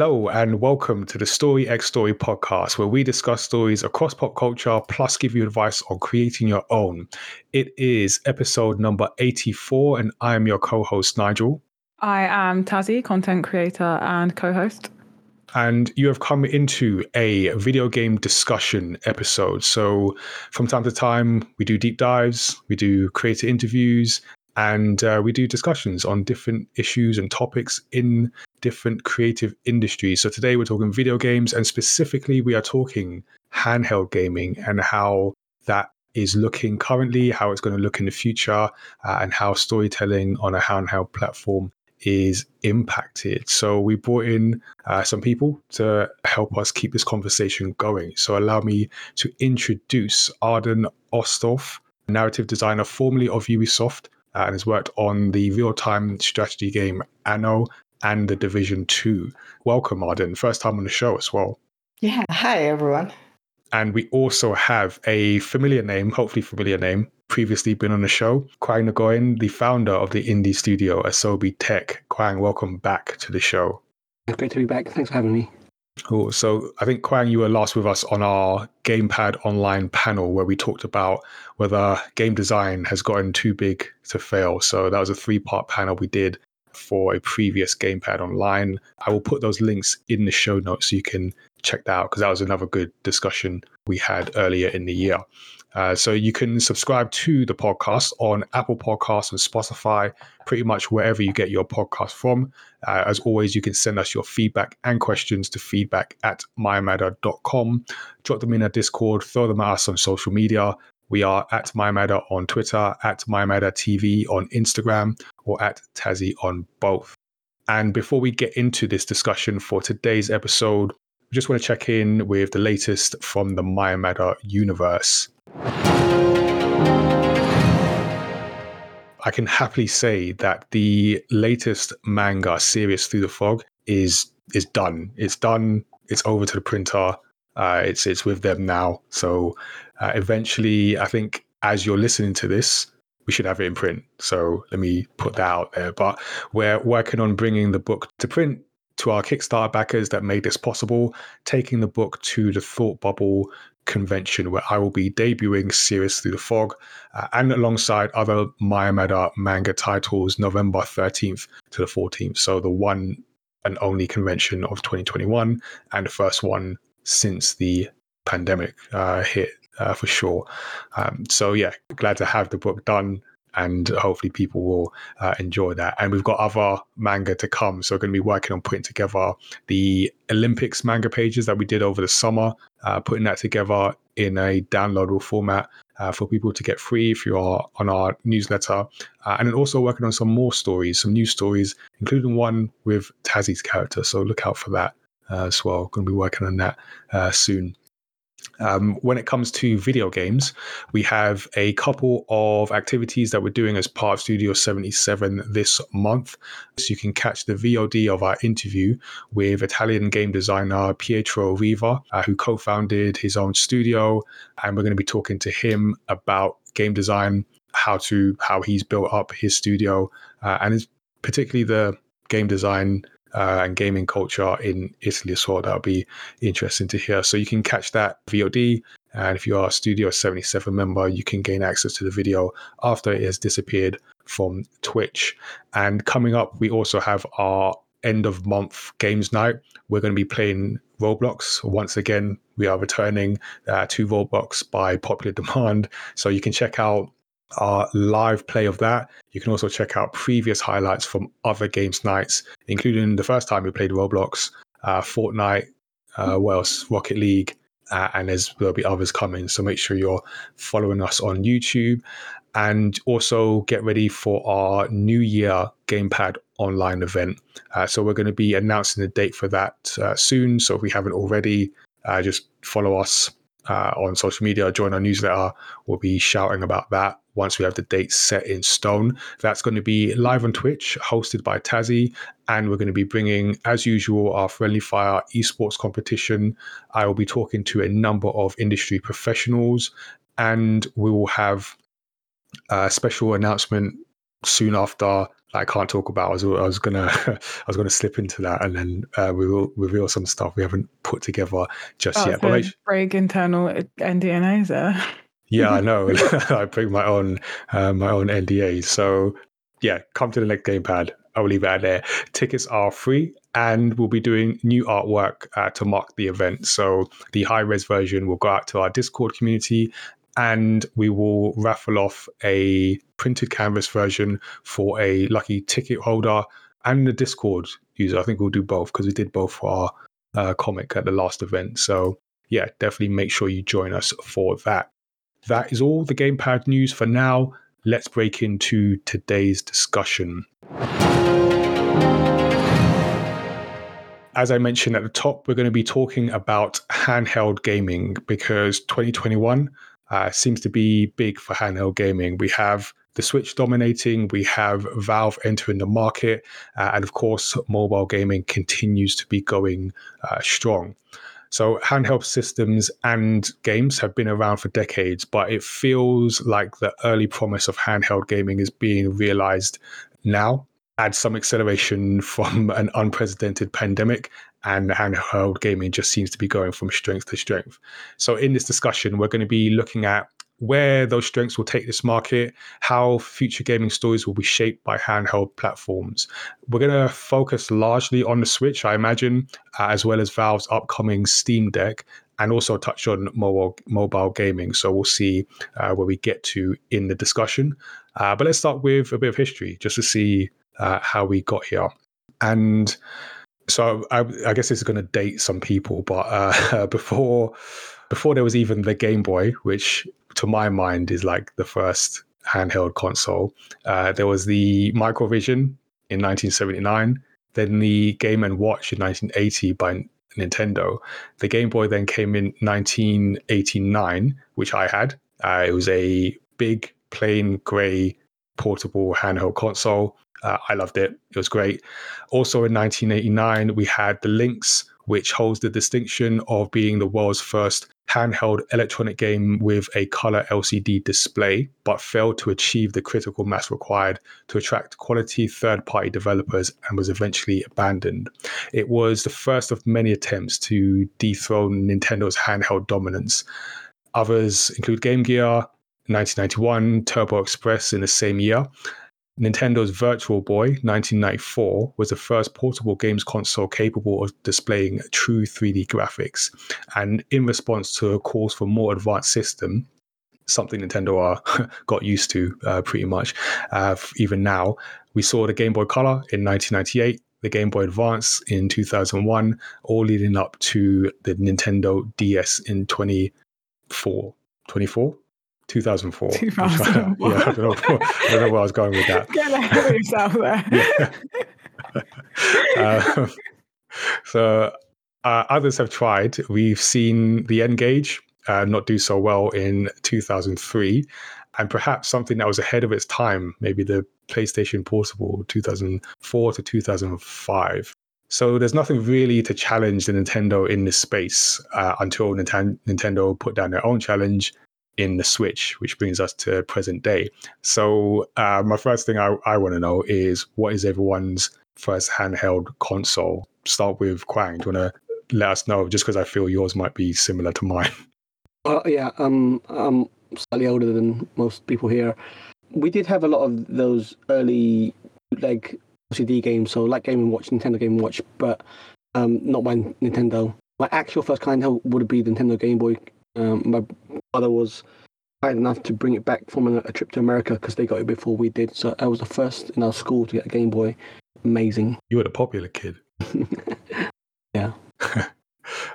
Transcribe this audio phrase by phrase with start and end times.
[0.00, 4.36] Hello, and welcome to the Story X Story podcast, where we discuss stories across pop
[4.36, 7.08] culture plus give you advice on creating your own.
[7.52, 11.60] It is episode number 84, and I am your co host, Nigel.
[11.98, 14.90] I am Tazzy, content creator and co host.
[15.56, 19.64] And you have come into a video game discussion episode.
[19.64, 20.16] So,
[20.52, 24.20] from time to time, we do deep dives, we do creator interviews,
[24.58, 30.20] and uh, we do discussions on different issues and topics in different creative industries.
[30.20, 33.22] So today we're talking video games, and specifically, we are talking
[33.54, 35.34] handheld gaming and how
[35.66, 38.68] that is looking currently, how it's going to look in the future,
[39.04, 43.48] uh, and how storytelling on a handheld platform is impacted.
[43.48, 48.10] So we brought in uh, some people to help us keep this conversation going.
[48.16, 54.08] So allow me to introduce Arden Osthoff, narrative designer formerly of Ubisoft,
[54.38, 57.66] uh, and has worked on the real time strategy game Anno
[58.02, 59.32] and the Division 2.
[59.64, 60.36] Welcome, Arden.
[60.36, 61.58] First time on the show as well.
[62.00, 62.22] Yeah.
[62.30, 63.12] Hi, everyone.
[63.72, 68.46] And we also have a familiar name, hopefully familiar name, previously been on the show,
[68.60, 72.04] Kwang Nguyen, the founder of the indie studio Asobi Tech.
[72.08, 73.82] Kwang, welcome back to the show.
[74.30, 74.88] Great to be back.
[74.88, 75.50] Thanks for having me.
[76.04, 76.32] Cool.
[76.32, 80.44] So I think Kwang, you were last with us on our Gamepad online panel where
[80.44, 81.20] we talked about
[81.56, 84.60] whether game design has gotten too big to fail.
[84.60, 86.38] So that was a three part panel we did
[86.72, 88.78] for a previous Gamepad online.
[89.06, 91.32] I will put those links in the show notes so you can
[91.62, 95.18] check that out because that was another good discussion we had earlier in the year.
[95.74, 100.12] Uh, so you can subscribe to the podcast on Apple Podcasts and Spotify,
[100.46, 102.52] pretty much wherever you get your podcast from.
[102.86, 107.84] Uh, as always, you can send us your feedback and questions to feedback at mymadder.com.
[108.24, 110.74] Drop them in a Discord, throw them at us on social media.
[111.10, 116.66] We are at mymadder on Twitter, at mymadder TV on Instagram, or at Tazzy on
[116.80, 117.14] both.
[117.68, 120.92] And before we get into this discussion for today's episode,
[121.30, 125.28] we just want to check in with the latest from the MyMadder universe.
[129.24, 135.10] I can happily say that the latest manga, series Through the Fog, is is done.
[135.16, 135.84] It's done.
[136.08, 137.14] It's over to the printer.
[137.56, 139.02] Uh, it's it's with them now.
[139.10, 139.56] So
[140.00, 142.86] uh, eventually, I think as you're listening to this,
[143.26, 144.02] we should have it in print.
[144.18, 145.92] So let me put that out there.
[145.92, 146.18] But
[146.52, 148.60] we're working on bringing the book to print
[148.96, 153.50] to our Kickstarter backers that made this possible, taking the book to the Thought Bubble
[153.84, 156.74] convention where I will be debuting series Through the Fog
[157.14, 162.38] uh, and alongside other Mayamada manga titles November 13th to the 14th.
[162.38, 163.22] So the one
[163.64, 165.60] and only convention of 2021
[165.92, 167.88] and the first one since the
[168.24, 170.44] pandemic uh, hit uh, for sure.
[170.96, 173.22] Um, so yeah, glad to have the book done
[173.54, 175.94] and hopefully people will uh, enjoy that.
[175.98, 178.82] And we've got other manga to come, so we're going to be working on putting
[178.82, 179.32] together
[179.66, 182.52] the Olympics manga pages that we did over the summer,
[182.84, 187.24] uh, putting that together in a downloadable format uh, for people to get free if
[187.24, 188.84] you are on our newsletter,
[189.24, 193.10] uh, and then also working on some more stories, some new stories, including one with
[193.22, 194.02] Tazzy's character.
[194.02, 194.94] So look out for that
[195.30, 195.86] uh, as well.
[195.86, 196.76] Going to be working on that
[197.12, 197.76] uh, soon.
[198.60, 200.52] Um, when it comes to video games,
[200.92, 205.80] we have a couple of activities that we're doing as part of Studio 77 this
[205.92, 206.36] month.
[206.76, 208.96] So you can catch the VOD of our interview
[209.32, 214.22] with Italian game designer Pietro Riva, uh, who co founded his own studio.
[214.62, 218.82] And we're going to be talking to him about game design, how to how he's
[218.82, 220.10] built up his studio,
[220.42, 220.86] uh, and
[221.22, 221.96] particularly the
[222.28, 223.02] game design
[223.34, 225.62] uh, and gaming culture in Italy as well.
[225.62, 226.06] That'll be
[226.40, 227.22] interesting to hear.
[227.22, 228.82] So you can catch that VOD.
[229.14, 232.50] And if you are a Studio 77 member, you can gain access to the video
[232.82, 235.36] after it has disappeared from Twitch.
[235.74, 237.74] And coming up, we also have our
[238.04, 239.56] end of month games night.
[239.88, 241.64] We're going to be playing Roblox.
[241.64, 245.88] Once again, we are returning uh, to Roblox by popular demand.
[246.14, 247.10] So you can check out
[247.56, 249.10] our live play of that.
[249.32, 253.64] You can also check out previous highlights from other games nights, including the first time
[253.64, 254.50] we played Roblox,
[254.84, 255.66] uh, Fortnite,
[256.16, 256.90] uh, what else?
[256.90, 257.56] Rocket League,
[257.90, 259.48] uh, and there's there'll be others coming.
[259.48, 260.22] So make sure you're
[260.56, 262.02] following us on YouTube,
[262.54, 267.40] and also get ready for our New Year Gamepad online event.
[267.74, 270.58] Uh, so we're going to be announcing the date for that uh, soon.
[270.58, 271.70] So if we haven't already,
[272.04, 273.30] uh, just follow us
[273.68, 275.52] uh, on social media, join our newsletter.
[275.86, 279.18] We'll be shouting about that once we have the date set in stone.
[279.40, 282.12] That's going to be live on Twitch, hosted by Tazzy.
[282.48, 286.56] And we're going to be bringing, as usual, our Friendly Fire esports competition.
[286.92, 289.90] I will be talking to a number of industry professionals,
[290.36, 291.76] and we will have
[292.70, 293.94] a special announcement
[294.44, 296.28] soon after that I can't talk about.
[296.28, 299.48] I was, I was gonna I was gonna slip into that and then uh, we
[299.48, 301.64] will reveal some stuff we haven't put together
[301.98, 302.40] just Oh, yet.
[302.40, 303.68] so But break internal
[303.98, 305.02] NDAs there.
[305.50, 306.10] Yeah, I know.
[306.50, 307.38] I bring my own
[307.72, 308.84] uh, my own NDA.
[308.84, 309.34] So
[309.80, 311.10] yeah, come to the next gamepad.
[311.34, 312.02] I will leave it out there.
[312.32, 316.66] Tickets are free, and we'll be doing new artwork uh, to mark the event.
[316.66, 319.92] So the high res version will go out to our Discord community,
[320.36, 326.42] and we will raffle off a printed canvas version for a lucky ticket holder
[326.84, 328.18] and the Discord user.
[328.18, 329.90] I think we'll do both because we did both for our
[330.34, 331.78] uh, comic at the last event.
[331.78, 332.18] So
[332.48, 334.90] yeah, definitely make sure you join us for that.
[335.46, 337.54] That is all the gamepad news for now.
[337.84, 340.44] Let's break into today's discussion.
[344.34, 348.80] As I mentioned at the top, we're going to be talking about handheld gaming because
[348.80, 349.70] 2021
[350.10, 352.36] uh, seems to be big for handheld gaming.
[352.38, 356.44] We have the Switch dominating, we have Valve entering the market,
[356.76, 359.92] uh, and of course, mobile gaming continues to be going
[360.30, 360.94] uh, strong.
[361.50, 366.94] So, handheld systems and games have been around for decades, but it feels like the
[367.04, 369.78] early promise of handheld gaming is being realized
[370.24, 370.66] now.
[370.98, 374.30] Add some acceleration from an unprecedented pandemic,
[374.64, 377.78] and handheld gaming just seems to be going from strength to strength.
[378.16, 380.28] So, in this discussion, we're going to be looking at
[380.58, 384.96] where those strengths will take this market, how future gaming stories will be shaped by
[384.98, 386.26] handheld platforms.
[386.68, 389.46] We're going to focus largely on the Switch, I imagine,
[389.78, 392.04] uh, as well as Valve's upcoming Steam Deck,
[392.40, 394.72] and also touch on mobile mobile gaming.
[394.72, 397.76] So we'll see uh, where we get to in the discussion.
[398.16, 401.42] Uh, but let's start with a bit of history, just to see uh, how we
[401.42, 401.88] got here.
[402.40, 402.96] And
[403.68, 407.52] so I, I guess this is going to date some people, but uh, before
[408.08, 410.06] before there was even the Game Boy, which
[410.38, 413.52] to my mind is like the first handheld console,
[413.84, 415.74] uh, there was the Microvision
[416.10, 417.20] in 1979,
[417.54, 420.04] then the Game and Watch in 1980 by
[420.36, 420.98] Nintendo.
[421.38, 425.18] The Game Boy then came in 1989, which I had.
[425.42, 428.16] Uh, it was a big, plain grey
[428.56, 430.16] portable handheld console.
[430.44, 431.18] Uh, I loved it.
[431.30, 431.82] It was great.
[432.30, 437.40] Also in 1989, we had the Lynx, which holds the distinction of being the world's
[437.40, 443.44] first handheld electronic game with a color LCD display, but failed to achieve the critical
[443.44, 448.28] mass required to attract quality third party developers and was eventually abandoned.
[448.72, 453.44] It was the first of many attempts to dethrone Nintendo's handheld dominance.
[454.14, 455.66] Others include Game Gear,
[456.06, 458.66] 1991, Turbo Express in the same year.
[459.38, 465.86] Nintendo's Virtual Boy 1994 was the first portable games console capable of displaying true 3D
[465.86, 466.50] graphics.
[466.96, 469.86] And in response to calls for more advanced system,
[470.46, 473.34] something Nintendo are got used to uh, pretty much,
[473.70, 474.76] uh, even now,
[475.14, 480.04] we saw the Game Boy Color in 1998, the Game Boy Advance in 2001, all
[480.04, 484.34] leading up to the Nintendo DS in 24.
[484.68, 485.16] 24?
[485.68, 486.30] 2004.
[486.32, 487.30] 2004.
[487.30, 489.30] yeah, I don't, know, I don't know where I was going with that.
[489.30, 491.12] Get ahead of yourself there.
[492.76, 493.26] Uh,
[494.24, 494.72] so
[495.24, 496.36] uh, others have tried.
[496.48, 501.04] We've seen the N-Gage uh, not do so well in 2003,
[501.58, 506.62] and perhaps something that was ahead of its time, maybe the PlayStation Portable 2004 to
[506.62, 507.94] 2005.
[508.28, 513.38] So there's nothing really to challenge the Nintendo in this space uh, until Ninten- Nintendo
[513.38, 514.52] put down their own challenge
[514.98, 517.30] in the Switch, which brings us to present day.
[517.62, 522.10] So uh, my first thing I, I want to know is what is everyone's first
[522.10, 523.48] handheld console?
[523.64, 524.58] Start with Quang.
[524.58, 525.88] Do you want to let us know?
[525.88, 527.90] Just because I feel yours might be similar to mine.
[528.64, 532.14] Uh, yeah, um, I'm slightly older than most people here.
[532.72, 534.92] We did have a lot of those early
[535.40, 535.80] like
[536.12, 538.62] CD games, so like Game and Watch, Nintendo Game and Watch, but
[539.14, 540.54] um, not by Nintendo.
[540.78, 542.96] My actual first handheld would be the Nintendo Game Boy.
[543.36, 543.82] Um, my
[544.32, 544.82] brother was
[545.42, 548.00] kind enough to bring it back from a, a trip to America because they got
[548.00, 548.74] it before we did.
[548.74, 550.96] So I was the first in our school to get a Game Boy.
[551.44, 551.98] Amazing.
[552.08, 552.96] You were the popular kid.
[554.54, 554.72] yeah.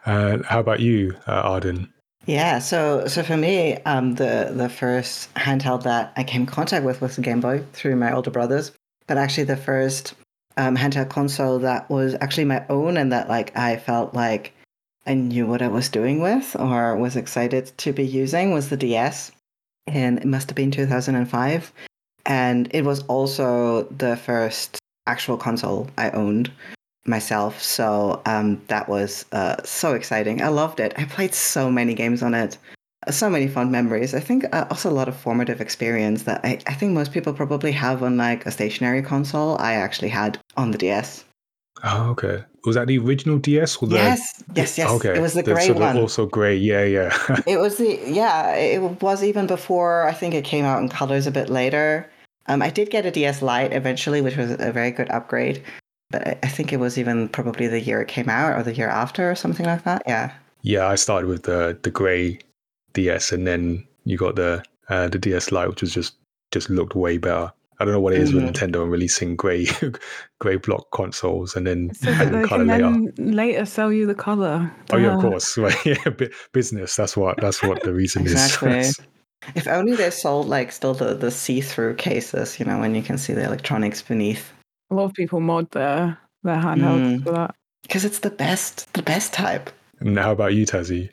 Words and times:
uh, 0.06 0.38
how 0.44 0.60
about 0.60 0.80
you, 0.80 1.16
uh, 1.28 1.32
Arden? 1.32 1.94
Yeah, 2.26 2.60
so 2.60 3.06
so 3.08 3.22
for 3.22 3.36
me, 3.36 3.76
um, 3.80 4.16
the 4.16 4.54
the 4.56 4.70
first 4.70 5.34
handheld 5.34 5.84
that 5.84 6.14
I 6.16 6.24
came 6.24 6.42
in 6.42 6.48
contact 6.48 6.86
with 6.86 7.02
was 7.02 7.18
the 7.18 7.22
Game 7.22 7.42
Boy 7.42 7.64
through 7.74 7.98
my 7.98 8.14
older 8.14 8.32
brothers. 8.32 8.72
But 9.08 9.18
actually, 9.18 9.44
the 9.44 9.58
first 9.58 10.14
um, 10.56 10.78
handheld 10.78 11.10
console 11.10 11.60
that 11.60 11.90
was 11.90 12.16
actually 12.22 12.46
my 12.46 12.66
own 12.70 12.96
and 12.96 13.12
that 13.12 13.28
like 13.28 13.56
I 13.58 13.76
felt 13.76 14.14
like 14.14 14.53
I 15.06 15.14
knew 15.16 15.46
what 15.46 15.62
I 15.62 15.68
was 15.68 15.90
doing 15.90 16.22
with 16.22 16.56
or 16.58 16.96
was 16.96 17.16
excited 17.16 17.72
to 17.78 17.92
be 17.92 18.06
using 18.06 18.54
was 18.54 18.70
the 18.70 18.78
DS, 18.78 19.32
and 19.88 20.18
it 20.20 20.26
must 20.26 20.50
have 20.50 20.56
been 20.56 20.72
2005, 20.72 21.74
and 22.26 22.70
it 22.74 22.86
was 22.86 23.04
also 23.04 23.84
the 23.84 24.16
first 24.16 24.80
actual 25.06 25.38
console 25.38 25.90
I 25.98 26.10
owned 26.12 26.52
myself. 27.06 27.62
So 27.62 28.22
um, 28.26 28.62
that 28.68 28.88
was 28.88 29.26
uh, 29.32 29.58
so 29.64 29.94
exciting. 29.94 30.42
I 30.42 30.48
loved 30.48 30.80
it. 30.80 30.94
I 30.98 31.06
played 31.06 31.34
so 31.34 31.70
many 31.70 31.94
games 31.94 32.24
on 32.24 32.34
it. 32.34 32.58
so 33.10 33.30
many 33.30 33.50
fond 33.50 33.70
memories. 33.70 34.14
I 34.14 34.22
think 34.22 34.46
uh, 34.54 34.66
also 34.70 34.90
a 34.90 34.98
lot 35.00 35.10
of 35.10 35.18
formative 35.18 35.60
experience 35.60 36.24
that 36.24 36.40
I, 36.46 36.60
I 36.68 36.74
think 36.74 36.94
most 36.94 37.12
people 37.12 37.34
probably 37.34 37.74
have 37.74 38.02
on 38.02 38.16
like 38.16 38.46
a 38.46 38.52
stationary 38.52 39.02
console. 39.02 39.58
I 39.60 39.74
actually 39.74 40.10
had 40.10 40.40
on 40.56 40.72
the 40.72 40.78
DS. 40.78 41.26
Oh, 41.84 42.10
okay. 42.12 42.44
Was 42.66 42.76
that 42.76 42.88
the 42.88 42.98
original 42.98 43.38
DS 43.40 43.76
or 43.78 43.88
the? 43.90 43.96
yes, 43.96 44.42
yes, 44.56 44.78
yes. 44.78 44.90
Okay. 44.90 45.18
It 45.18 45.22
was 45.22 45.34
the 45.34 45.44
The- 45.44 45.54
grey 45.54 45.68
so 45.68 45.74
one. 45.74 45.98
Also 45.98 46.26
grey. 46.26 46.56
Yeah, 46.56 46.84
yeah. 46.86 47.42
It 47.48 47.58
was 47.58 47.78
the 47.78 48.00
yeah. 48.06 48.54
It 48.56 49.02
was 49.02 49.24
even 49.24 49.48
before. 49.48 50.08
I 50.08 50.14
think 50.14 50.34
it 50.34 50.46
came 50.46 50.64
out 50.64 50.82
in 50.82 50.88
colors 50.90 51.28
a 51.28 51.32
bit 51.32 51.50
later. 51.50 52.10
Um, 52.48 52.62
I 52.62 52.70
did 52.70 52.90
get 52.90 53.06
a 53.06 53.12
DS 53.12 53.42
Lite 53.42 53.74
eventually, 53.74 54.22
which 54.22 54.38
was 54.38 54.52
a 54.52 54.72
very 54.72 54.92
good 54.92 55.10
upgrade. 55.12 55.62
But 56.10 56.28
I, 56.28 56.40
I 56.44 56.48
think 56.48 56.72
it 56.72 56.78
was 56.78 56.98
even 56.98 57.28
probably 57.30 57.68
the 57.68 57.80
year 57.82 58.02
it 58.02 58.08
came 58.08 58.30
out 58.30 58.58
or 58.58 58.64
the 58.64 58.74
year 58.74 58.90
after 58.90 59.30
or 59.30 59.36
something 59.36 59.66
like 59.66 59.84
that. 59.84 60.04
Yeah. 60.08 60.32
yeah, 60.62 60.88
I 60.88 60.96
started 60.96 61.28
with 61.28 61.44
the 61.44 61.78
the 61.84 61.92
grey 61.92 62.40
DS, 62.94 63.32
and 63.34 63.46
then 63.46 63.86
you 64.06 64.18
got 64.18 64.36
the 64.36 64.64
uh, 64.88 65.10
the 65.10 65.20
DS 65.20 65.52
Lite, 65.52 65.68
which 65.68 65.82
was 65.82 65.94
just 65.94 66.16
just 66.52 66.70
looked 66.70 66.96
way 66.96 67.18
better. 67.18 67.52
I 67.80 67.86
don't 67.86 67.94
know 67.94 68.00
what 68.00 68.14
it 68.14 68.20
is 68.22 68.32
Mhm. 68.32 68.36
with 68.36 68.44
Nintendo 68.56 68.84
and 68.84 68.92
releasing 68.92 69.36
grey 69.36 69.66
grey 70.42 70.58
block 70.58 70.88
consoles, 70.92 71.56
and 71.56 71.66
then 71.68 71.94
So 71.94 72.10
adding 72.12 72.42
they 72.42 72.48
color 72.48 72.66
later. 72.66 72.84
then 72.84 73.14
later 73.18 73.66
sell 73.66 73.92
you 73.92 74.06
the 74.06 74.16
color. 74.16 74.72
Oh 74.92 74.98
yeah, 74.98 75.16
of 75.16 75.22
course. 75.22 75.58
Right, 75.64 75.86
yeah, 75.86 76.10
bu- 76.10 76.30
business. 76.54 76.96
That's 76.96 77.16
what. 77.18 77.40
That's 77.42 77.62
what 77.64 77.82
the 77.84 77.94
reason 77.94 78.22
Exactly. 78.28 78.80
is. 78.80 79.00
If 79.56 79.68
only 79.68 79.96
they 79.96 80.10
sold 80.10 80.48
like 80.48 80.72
still 80.72 80.94
the, 80.94 81.14
the 81.16 81.30
see 81.30 81.60
through 81.62 81.96
cases, 81.96 82.60
you 82.60 82.66
know, 82.66 82.80
when 82.80 82.96
you 82.96 83.02
can 83.04 83.18
see 83.18 83.34
the 83.34 83.44
electronics 83.44 84.02
beneath. 84.02 84.54
A 84.92 84.96
lot 84.96 85.06
of 85.06 85.14
people 85.14 85.40
mod 85.42 85.70
their 85.72 86.18
their 86.44 86.56
handhelds 86.58 87.18
Mm. 87.20 87.24
for 87.24 87.32
that. 87.34 87.56
Because 87.82 88.06
it's 88.06 88.20
the 88.20 88.30
best, 88.30 88.92
the 88.94 89.02
best 89.04 89.34
type. 89.34 89.70
and 90.00 90.18
how 90.18 90.32
about 90.32 90.54
you, 90.54 90.66
Tazzy? 90.66 91.10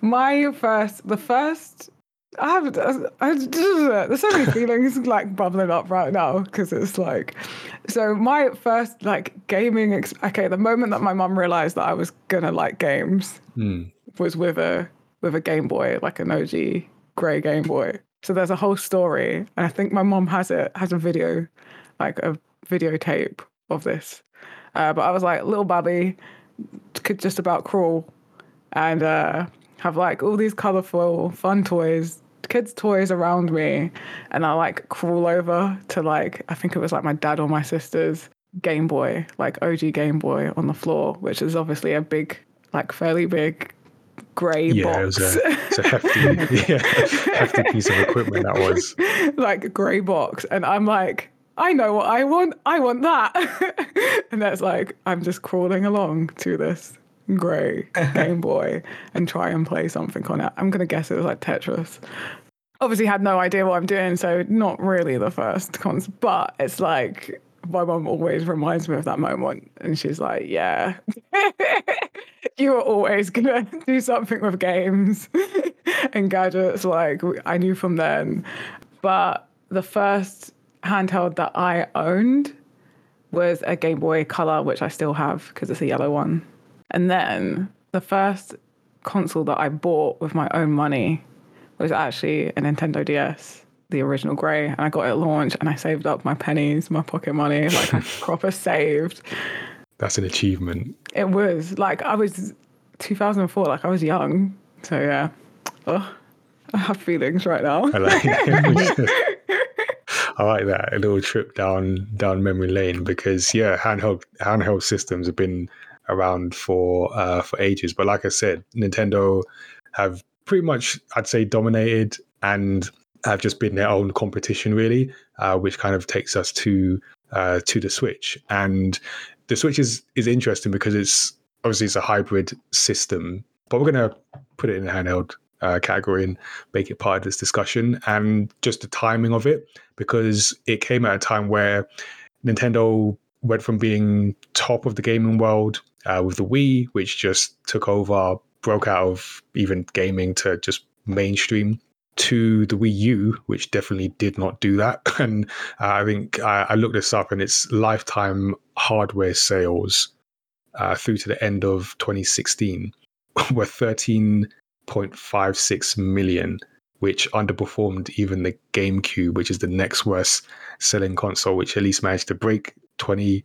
My 0.00 0.52
first, 0.52 1.06
the 1.08 1.16
first, 1.16 1.90
I 2.38 2.48
have, 2.60 2.76
I, 3.20 3.34
there's 3.46 4.20
so 4.20 4.30
many 4.30 4.50
feelings 4.52 4.96
like 5.06 5.36
bubbling 5.36 5.70
up 5.70 5.90
right 5.90 6.12
now 6.12 6.38
because 6.38 6.72
it's 6.72 6.96
like, 6.96 7.34
so 7.88 8.14
my 8.14 8.50
first 8.50 9.02
like 9.02 9.34
gaming, 9.48 9.92
ex- 9.92 10.14
okay, 10.24 10.48
the 10.48 10.56
moment 10.56 10.92
that 10.92 11.02
my 11.02 11.12
mum 11.12 11.38
realized 11.38 11.76
that 11.76 11.86
I 11.86 11.92
was 11.92 12.10
gonna 12.28 12.52
like 12.52 12.78
games 12.78 13.40
Hmm. 13.54 13.82
was 14.18 14.34
with 14.36 14.56
a 14.58 14.88
with 15.20 15.34
a 15.34 15.40
Game 15.40 15.68
Boy, 15.68 15.98
like 16.00 16.18
an 16.20 16.30
OG 16.30 16.84
grey 17.16 17.40
Game 17.42 17.64
Boy. 17.64 18.00
So 18.22 18.32
there's 18.32 18.50
a 18.50 18.56
whole 18.56 18.76
story, 18.76 19.36
and 19.56 19.66
I 19.66 19.68
think 19.68 19.92
my 19.92 20.02
mom 20.02 20.26
has 20.28 20.50
it 20.50 20.72
has 20.76 20.92
a 20.92 20.98
video, 20.98 21.46
like 22.00 22.18
a 22.20 22.38
videotape 22.66 23.40
of 23.68 23.84
this. 23.84 24.22
Uh, 24.74 24.92
but 24.94 25.02
I 25.02 25.10
was 25.10 25.22
like 25.22 25.42
little 25.44 25.64
babby, 25.64 26.16
could 27.02 27.18
just 27.18 27.38
about 27.38 27.64
crawl, 27.64 28.08
and 28.72 29.02
uh, 29.02 29.46
have 29.78 29.96
like 29.98 30.22
all 30.22 30.36
these 30.36 30.54
colorful, 30.54 31.30
fun 31.32 31.62
toys, 31.62 32.21
kids' 32.52 32.74
toys 32.74 33.10
around 33.10 33.50
me, 33.50 33.90
and 34.30 34.44
I 34.44 34.52
like 34.52 34.86
crawl 34.90 35.26
over 35.26 35.78
to 35.88 36.02
like 36.02 36.42
I 36.50 36.54
think 36.54 36.76
it 36.76 36.80
was 36.80 36.92
like 36.92 37.02
my 37.02 37.14
dad 37.14 37.40
or 37.40 37.48
my 37.48 37.62
sister's 37.62 38.28
Game 38.60 38.86
Boy, 38.86 39.26
like 39.38 39.60
OG 39.62 39.92
Game 39.94 40.18
Boy 40.18 40.50
on 40.56 40.66
the 40.66 40.74
floor, 40.74 41.14
which 41.14 41.40
is 41.40 41.56
obviously 41.56 41.94
a 41.94 42.02
big, 42.02 42.38
like 42.74 42.92
fairly 42.92 43.24
big 43.24 43.72
grey 44.34 44.68
Yeah, 44.68 45.00
it 45.00 45.06
was 45.06 45.18
a, 45.18 45.40
it's 45.44 45.78
a 45.78 45.82
hefty, 45.82 46.20
yeah, 46.72 46.78
hefty 47.38 47.62
piece 47.72 47.88
of 47.88 47.98
equipment 48.00 48.44
that 48.44 48.58
was. 48.58 48.94
like 49.38 49.64
a 49.64 49.70
grey 49.70 50.00
box, 50.00 50.44
and 50.50 50.66
I'm 50.66 50.84
like, 50.84 51.30
I 51.56 51.72
know 51.72 51.94
what 51.94 52.06
I 52.06 52.24
want. 52.24 52.52
I 52.66 52.80
want 52.80 53.00
that, 53.00 54.26
and 54.30 54.42
that's 54.42 54.60
like 54.60 54.94
I'm 55.06 55.22
just 55.22 55.40
crawling 55.40 55.86
along 55.86 56.28
to 56.40 56.58
this 56.58 56.98
grey 57.34 57.88
Game 58.14 58.40
Boy 58.40 58.82
and 59.14 59.26
try 59.28 59.48
and 59.50 59.66
play 59.66 59.88
something 59.88 60.26
on 60.26 60.40
it. 60.40 60.52
I'm 60.56 60.70
gonna 60.70 60.86
guess 60.86 61.10
it 61.10 61.16
was 61.16 61.24
like 61.24 61.40
Tetris. 61.40 61.98
Obviously, 62.82 63.06
had 63.06 63.22
no 63.22 63.38
idea 63.38 63.64
what 63.64 63.76
I'm 63.76 63.86
doing, 63.86 64.16
so 64.16 64.44
not 64.48 64.80
really 64.80 65.16
the 65.16 65.30
first 65.30 65.72
cons. 65.74 66.08
But 66.08 66.56
it's 66.58 66.80
like 66.80 67.40
my 67.68 67.84
mom 67.84 68.08
always 68.08 68.44
reminds 68.46 68.88
me 68.88 68.96
of 68.96 69.04
that 69.04 69.20
moment, 69.20 69.70
and 69.80 69.96
she's 69.96 70.18
like, 70.18 70.46
"Yeah, 70.48 70.96
you 72.58 72.72
were 72.72 72.80
always 72.80 73.30
gonna 73.30 73.62
do 73.86 74.00
something 74.00 74.40
with 74.40 74.58
games 74.58 75.28
and 76.12 76.28
gadgets." 76.28 76.84
Like 76.84 77.22
I 77.46 77.56
knew 77.56 77.76
from 77.76 77.94
then. 77.96 78.44
But 79.00 79.48
the 79.68 79.82
first 79.82 80.52
handheld 80.82 81.36
that 81.36 81.52
I 81.54 81.86
owned 81.94 82.52
was 83.30 83.62
a 83.64 83.76
Game 83.76 84.00
Boy 84.00 84.24
Color, 84.24 84.64
which 84.64 84.82
I 84.82 84.88
still 84.88 85.14
have 85.14 85.52
because 85.54 85.70
it's 85.70 85.80
a 85.82 85.86
yellow 85.86 86.10
one. 86.10 86.44
And 86.90 87.08
then 87.08 87.72
the 87.92 88.00
first 88.00 88.56
console 89.04 89.44
that 89.44 89.60
I 89.60 89.68
bought 89.68 90.20
with 90.20 90.34
my 90.34 90.48
own 90.52 90.72
money 90.72 91.22
was 91.82 91.92
actually 91.92 92.46
a 92.46 92.54
Nintendo 92.54 93.04
DS, 93.04 93.62
the 93.90 94.00
original 94.00 94.34
grey. 94.34 94.68
And 94.68 94.80
I 94.80 94.88
got 94.88 95.02
it 95.02 95.10
at 95.10 95.18
launch 95.18 95.54
and 95.60 95.68
I 95.68 95.74
saved 95.74 96.06
up 96.06 96.24
my 96.24 96.34
pennies, 96.34 96.90
my 96.90 97.02
pocket 97.02 97.34
money, 97.34 97.68
like 97.68 97.92
I 97.92 98.00
proper 98.20 98.50
saved. 98.50 99.20
That's 99.98 100.16
an 100.16 100.24
achievement. 100.24 100.96
It 101.14 101.30
was 101.30 101.78
like 101.78 102.00
I 102.02 102.14
was 102.14 102.54
2004, 103.00 103.66
like 103.66 103.84
I 103.84 103.88
was 103.88 104.02
young. 104.02 104.56
So 104.82 104.98
yeah. 104.98 105.28
Oh, 105.86 106.14
I 106.72 106.78
have 106.78 106.96
feelings 106.96 107.44
right 107.44 107.62
now. 107.62 107.90
I 107.92 107.98
like. 107.98 108.24
I 110.38 110.44
like 110.44 110.66
that 110.66 110.94
a 110.94 110.98
little 110.98 111.20
trip 111.20 111.54
down 111.54 112.08
down 112.16 112.42
memory 112.42 112.68
lane 112.68 113.04
because 113.04 113.52
yeah, 113.52 113.76
handheld 113.76 114.22
handheld 114.40 114.82
systems 114.82 115.26
have 115.26 115.36
been 115.36 115.68
around 116.08 116.54
for 116.54 117.14
uh, 117.16 117.42
for 117.42 117.60
ages. 117.60 117.92
But 117.92 118.06
like 118.06 118.24
I 118.24 118.28
said, 118.28 118.64
Nintendo 118.74 119.42
have 119.92 120.22
pretty 120.44 120.64
much 120.64 120.98
I'd 121.16 121.26
say 121.26 121.44
dominated 121.44 122.16
and 122.42 122.88
have 123.24 123.40
just 123.40 123.60
been 123.60 123.74
their 123.74 123.88
own 123.88 124.10
competition 124.12 124.74
really, 124.74 125.12
uh, 125.38 125.56
which 125.58 125.78
kind 125.78 125.94
of 125.94 126.06
takes 126.06 126.36
us 126.36 126.52
to 126.52 127.00
uh, 127.32 127.60
to 127.66 127.80
the 127.80 127.90
Switch. 127.90 128.38
And 128.50 128.98
the 129.48 129.56
Switch 129.56 129.78
is 129.78 130.02
is 130.16 130.26
interesting 130.26 130.72
because 130.72 130.94
it's 130.94 131.32
obviously 131.64 131.86
it's 131.86 131.96
a 131.96 132.00
hybrid 132.00 132.52
system, 132.72 133.44
but 133.68 133.80
we're 133.80 133.90
gonna 133.90 134.14
put 134.56 134.70
it 134.70 134.76
in 134.76 134.84
handheld 134.84 135.34
uh, 135.62 135.78
category 135.80 136.24
and 136.24 136.36
make 136.74 136.90
it 136.90 136.98
part 136.98 137.18
of 137.18 137.24
this 137.24 137.36
discussion. 137.36 138.00
And 138.06 138.52
just 138.62 138.80
the 138.80 138.88
timing 138.88 139.32
of 139.32 139.46
it, 139.46 139.66
because 139.96 140.56
it 140.66 140.80
came 140.80 141.06
at 141.06 141.14
a 141.14 141.18
time 141.18 141.48
where 141.48 141.88
Nintendo 142.44 143.16
went 143.42 143.62
from 143.62 143.78
being 143.78 144.34
top 144.54 144.86
of 144.86 144.96
the 144.96 145.02
gaming 145.02 145.38
world 145.38 145.80
uh, 146.06 146.22
with 146.24 146.36
the 146.36 146.44
Wii, 146.44 146.86
which 146.92 147.18
just 147.18 147.62
took 147.66 147.88
over, 147.88 148.36
broke 148.62 148.88
out 148.88 149.06
of 149.06 149.42
even 149.54 149.86
gaming 149.92 150.34
to 150.36 150.56
just 150.58 150.84
mainstream, 151.06 151.80
to 152.16 152.66
the 152.66 152.76
Wii 152.76 152.94
U, 152.94 153.38
which 153.46 153.70
definitely 153.70 154.08
did 154.18 154.36
not 154.38 154.60
do 154.60 154.76
that. 154.76 155.00
And 155.18 155.48
uh, 155.80 155.94
I 155.94 156.04
think 156.04 156.38
I, 156.40 156.66
I 156.68 156.74
looked 156.74 156.92
this 156.94 157.12
up, 157.12 157.32
and 157.32 157.42
its 157.42 157.70
lifetime 157.72 158.54
hardware 158.76 159.34
sales 159.34 160.08
uh, 160.74 160.94
through 160.94 161.16
to 161.18 161.28
the 161.28 161.44
end 161.44 161.64
of 161.64 161.96
2016 161.98 162.92
were 163.52 163.64
13.56 163.64 165.98
million, 165.98 166.58
which 167.00 167.30
underperformed 167.32 168.10
even 168.16 168.42
the 168.42 168.56
GameCube, 168.72 169.34
which 169.34 169.50
is 169.50 169.58
the 169.58 169.66
next 169.66 170.06
worst 170.06 170.46
selling 170.78 171.16
console, 171.16 171.56
which 171.56 171.76
at 171.76 171.82
least 171.82 172.02
managed 172.02 172.28
to 172.28 172.34
break 172.34 172.72
20 172.98 173.44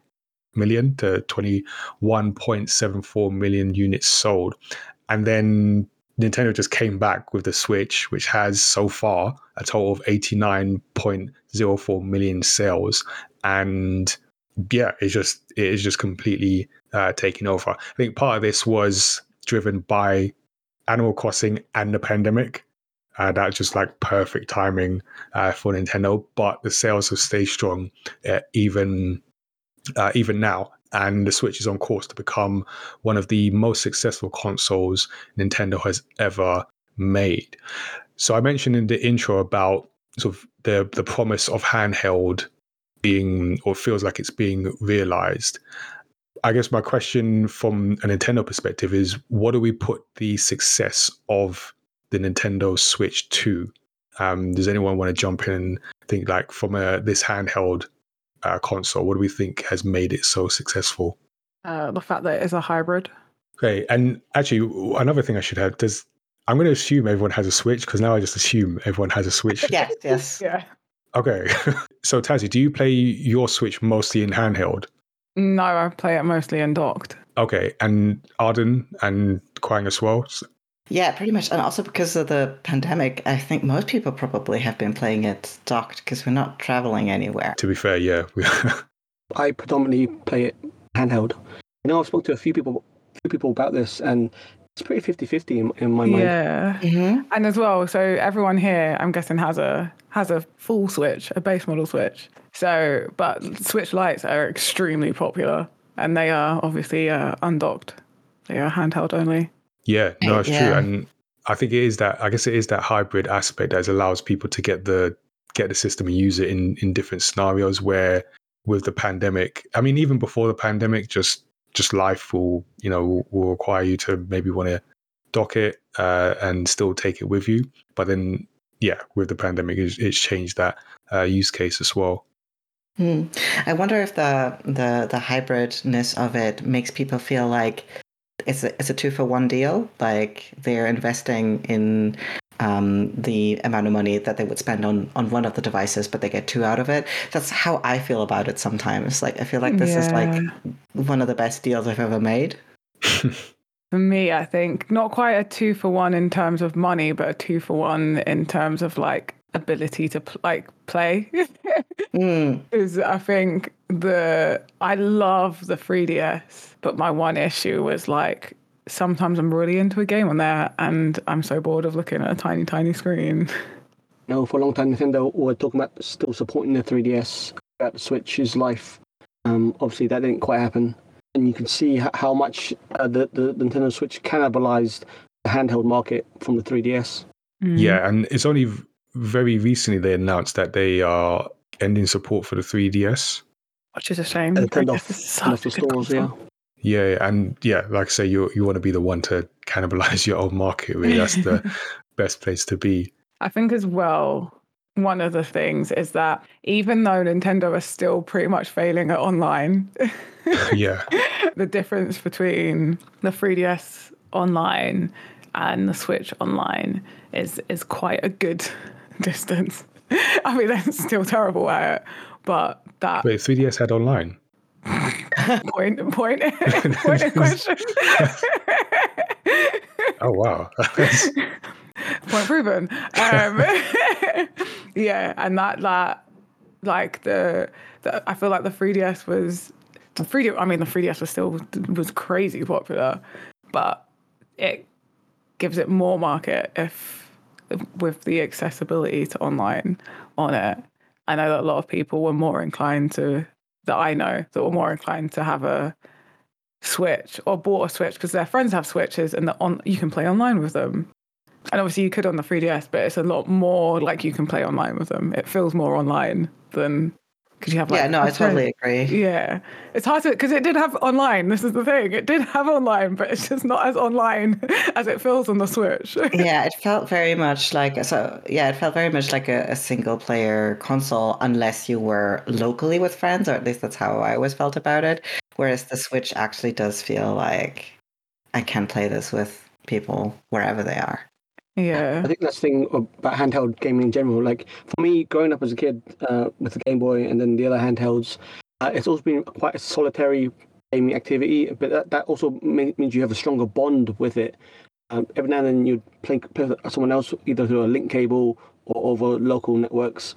million 0.56 0.96
to 0.96 1.24
21.74 1.28 3.32
million 3.32 3.74
units 3.74 4.08
sold. 4.08 4.56
And 5.10 5.26
then 5.26 5.88
Nintendo 6.20 6.54
just 6.54 6.72
came 6.72 6.98
back 6.98 7.34
with 7.34 7.46
the 7.46 7.54
Switch, 7.54 8.12
which 8.12 8.26
has 8.28 8.62
so 8.62 8.88
far 8.88 9.36
a 9.58 9.64
total 9.64 9.92
of 9.92 10.02
89.04 10.06 12.04
million 12.04 12.44
sales. 12.44 13.06
And 13.44 14.16
yeah, 14.72 14.92
it's 15.00 15.14
just 15.14 15.42
it 15.56 15.66
is 15.66 15.84
just 15.84 16.00
completely 16.00 16.68
uh, 16.94 17.14
taking 17.14 17.48
over. 17.48 17.72
I 17.72 17.94
think 17.96 18.16
part 18.16 18.38
of 18.38 18.42
this 18.42 18.66
was 18.66 19.22
driven 19.46 19.80
by 19.82 20.34
Animal 20.88 21.14
Crossing 21.14 21.60
and 21.76 21.94
the 21.94 22.00
pandemic. 22.00 22.64
Uh, 23.20 23.32
that's 23.32 23.58
just 23.58 23.76
like 23.76 24.00
perfect 24.00 24.50
timing 24.50 25.02
uh, 25.34 25.52
for 25.52 25.74
Nintendo. 25.74 26.24
But 26.36 26.62
the 26.64 26.72
sales 26.72 27.10
have 27.10 27.20
stayed 27.20 27.46
strong 27.46 27.92
uh, 28.28 28.42
even 28.54 29.22
uh, 29.96 30.12
even 30.16 30.40
now, 30.40 30.72
and 30.94 31.27
the 31.27 31.32
Switch 31.32 31.60
is 31.60 31.67
on 31.67 31.77
course 31.77 32.08
to 32.08 32.15
become 32.15 32.65
one 33.01 33.17
of 33.17 33.27
the 33.27 33.50
most 33.51 33.82
successful 33.82 34.29
consoles 34.29 35.08
Nintendo 35.38 35.82
has 35.82 36.01
ever 36.20 36.65
made. 36.98 37.58
So 38.15 38.36
I 38.36 38.41
mentioned 38.41 38.75
in 38.75 38.88
the 38.88 39.06
intro 39.06 39.38
about 39.39 39.89
sort 40.17 40.36
of 40.36 40.46
the 40.63 40.89
the 40.94 41.03
promise 41.03 41.48
of 41.50 41.63
handheld 41.63 42.48
being 43.01 43.60
or 43.63 43.75
feels 43.75 44.03
like 44.03 44.20
it's 44.20 44.29
being 44.29 44.74
realized. 44.82 45.60
I 46.44 46.53
guess 46.53 46.72
my 46.72 46.82
question 46.82 47.48
from 47.48 47.94
a 48.03 48.08
Nintendo 48.08 48.46
perspective 48.46 48.94
is 48.94 49.17
what 49.29 49.51
do 49.51 49.60
we 49.60 49.72
put 49.72 50.01
the 50.15 50.38
success 50.38 51.12
of 51.29 51.74
the 52.10 52.20
Nintendo 52.20 52.77
Switch 52.77 53.27
to? 53.29 53.72
Um, 54.20 54.53
does 54.53 54.67
anyone 54.67 54.98
want 54.98 55.10
to 55.10 55.20
jump 55.20 55.48
in 55.48 55.53
and 55.53 55.79
think 56.08 56.27
like 56.27 56.51
from 56.51 56.75
a 56.75 57.00
this 57.01 57.24
handheld 57.24 57.88
uh, 58.44 58.60
console, 58.60 59.06
what 59.06 59.15
do 59.15 59.20
we 59.20 59.29
think 59.29 59.65
has 59.65 59.84
made 59.84 60.13
it 60.13 60.25
so 60.25 60.48
successful? 60.48 61.17
Uh, 61.65 61.91
the 61.91 62.01
fact 62.01 62.24
that 62.24 62.41
it 62.41 62.44
is 62.44 62.53
a 62.53 62.62
hybrid. 62.62 63.10
Okay, 63.58 63.86
and 63.89 64.22
actually, 64.36 64.70
another 64.98 65.22
thing 65.22 65.36
I 65.36 65.41
should 65.41 65.58
have 65.58 65.77
does 65.77 66.06
I'm 66.48 66.58
going 66.58 66.65
to 66.65 66.72
assume 66.72 67.08
everyone 67.08 67.32
has 67.32 67.46
a 67.46 67.51
Switch 67.51 67.82
because 67.82 68.00
now 68.00 68.15
I 68.15 68.20
just 68.20 68.36
assume 68.36 68.79
everyone 68.86 69.10
has 69.12 69.27
a 69.27 69.32
Switch. 69.32 69.65
Yes, 69.72 69.94
yes. 70.03 70.41
Yeah. 70.41 70.63
Okay. 71.15 71.48
so 72.03 72.22
Tazzy, 72.22 72.50
do 72.50 72.60
you 72.60 72.72
play 72.72 72.89
your 72.89 73.50
Switch 73.50 73.82
mostly 73.82 74.24
in 74.24 74.29
handheld? 74.29 74.86
No, 75.36 75.63
I 75.63 75.89
play 75.89 76.17
it 76.17 76.24
mostly 76.24 76.60
in 76.60 76.74
docked. 76.74 77.15
Okay, 77.38 77.74
and 77.82 78.25
Arden 78.39 78.88
and 79.01 79.41
Quang 79.62 79.86
as 79.86 80.01
well. 80.01 80.25
S- 80.89 80.91
Yeah, 80.91 81.12
pretty 81.12 81.32
much. 81.32 81.51
And 81.51 81.62
also 81.62 81.84
because 81.84 82.15
of 82.15 82.27
the 82.27 82.58
pandemic, 82.63 83.22
I 83.25 83.38
think 83.38 83.63
most 83.63 83.88
people 83.88 84.12
probably 84.12 84.60
have 84.60 84.77
been 84.77 84.94
playing 84.94 85.24
it 85.24 85.58
docked 85.65 86.03
because 86.03 86.25
we're 86.25 86.34
not 86.34 86.60
traveling 86.60 87.10
anywhere. 87.10 87.53
To 87.58 87.67
be 87.67 87.75
fair, 87.75 87.98
yeah. 87.98 88.24
I 89.36 89.51
predominantly 89.51 90.08
play 90.25 90.46
it 90.46 90.56
handheld. 90.96 91.34
You 91.84 91.89
know, 91.89 92.00
I've 92.00 92.08
spoken 92.08 92.25
to 92.25 92.32
a 92.34 92.38
few 92.38 92.53
people, 92.53 92.84
few 93.22 93.29
people 93.29 93.51
about 93.51 93.74
this, 93.74 94.00
and 94.00 94.29
it's 94.74 94.82
pretty 94.82 95.01
50-50 95.13 95.58
in, 95.58 95.72
in 95.77 95.91
my 95.91 96.06
mind. 96.06 96.24
Yeah. 96.24 96.79
Mm-hmm. 96.82 97.22
And 97.32 97.46
as 97.46 97.58
well, 97.58 97.88
so 97.88 98.00
everyone 98.00 98.58
here, 98.58 98.96
I'm 99.00 99.12
guessing, 99.12 99.38
has 99.38 99.58
a 99.58 99.91
has 100.10 100.32
a 100.32 100.41
full 100.58 100.88
Switch, 100.88 101.32
a 101.36 101.41
base 101.41 101.67
model 101.67 101.86
Switch. 101.86 102.29
So, 102.53 103.08
but 103.17 103.44
Switch 103.65 103.94
Lites 103.94 104.25
are 104.25 104.50
extremely 104.50 105.13
popular, 105.13 105.67
and 105.98 106.15
they 106.17 106.29
are 106.29 106.60
obviously 106.63 107.10
uh, 107.10 107.36
undocked. 107.41 107.94
They 108.48 108.58
are 108.60 108.72
handheld 108.72 109.13
only. 109.13 109.51
Yeah, 109.88 110.13
no, 110.22 110.39
it's 110.39 110.50
true. 110.50 110.58
And 110.58 111.08
I 111.48 111.56
think 111.56 111.72
it 111.72 111.82
is 111.82 111.98
that 111.98 112.22
I 112.22 112.29
guess 112.29 112.46
it 112.46 112.53
is 112.53 112.67
that 112.67 112.82
hybrid 112.82 113.25
aspect 113.25 113.72
that 113.72 113.88
allows 113.88 114.22
people 114.22 114.50
to 114.50 114.62
get 114.62 114.86
the 114.86 115.15
get 115.53 115.70
the 115.70 115.75
system 115.75 116.08
and 116.08 116.15
use 116.15 116.39
it 116.39 116.50
in 116.50 116.75
in 116.82 116.94
different 116.94 117.24
scenarios 117.24 117.82
where 117.82 118.24
with 118.65 118.84
the 118.84 118.91
pandemic, 118.91 119.65
I 119.74 119.82
mean 119.82 119.98
even 119.98 120.20
before 120.20 120.48
the 120.48 120.53
pandemic 120.53 121.08
just 121.08 121.46
just 121.74 121.94
life 121.94 122.34
will, 122.34 122.65
you 122.82 122.89
know, 122.89 123.06
will, 123.06 123.27
will 123.32 123.50
require 123.50 123.84
you 123.84 123.96
to 123.98 124.17
maybe 124.29 124.50
want 124.50 124.67
to 124.67 124.82
dock 125.32 125.56
it 125.56 125.77
uh, 125.98 126.36
and 126.41 126.67
still 126.67 126.94
take 126.94 127.22
it 127.22 127.29
with 127.29 127.48
you. 127.48 127.63
But 127.96 128.08
then 128.08 128.46
yeah, 128.82 129.00
with 129.15 129.29
the 129.29 129.36
pandemic 129.36 129.77
it's, 129.77 129.98
it's 130.00 130.20
changed 130.20 130.58
that 130.58 130.77
uh, 131.13 131.22
use 131.22 131.50
case 131.50 131.79
as 131.79 131.96
well. 131.96 132.25
Hmm. 132.98 133.24
I 133.65 133.72
wonder 133.72 134.01
if 134.01 134.15
the 134.15 134.58
the 134.65 135.08
the 135.10 135.17
hybridness 135.17 136.17
of 136.17 136.36
it 136.36 136.65
makes 136.65 136.91
people 136.91 137.20
feel 137.20 137.48
like 137.48 137.86
it's 138.48 138.63
a, 138.63 138.74
it's 138.75 138.89
a 138.89 138.94
two 138.94 139.12
for 139.12 139.25
one 139.25 139.48
deal. 139.48 139.89
Like 140.00 140.51
they're 140.62 140.88
investing 140.88 141.63
in 141.66 142.18
um, 142.60 143.12
the 143.13 143.60
amount 143.63 143.88
of 143.88 143.94
money 143.94 144.18
that 144.18 144.38
they 144.38 144.44
would 144.44 144.58
spend 144.60 144.86
on 144.86 145.10
on 145.16 145.30
one 145.30 145.46
of 145.46 145.54
the 145.54 145.62
devices, 145.62 146.08
but 146.08 146.22
they 146.22 146.30
get 146.30 146.48
two 146.48 146.63
out 146.63 146.80
of 146.80 146.89
it. 146.89 147.06
That's 147.32 147.50
how 147.50 147.82
I 147.84 148.00
feel 148.00 148.22
about 148.22 148.48
it 148.48 148.60
sometimes. 148.60 149.22
Like 149.22 149.39
I 149.39 149.44
feel 149.44 149.62
like 149.62 149.77
this 149.77 149.96
is 149.96 150.12
like 150.12 150.44
one 150.94 151.22
of 151.22 151.27
the 151.27 151.36
best 151.36 151.63
deals 151.63 151.88
I've 151.88 152.00
ever 152.00 152.20
made. 152.20 152.56
For 153.92 154.00
me, 154.00 154.34
I 154.34 154.44
think 154.44 154.92
not 154.92 155.12
quite 155.12 155.34
a 155.34 155.46
two 155.46 155.74
for 155.74 155.88
one 155.88 156.13
in 156.13 156.30
terms 156.30 156.62
of 156.62 156.75
money, 156.75 157.13
but 157.13 157.30
a 157.30 157.34
two 157.34 157.62
for 157.62 157.77
one 157.77 158.18
in 158.27 158.46
terms 158.46 158.82
of 158.82 158.98
like 158.98 159.34
ability 159.54 160.10
to 160.10 160.20
pl- 160.20 160.42
like 160.44 160.68
play. 160.88 161.32
Mm. 162.13 162.62
is 162.74 163.00
I 163.00 163.18
think 163.18 163.74
the 163.88 164.62
I 164.82 164.96
love 164.96 165.66
the 165.68 165.77
3DS, 165.77 166.67
but 166.81 166.98
my 166.98 167.12
one 167.12 167.38
issue 167.38 167.84
was 167.84 168.07
like 168.07 168.55
sometimes 168.88 169.39
I'm 169.39 169.53
really 169.53 169.77
into 169.77 170.00
a 170.00 170.05
game 170.05 170.29
on 170.29 170.38
there 170.38 170.74
and 170.79 171.19
I'm 171.27 171.43
so 171.43 171.60
bored 171.60 171.86
of 171.86 171.96
looking 171.96 172.22
at 172.22 172.31
a 172.31 172.36
tiny, 172.36 172.65
tiny 172.65 172.93
screen. 172.93 173.50
No, 174.27 174.46
for 174.46 174.60
a 174.60 174.63
long 174.63 174.74
time, 174.74 174.96
Nintendo 174.96 175.34
were 175.34 175.53
talking 175.53 175.79
about 175.79 176.03
still 176.03 176.34
supporting 176.34 176.74
the 176.74 176.84
3DS 176.84 177.53
at 177.79 177.93
the 177.93 178.00
Switch's 178.00 178.55
life. 178.55 179.00
Um, 179.46 179.75
obviously, 179.79 180.07
that 180.07 180.22
didn't 180.22 180.41
quite 180.41 180.60
happen. 180.60 180.96
And 181.34 181.48
you 181.48 181.53
can 181.53 181.67
see 181.67 182.01
how 182.13 182.34
much 182.34 182.74
uh, 182.91 183.07
the, 183.07 183.29
the 183.31 183.53
Nintendo 183.53 183.91
Switch 183.91 184.22
cannibalized 184.24 185.03
the 185.43 185.50
handheld 185.50 185.85
market 185.85 186.25
from 186.40 186.57
the 186.57 186.63
3DS. 186.63 187.25
Yeah, 187.61 188.07
and 188.07 188.27
it's 188.29 188.46
only 188.46 188.66
v- 188.66 188.83
very 189.16 189.57
recently 189.57 190.00
they 190.00 190.13
announced 190.13 190.55
that 190.55 190.74
they 190.74 191.01
are 191.01 191.50
ending 191.79 192.07
support 192.07 192.46
for 192.46 192.55
the 192.55 192.61
3DS. 192.61 193.44
Which 193.94 194.11
is 194.11 194.20
a 194.20 194.24
shame. 194.24 194.57
I 194.57 194.66
turned 194.68 194.90
off, 194.90 195.09
off 195.42 195.61
the 195.61 195.70
a 195.70 195.72
stores, 195.72 196.09
yeah. 196.09 196.27
console. 196.27 196.37
Yeah, 196.40 196.47
and 196.83 197.57
yeah, 197.61 197.85
like 197.90 198.07
I 198.07 198.09
say, 198.09 198.25
you 198.25 198.50
you 198.55 198.63
want 198.63 198.75
to 198.75 198.81
be 198.81 198.92
the 198.92 199.01
one 199.01 199.22
to 199.24 199.48
cannibalize 199.66 200.25
your 200.27 200.37
own 200.37 200.55
market. 200.55 200.96
Really, 200.96 201.18
that's 201.18 201.35
the 201.35 201.75
best 202.16 202.42
place 202.42 202.66
to 202.66 202.77
be. 202.77 203.13
I 203.42 203.50
think 203.50 203.72
as 203.72 203.85
well, 203.85 204.61
one 204.96 205.22
of 205.22 205.33
the 205.33 205.44
things 205.44 205.92
is 205.92 206.11
that 206.11 206.44
even 206.63 207.03
though 207.03 207.24
Nintendo 207.24 207.75
is 207.77 207.85
still 207.85 208.22
pretty 208.22 208.48
much 208.48 208.70
failing 208.70 209.11
at 209.11 209.20
online, 209.20 209.90
Yeah, 210.74 211.03
the 211.55 211.66
difference 211.66 212.20
between 212.20 212.98
the 213.22 213.29
3DS 213.29 214.13
online 214.31 215.11
and 215.55 215.90
the 215.90 215.94
Switch 215.94 216.33
online 216.40 217.03
is 217.33 217.61
is 217.70 217.83
quite 217.83 218.22
a 218.24 218.29
good 218.29 218.68
distance. 219.22 219.83
I 220.46 220.55
mean, 220.57 220.68
they're 220.68 220.92
still 220.92 221.25
terrible 221.25 221.70
at 221.70 221.96
it, 221.96 222.03
but 222.46 222.81
that 223.01 223.25
wait, 223.25 223.40
3DS 223.40 223.77
had 223.77 223.92
online. 223.92 224.37
point 225.68 226.12
point 226.12 226.42
point 226.96 227.22
in 227.22 227.32
question. 227.32 227.78
Oh 230.20 230.32
wow, 230.32 230.70
point 232.28 232.46
proven. 232.48 232.90
Um, 233.20 233.64
yeah, 234.96 235.34
and 235.38 235.58
that 235.58 235.80
that 235.82 236.26
like 236.82 237.22
the, 237.22 237.70
the 238.02 238.28
I 238.28 238.34
feel 238.34 238.50
like 238.50 238.64
the 238.64 238.72
3DS 238.72 239.28
was 239.28 239.72
the 240.16 240.24
3D. 240.24 240.56
I 240.58 240.66
mean, 240.66 240.80
the 240.80 240.86
3DS 240.86 241.22
was 241.22 241.30
still 241.30 241.60
was 241.90 242.10
crazy 242.12 242.64
popular, 242.64 243.22
but 243.72 244.08
it 244.58 244.88
gives 245.60 245.78
it 245.78 245.88
more 245.88 246.18
market 246.18 246.72
if 246.76 247.30
with 247.98 248.24
the 248.24 248.42
accessibility 248.42 249.28
to 249.28 249.40
online 249.40 250.00
on 250.38 250.54
it. 250.54 250.78
I 251.28 251.36
know 251.36 251.50
that 251.50 251.60
a 251.60 251.64
lot 251.64 251.78
of 251.78 251.88
people 251.88 252.24
were 252.24 252.34
more 252.34 252.62
inclined 252.62 253.12
to 253.14 253.46
that 253.88 253.96
I 253.96 254.14
know 254.14 254.46
that 254.52 254.64
were 254.64 254.72
more 254.72 254.92
inclined 254.92 255.32
to 255.34 255.44
have 255.44 255.64
a 255.64 255.96
Switch 256.82 257.40
or 257.46 257.58
bought 257.58 257.86
a 257.86 257.90
Switch 257.90 258.14
because 258.14 258.32
their 258.32 258.46
friends 258.46 258.72
have 258.72 258.86
Switches 258.86 259.34
and 259.34 259.50
on 259.60 259.82
you 259.84 259.98
can 259.98 260.12
play 260.12 260.30
online 260.30 260.60
with 260.60 260.74
them. 260.74 261.10
And 261.72 261.82
obviously 261.82 262.04
you 262.04 262.10
could 262.10 262.26
on 262.26 262.38
the 262.38 262.44
3DS, 262.44 262.88
but 262.92 263.02
it's 263.02 263.18
a 263.18 263.24
lot 263.24 263.48
more 263.48 264.00
like 264.00 264.24
you 264.24 264.32
can 264.32 264.48
play 264.48 264.66
online 264.66 264.96
with 264.98 265.10
them. 265.10 265.34
It 265.34 265.48
feels 265.48 265.74
more 265.74 265.96
online 265.96 266.50
than 266.72 267.14
because 267.59 267.74
you 267.74 267.79
have 267.79 267.89
like 267.89 268.00
yeah, 268.01 268.07
no, 268.07 268.22
I 268.22 268.29
totally 268.29 268.74
agree. 268.81 269.03
yeah, 269.03 269.59
it's 269.93 270.05
hard 270.05 270.24
to 270.24 270.29
because 270.29 270.51
it 270.51 270.63
did 270.63 270.75
have 270.75 270.96
online. 270.98 271.50
This 271.50 271.63
is 271.63 271.74
the 271.74 271.83
thing; 271.83 272.11
it 272.11 272.25
did 272.25 272.41
have 272.41 272.67
online, 272.67 273.15
but 273.15 273.31
it's 273.31 273.50
just 273.50 273.65
not 273.65 273.87
as 273.87 273.96
online 273.96 274.61
as 274.96 275.07
it 275.07 275.22
feels 275.22 275.50
on 275.50 275.57
the 275.57 275.65
Switch. 275.65 276.17
yeah, 276.33 276.65
it 276.65 276.74
felt 276.81 277.09
very 277.09 277.35
much 277.35 277.74
like 277.74 278.03
so. 278.05 278.41
Yeah, 278.50 278.70
it 278.70 278.75
felt 278.75 278.93
very 278.93 279.09
much 279.09 279.31
like 279.31 279.48
a, 279.48 279.63
a 279.70 279.75
single 279.75 280.17
player 280.17 280.75
console, 280.75 281.37
unless 281.41 281.89
you 281.89 282.00
were 282.00 282.43
locally 282.48 283.00
with 283.00 283.15
friends, 283.15 283.50
or 283.50 283.53
at 283.53 283.63
least 283.63 283.81
that's 283.81 283.96
how 283.96 284.20
I 284.20 284.35
always 284.35 284.53
felt 284.53 284.75
about 284.75 285.03
it. 285.03 285.25
Whereas 285.55 285.85
the 285.85 285.98
Switch 285.98 286.33
actually 286.35 286.72
does 286.72 287.01
feel 287.01 287.33
like 287.33 287.91
I 288.53 288.61
can 288.61 288.87
play 288.87 289.07
this 289.07 289.31
with 289.31 289.67
people 289.87 290.37
wherever 290.50 290.83
they 290.83 290.98
are. 290.98 291.22
Yeah, 291.77 292.22
I 292.24 292.27
think 292.27 292.40
that's 292.40 292.55
the 292.55 292.61
thing 292.61 292.87
about 292.92 293.35
handheld 293.35 293.79
gaming 293.79 294.03
in 294.03 294.11
general. 294.11 294.44
Like 294.44 294.66
for 294.87 295.01
me, 295.01 295.25
growing 295.25 295.53
up 295.53 295.61
as 295.61 295.72
a 295.72 295.75
kid 295.75 296.01
uh, 296.27 296.50
with 296.59 296.74
the 296.74 296.79
Game 296.79 297.00
Boy 297.00 297.27
and 297.27 297.40
then 297.40 297.55
the 297.55 297.68
other 297.68 297.77
handhelds, 297.77 298.37
uh, 298.81 298.92
it's 298.94 299.07
always 299.07 299.22
been 299.22 299.44
quite 299.44 299.75
a 299.75 299.79
solitary 299.79 300.51
gaming 300.92 301.16
activity. 301.16 301.68
But 301.72 301.92
that, 301.92 302.09
that 302.11 302.25
also 302.25 302.59
means 302.61 303.13
you 303.13 303.22
have 303.22 303.31
a 303.31 303.35
stronger 303.35 303.68
bond 303.68 304.16
with 304.18 304.37
it. 304.37 304.57
Um, 305.11 305.27
every 305.35 305.50
now 305.50 305.59
and 305.59 305.68
then 305.68 305.85
you'd 305.85 306.01
play, 306.24 306.40
play 306.40 306.66
with 306.66 306.79
someone 306.90 307.11
else 307.11 307.33
either 307.46 307.66
through 307.66 307.85
a 307.85 307.87
link 307.87 308.11
cable 308.11 308.57
or 308.85 309.11
over 309.11 309.40
local 309.40 309.77
networks, 309.77 310.35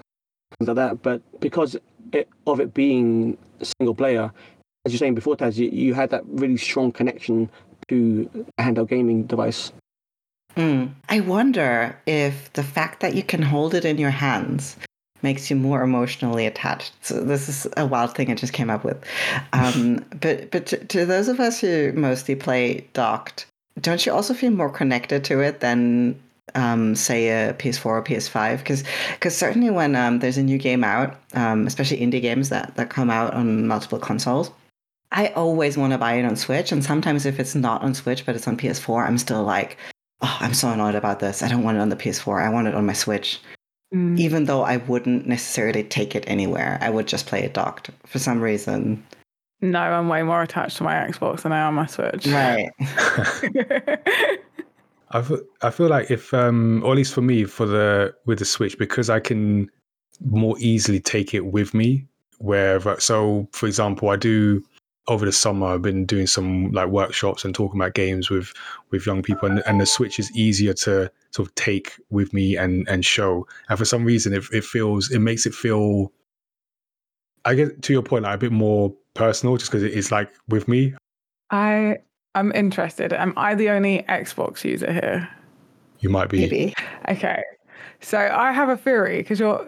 things 0.58 0.68
like 0.68 0.76
that. 0.76 1.02
But 1.02 1.22
because 1.40 1.76
it, 2.12 2.28
of 2.46 2.60
it 2.60 2.74
being 2.74 3.36
single 3.62 3.94
player, 3.94 4.30
as 4.84 4.92
you're 4.92 4.98
saying 4.98 5.14
before, 5.14 5.36
Taz, 5.36 5.56
you, 5.56 5.70
you 5.70 5.94
had 5.94 6.10
that 6.10 6.22
really 6.26 6.56
strong 6.56 6.92
connection 6.92 7.50
to 7.88 8.46
a 8.58 8.62
handheld 8.62 8.88
gaming 8.88 9.24
device. 9.24 9.72
Mm. 10.56 10.90
I 11.08 11.20
wonder 11.20 11.98
if 12.06 12.52
the 12.54 12.62
fact 12.62 13.00
that 13.00 13.14
you 13.14 13.22
can 13.22 13.42
hold 13.42 13.74
it 13.74 13.84
in 13.84 13.98
your 13.98 14.10
hands 14.10 14.76
makes 15.22 15.50
you 15.50 15.56
more 15.56 15.82
emotionally 15.82 16.46
attached. 16.46 16.92
So 17.02 17.22
this 17.22 17.48
is 17.48 17.66
a 17.76 17.86
wild 17.86 18.14
thing 18.14 18.30
I 18.30 18.34
just 18.34 18.52
came 18.52 18.70
up 18.70 18.84
with. 18.84 19.02
Um, 19.52 20.04
but 20.20 20.50
but 20.50 20.66
to, 20.66 20.84
to 20.84 21.06
those 21.06 21.28
of 21.28 21.40
us 21.40 21.60
who 21.60 21.92
mostly 21.92 22.34
play 22.34 22.86
docked, 22.92 23.46
don't 23.80 24.04
you 24.04 24.12
also 24.12 24.34
feel 24.34 24.50
more 24.50 24.70
connected 24.70 25.24
to 25.24 25.40
it 25.40 25.60
than 25.60 26.20
um, 26.54 26.94
say 26.94 27.28
a 27.28 27.54
PS4 27.54 27.86
or 27.86 28.02
PS5? 28.02 28.58
Because 28.58 28.84
because 29.14 29.36
certainly 29.36 29.70
when 29.70 29.94
um, 29.96 30.18
there's 30.18 30.38
a 30.38 30.42
new 30.42 30.58
game 30.58 30.84
out, 30.84 31.16
um, 31.34 31.66
especially 31.66 31.98
indie 31.98 32.22
games 32.22 32.48
that 32.48 32.74
that 32.76 32.90
come 32.90 33.10
out 33.10 33.34
on 33.34 33.66
multiple 33.66 33.98
consoles. 33.98 34.50
I 35.12 35.28
always 35.28 35.76
want 35.76 35.92
to 35.92 35.98
buy 35.98 36.14
it 36.14 36.24
on 36.24 36.36
Switch, 36.36 36.70
and 36.70 36.84
sometimes 36.84 37.26
if 37.26 37.40
it's 37.40 37.56
not 37.56 37.82
on 37.82 37.94
Switch 37.94 38.24
but 38.24 38.36
it's 38.36 38.46
on 38.46 38.56
PS4, 38.56 39.08
I'm 39.08 39.18
still 39.18 39.42
like, 39.42 39.76
oh, 40.22 40.36
I'm 40.40 40.54
so 40.54 40.70
annoyed 40.70 40.94
about 40.94 41.20
this. 41.20 41.42
I 41.42 41.48
don't 41.48 41.62
want 41.62 41.76
it 41.76 41.80
on 41.80 41.88
the 41.88 41.96
PS4. 41.96 42.42
I 42.42 42.48
want 42.50 42.68
it 42.68 42.74
on 42.74 42.86
my 42.86 42.92
Switch. 42.92 43.40
Mm. 43.94 44.18
Even 44.18 44.44
though 44.44 44.62
I 44.62 44.76
wouldn't 44.78 45.26
necessarily 45.26 45.82
take 45.82 46.14
it 46.14 46.24
anywhere, 46.26 46.78
I 46.80 46.90
would 46.90 47.08
just 47.08 47.26
play 47.26 47.42
it 47.42 47.54
docked 47.54 47.90
for 48.06 48.18
some 48.18 48.40
reason. 48.40 49.04
no, 49.60 49.80
I'm 49.80 50.08
way 50.08 50.22
more 50.22 50.42
attached 50.42 50.76
to 50.78 50.84
my 50.84 50.94
Xbox 50.94 51.42
than 51.42 51.52
I 51.52 51.58
am 51.58 51.74
my 51.74 51.86
Switch. 51.86 52.26
Right. 52.26 52.70
I 55.12 55.22
feel, 55.22 55.40
I 55.62 55.70
feel 55.70 55.88
like 55.88 56.08
if, 56.10 56.32
um, 56.32 56.82
or 56.84 56.92
at 56.92 56.96
least 56.96 57.12
for 57.12 57.20
me, 57.22 57.44
for 57.44 57.66
the 57.66 58.14
with 58.26 58.38
the 58.38 58.44
Switch, 58.44 58.78
because 58.78 59.10
I 59.10 59.18
can 59.18 59.68
more 60.24 60.54
easily 60.60 61.00
take 61.00 61.34
it 61.34 61.46
with 61.46 61.74
me 61.74 62.06
wherever. 62.38 62.98
So, 63.00 63.48
for 63.52 63.66
example, 63.66 64.10
I 64.10 64.16
do 64.16 64.62
over 65.10 65.26
the 65.26 65.32
summer. 65.32 65.66
I've 65.66 65.82
been 65.82 66.06
doing 66.06 66.26
some 66.26 66.70
like 66.70 66.88
workshops 66.88 67.44
and 67.44 67.54
talking 67.54 67.80
about 67.80 67.94
games 67.94 68.30
with 68.30 68.52
with 68.90 69.04
young 69.04 69.22
people, 69.22 69.50
and, 69.50 69.62
and 69.66 69.80
the 69.80 69.86
Switch 69.86 70.18
is 70.18 70.30
easier 70.36 70.72
to 70.72 71.10
sort 71.32 71.48
of 71.48 71.54
take 71.56 71.92
with 72.10 72.32
me 72.32 72.56
and 72.56 72.88
and 72.88 73.04
show. 73.04 73.46
And 73.68 73.78
for 73.78 73.84
some 73.84 74.04
reason, 74.04 74.32
it, 74.32 74.44
it 74.52 74.64
feels 74.64 75.10
it 75.10 75.18
makes 75.18 75.44
it 75.44 75.54
feel. 75.54 76.12
I 77.44 77.54
get 77.54 77.82
to 77.82 77.92
your 77.92 78.02
point, 78.02 78.24
like 78.24 78.34
a 78.34 78.38
bit 78.38 78.52
more 78.52 78.94
personal, 79.14 79.56
just 79.56 79.70
because 79.70 79.82
it 79.82 79.92
is 79.92 80.12
like 80.12 80.30
with 80.48 80.68
me. 80.68 80.94
I 81.50 81.98
I'm 82.34 82.52
interested. 82.52 83.12
Am 83.12 83.34
I 83.36 83.54
the 83.54 83.70
only 83.70 84.04
Xbox 84.08 84.64
user 84.64 84.92
here? 84.92 85.28
You 85.98 86.08
might 86.08 86.28
be. 86.28 86.40
Maybe. 86.40 86.74
Okay. 87.08 87.42
So 88.00 88.18
I 88.18 88.52
have 88.52 88.68
a 88.68 88.76
theory 88.76 89.18
because 89.18 89.40
you're 89.40 89.66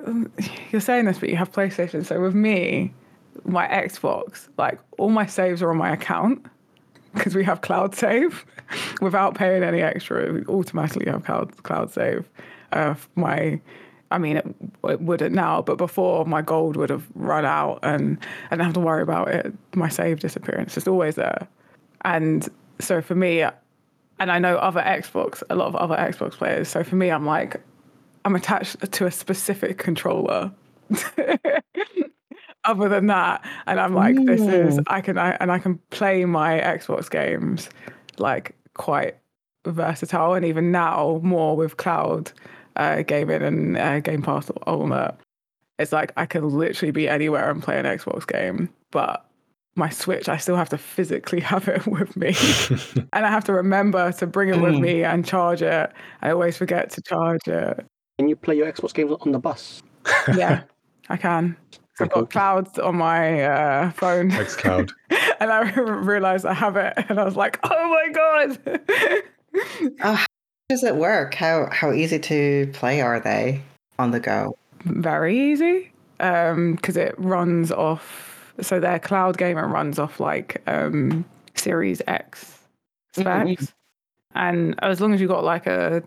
you're 0.70 0.80
saying 0.80 1.06
this, 1.06 1.18
but 1.18 1.28
you 1.28 1.36
have 1.36 1.50
PlayStation. 1.50 2.06
So 2.06 2.20
with 2.20 2.34
me, 2.34 2.94
my 3.44 3.66
Xbox, 3.66 4.48
like 4.58 4.78
all 4.98 5.10
my 5.10 5.26
saves 5.26 5.62
are 5.62 5.70
on 5.70 5.76
my 5.76 5.92
account 5.92 6.44
because 7.14 7.34
we 7.34 7.44
have 7.44 7.60
cloud 7.60 7.94
save 7.94 8.44
without 9.00 9.34
paying 9.34 9.62
any 9.62 9.82
extra. 9.82 10.32
We 10.32 10.44
automatically 10.46 11.10
have 11.10 11.24
cloud 11.24 11.62
cloud 11.62 11.90
save. 11.92 12.28
Uh, 12.72 12.94
my, 13.16 13.60
I 14.10 14.18
mean, 14.18 14.38
it, 14.38 14.46
it 14.84 15.00
wouldn't 15.00 15.34
now, 15.34 15.60
but 15.60 15.76
before 15.76 16.24
my 16.24 16.40
gold 16.40 16.76
would 16.76 16.90
have 16.90 17.06
run 17.14 17.44
out 17.44 17.80
and 17.82 18.18
I 18.50 18.54
didn't 18.54 18.64
have 18.64 18.74
to 18.74 18.80
worry 18.80 19.02
about 19.02 19.28
it. 19.28 19.52
My 19.74 19.88
save 19.88 20.20
disappearance 20.20 20.76
is 20.76 20.88
always 20.88 21.16
there. 21.16 21.46
And 22.04 22.48
so 22.78 23.02
for 23.02 23.14
me, 23.14 23.42
and 24.18 24.30
I 24.30 24.38
know 24.38 24.56
other 24.56 24.80
Xbox, 24.80 25.42
a 25.50 25.54
lot 25.54 25.66
of 25.66 25.76
other 25.76 25.96
Xbox 25.96 26.32
players. 26.32 26.68
So 26.68 26.82
for 26.82 26.96
me, 26.96 27.10
I'm 27.10 27.26
like, 27.26 27.60
I'm 28.24 28.36
attached 28.36 28.92
to 28.92 29.06
a 29.06 29.10
specific 29.10 29.78
controller. 29.78 30.52
Other 32.64 32.88
than 32.88 33.08
that, 33.08 33.44
and 33.66 33.80
I'm 33.80 33.94
like, 33.94 34.14
this 34.24 34.40
is 34.40 34.78
I 34.86 35.00
can 35.00 35.18
I, 35.18 35.32
and 35.40 35.50
I 35.50 35.58
can 35.58 35.78
play 35.90 36.24
my 36.24 36.60
Xbox 36.60 37.10
games 37.10 37.68
like 38.18 38.54
quite 38.74 39.16
versatile, 39.66 40.34
and 40.34 40.44
even 40.44 40.70
now 40.70 41.20
more 41.24 41.56
with 41.56 41.76
cloud 41.76 42.30
uh, 42.76 43.02
gaming 43.02 43.42
and 43.42 43.76
uh, 43.76 44.00
Game 44.00 44.22
Pass 44.22 44.50
Ultimate. 44.66 45.16
It's 45.78 45.92
like 45.92 46.12
I 46.16 46.26
can 46.26 46.48
literally 46.48 46.92
be 46.92 47.08
anywhere 47.08 47.50
and 47.50 47.62
play 47.62 47.78
an 47.78 47.86
Xbox 47.86 48.26
game, 48.26 48.68
but 48.92 49.26
my 49.74 49.88
Switch, 49.88 50.28
I 50.28 50.36
still 50.36 50.56
have 50.56 50.68
to 50.70 50.78
physically 50.78 51.40
have 51.52 51.68
it 51.68 51.86
with 51.86 52.16
me. 52.16 52.34
and 53.12 53.26
I 53.26 53.30
have 53.30 53.44
to 53.44 53.52
remember 53.52 54.12
to 54.12 54.26
bring 54.26 54.50
it 54.50 54.60
with 54.60 54.76
me 54.76 55.02
and 55.04 55.24
charge 55.24 55.62
it. 55.62 55.92
I 56.20 56.30
always 56.30 56.56
forget 56.56 56.90
to 56.90 57.02
charge 57.02 57.48
it. 57.48 57.86
Can 58.18 58.28
you 58.28 58.36
play 58.36 58.56
your 58.56 58.70
Xbox 58.70 58.92
games 58.92 59.12
on 59.20 59.32
the 59.32 59.38
bus? 59.38 59.82
Yeah, 60.36 60.62
I 61.08 61.16
can. 61.16 61.56
I've 62.00 62.10
got 62.10 62.30
clouds 62.30 62.78
on 62.78 62.96
my 62.96 63.42
uh, 63.42 63.90
phone. 63.92 64.30
Xcloud. 64.30 64.90
and 65.40 65.52
I 65.52 65.70
realized 65.72 66.46
I 66.46 66.54
have 66.54 66.76
it. 66.76 66.94
And 67.08 67.20
I 67.20 67.24
was 67.24 67.36
like, 67.36 67.58
oh 67.62 67.88
my 67.88 68.12
God. 68.12 69.22
Oh, 70.02 70.14
how 70.14 70.26
does 70.70 70.82
it 70.82 70.96
work? 70.96 71.34
How 71.34 71.68
how 71.70 71.92
easy 71.92 72.18
to 72.18 72.70
play 72.72 73.02
are 73.02 73.20
they 73.20 73.60
on 73.98 74.12
the 74.12 74.18
go? 74.18 74.56
Very 74.84 75.38
easy 75.38 75.92
because 76.16 76.96
it 76.96 77.14
runs 77.18 77.70
off. 77.70 78.50
So 78.62 78.80
their 78.80 78.98
cloud 78.98 79.36
gamer 79.36 79.68
runs 79.68 79.98
off 79.98 80.20
like 80.20 80.62
um, 80.66 81.26
Series 81.54 82.00
X 82.06 82.60
specs. 83.12 83.74
And 84.34 84.74
as 84.82 85.02
long 85.02 85.12
as 85.12 85.20
you've 85.20 85.28
got 85.28 85.44
like 85.44 85.66
a 85.66 86.02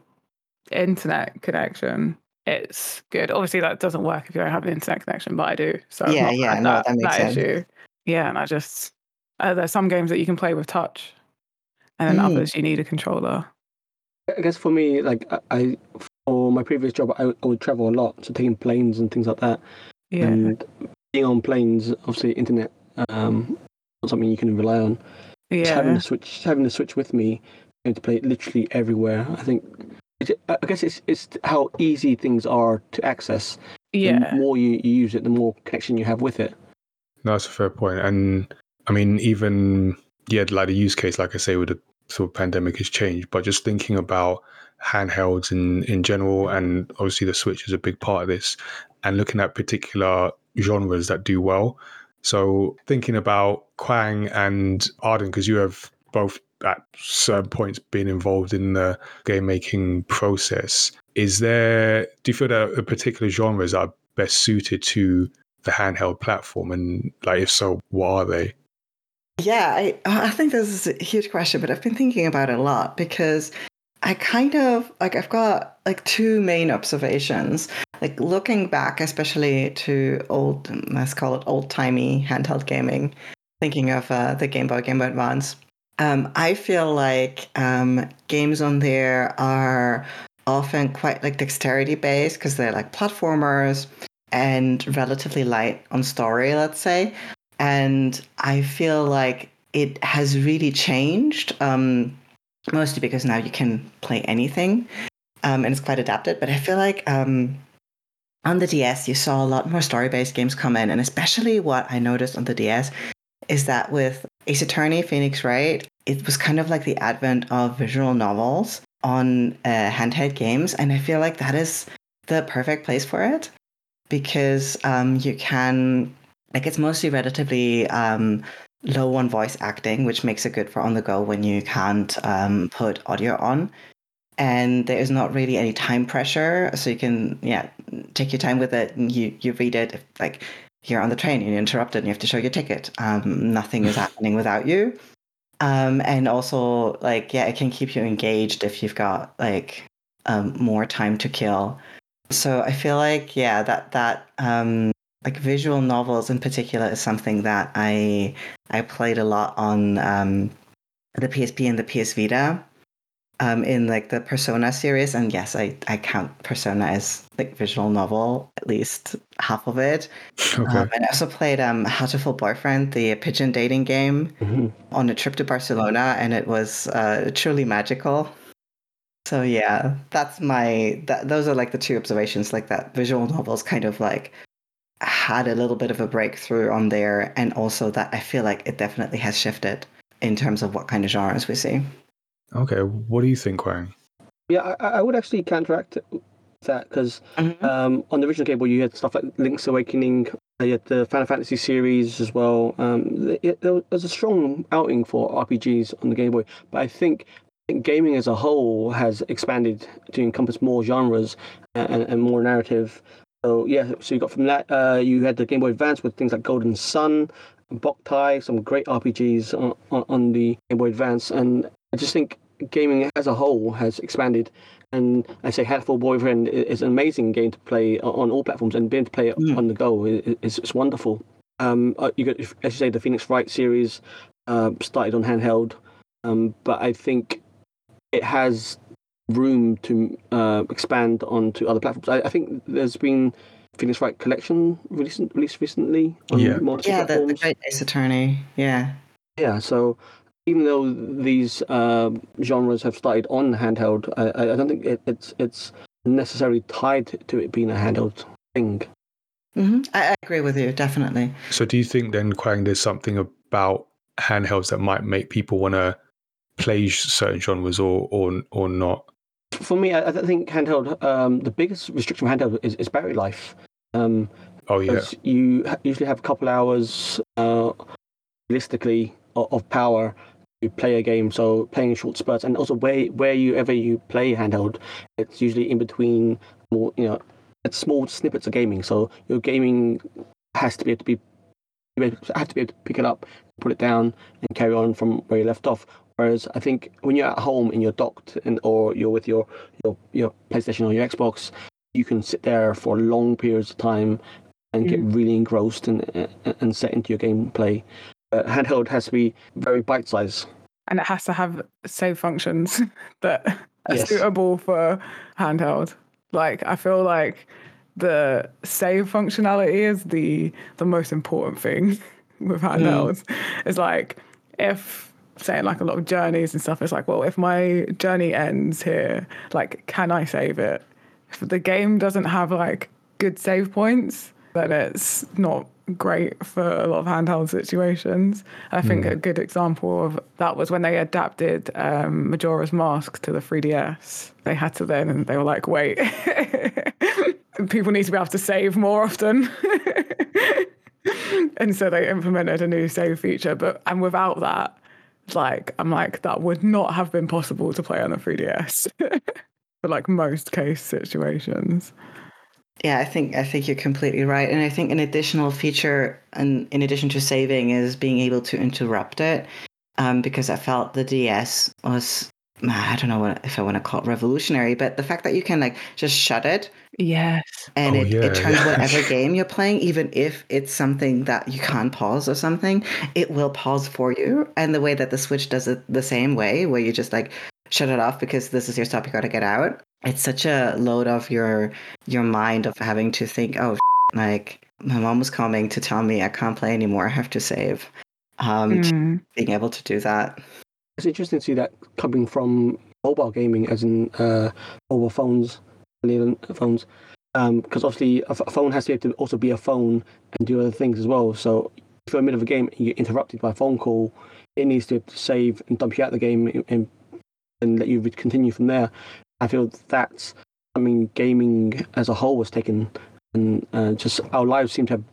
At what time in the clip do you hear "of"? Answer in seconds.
42.29-42.33, 48.23-48.27, 74.55-74.91, 83.89-84.09, 116.59-116.69, 117.51-117.77, 169.67-169.77, 183.85-183.99, 185.91-185.99, 190.63-190.73, 191.03-191.11, 272.27-272.37, 279.35-279.47, 279.53-279.69, 288.47-288.53, 303.71-303.77, 325.97-326.05, 336.99-337.05, 340.05-340.19, 392.67-392.77, 412.39-412.43, 416.13-416.19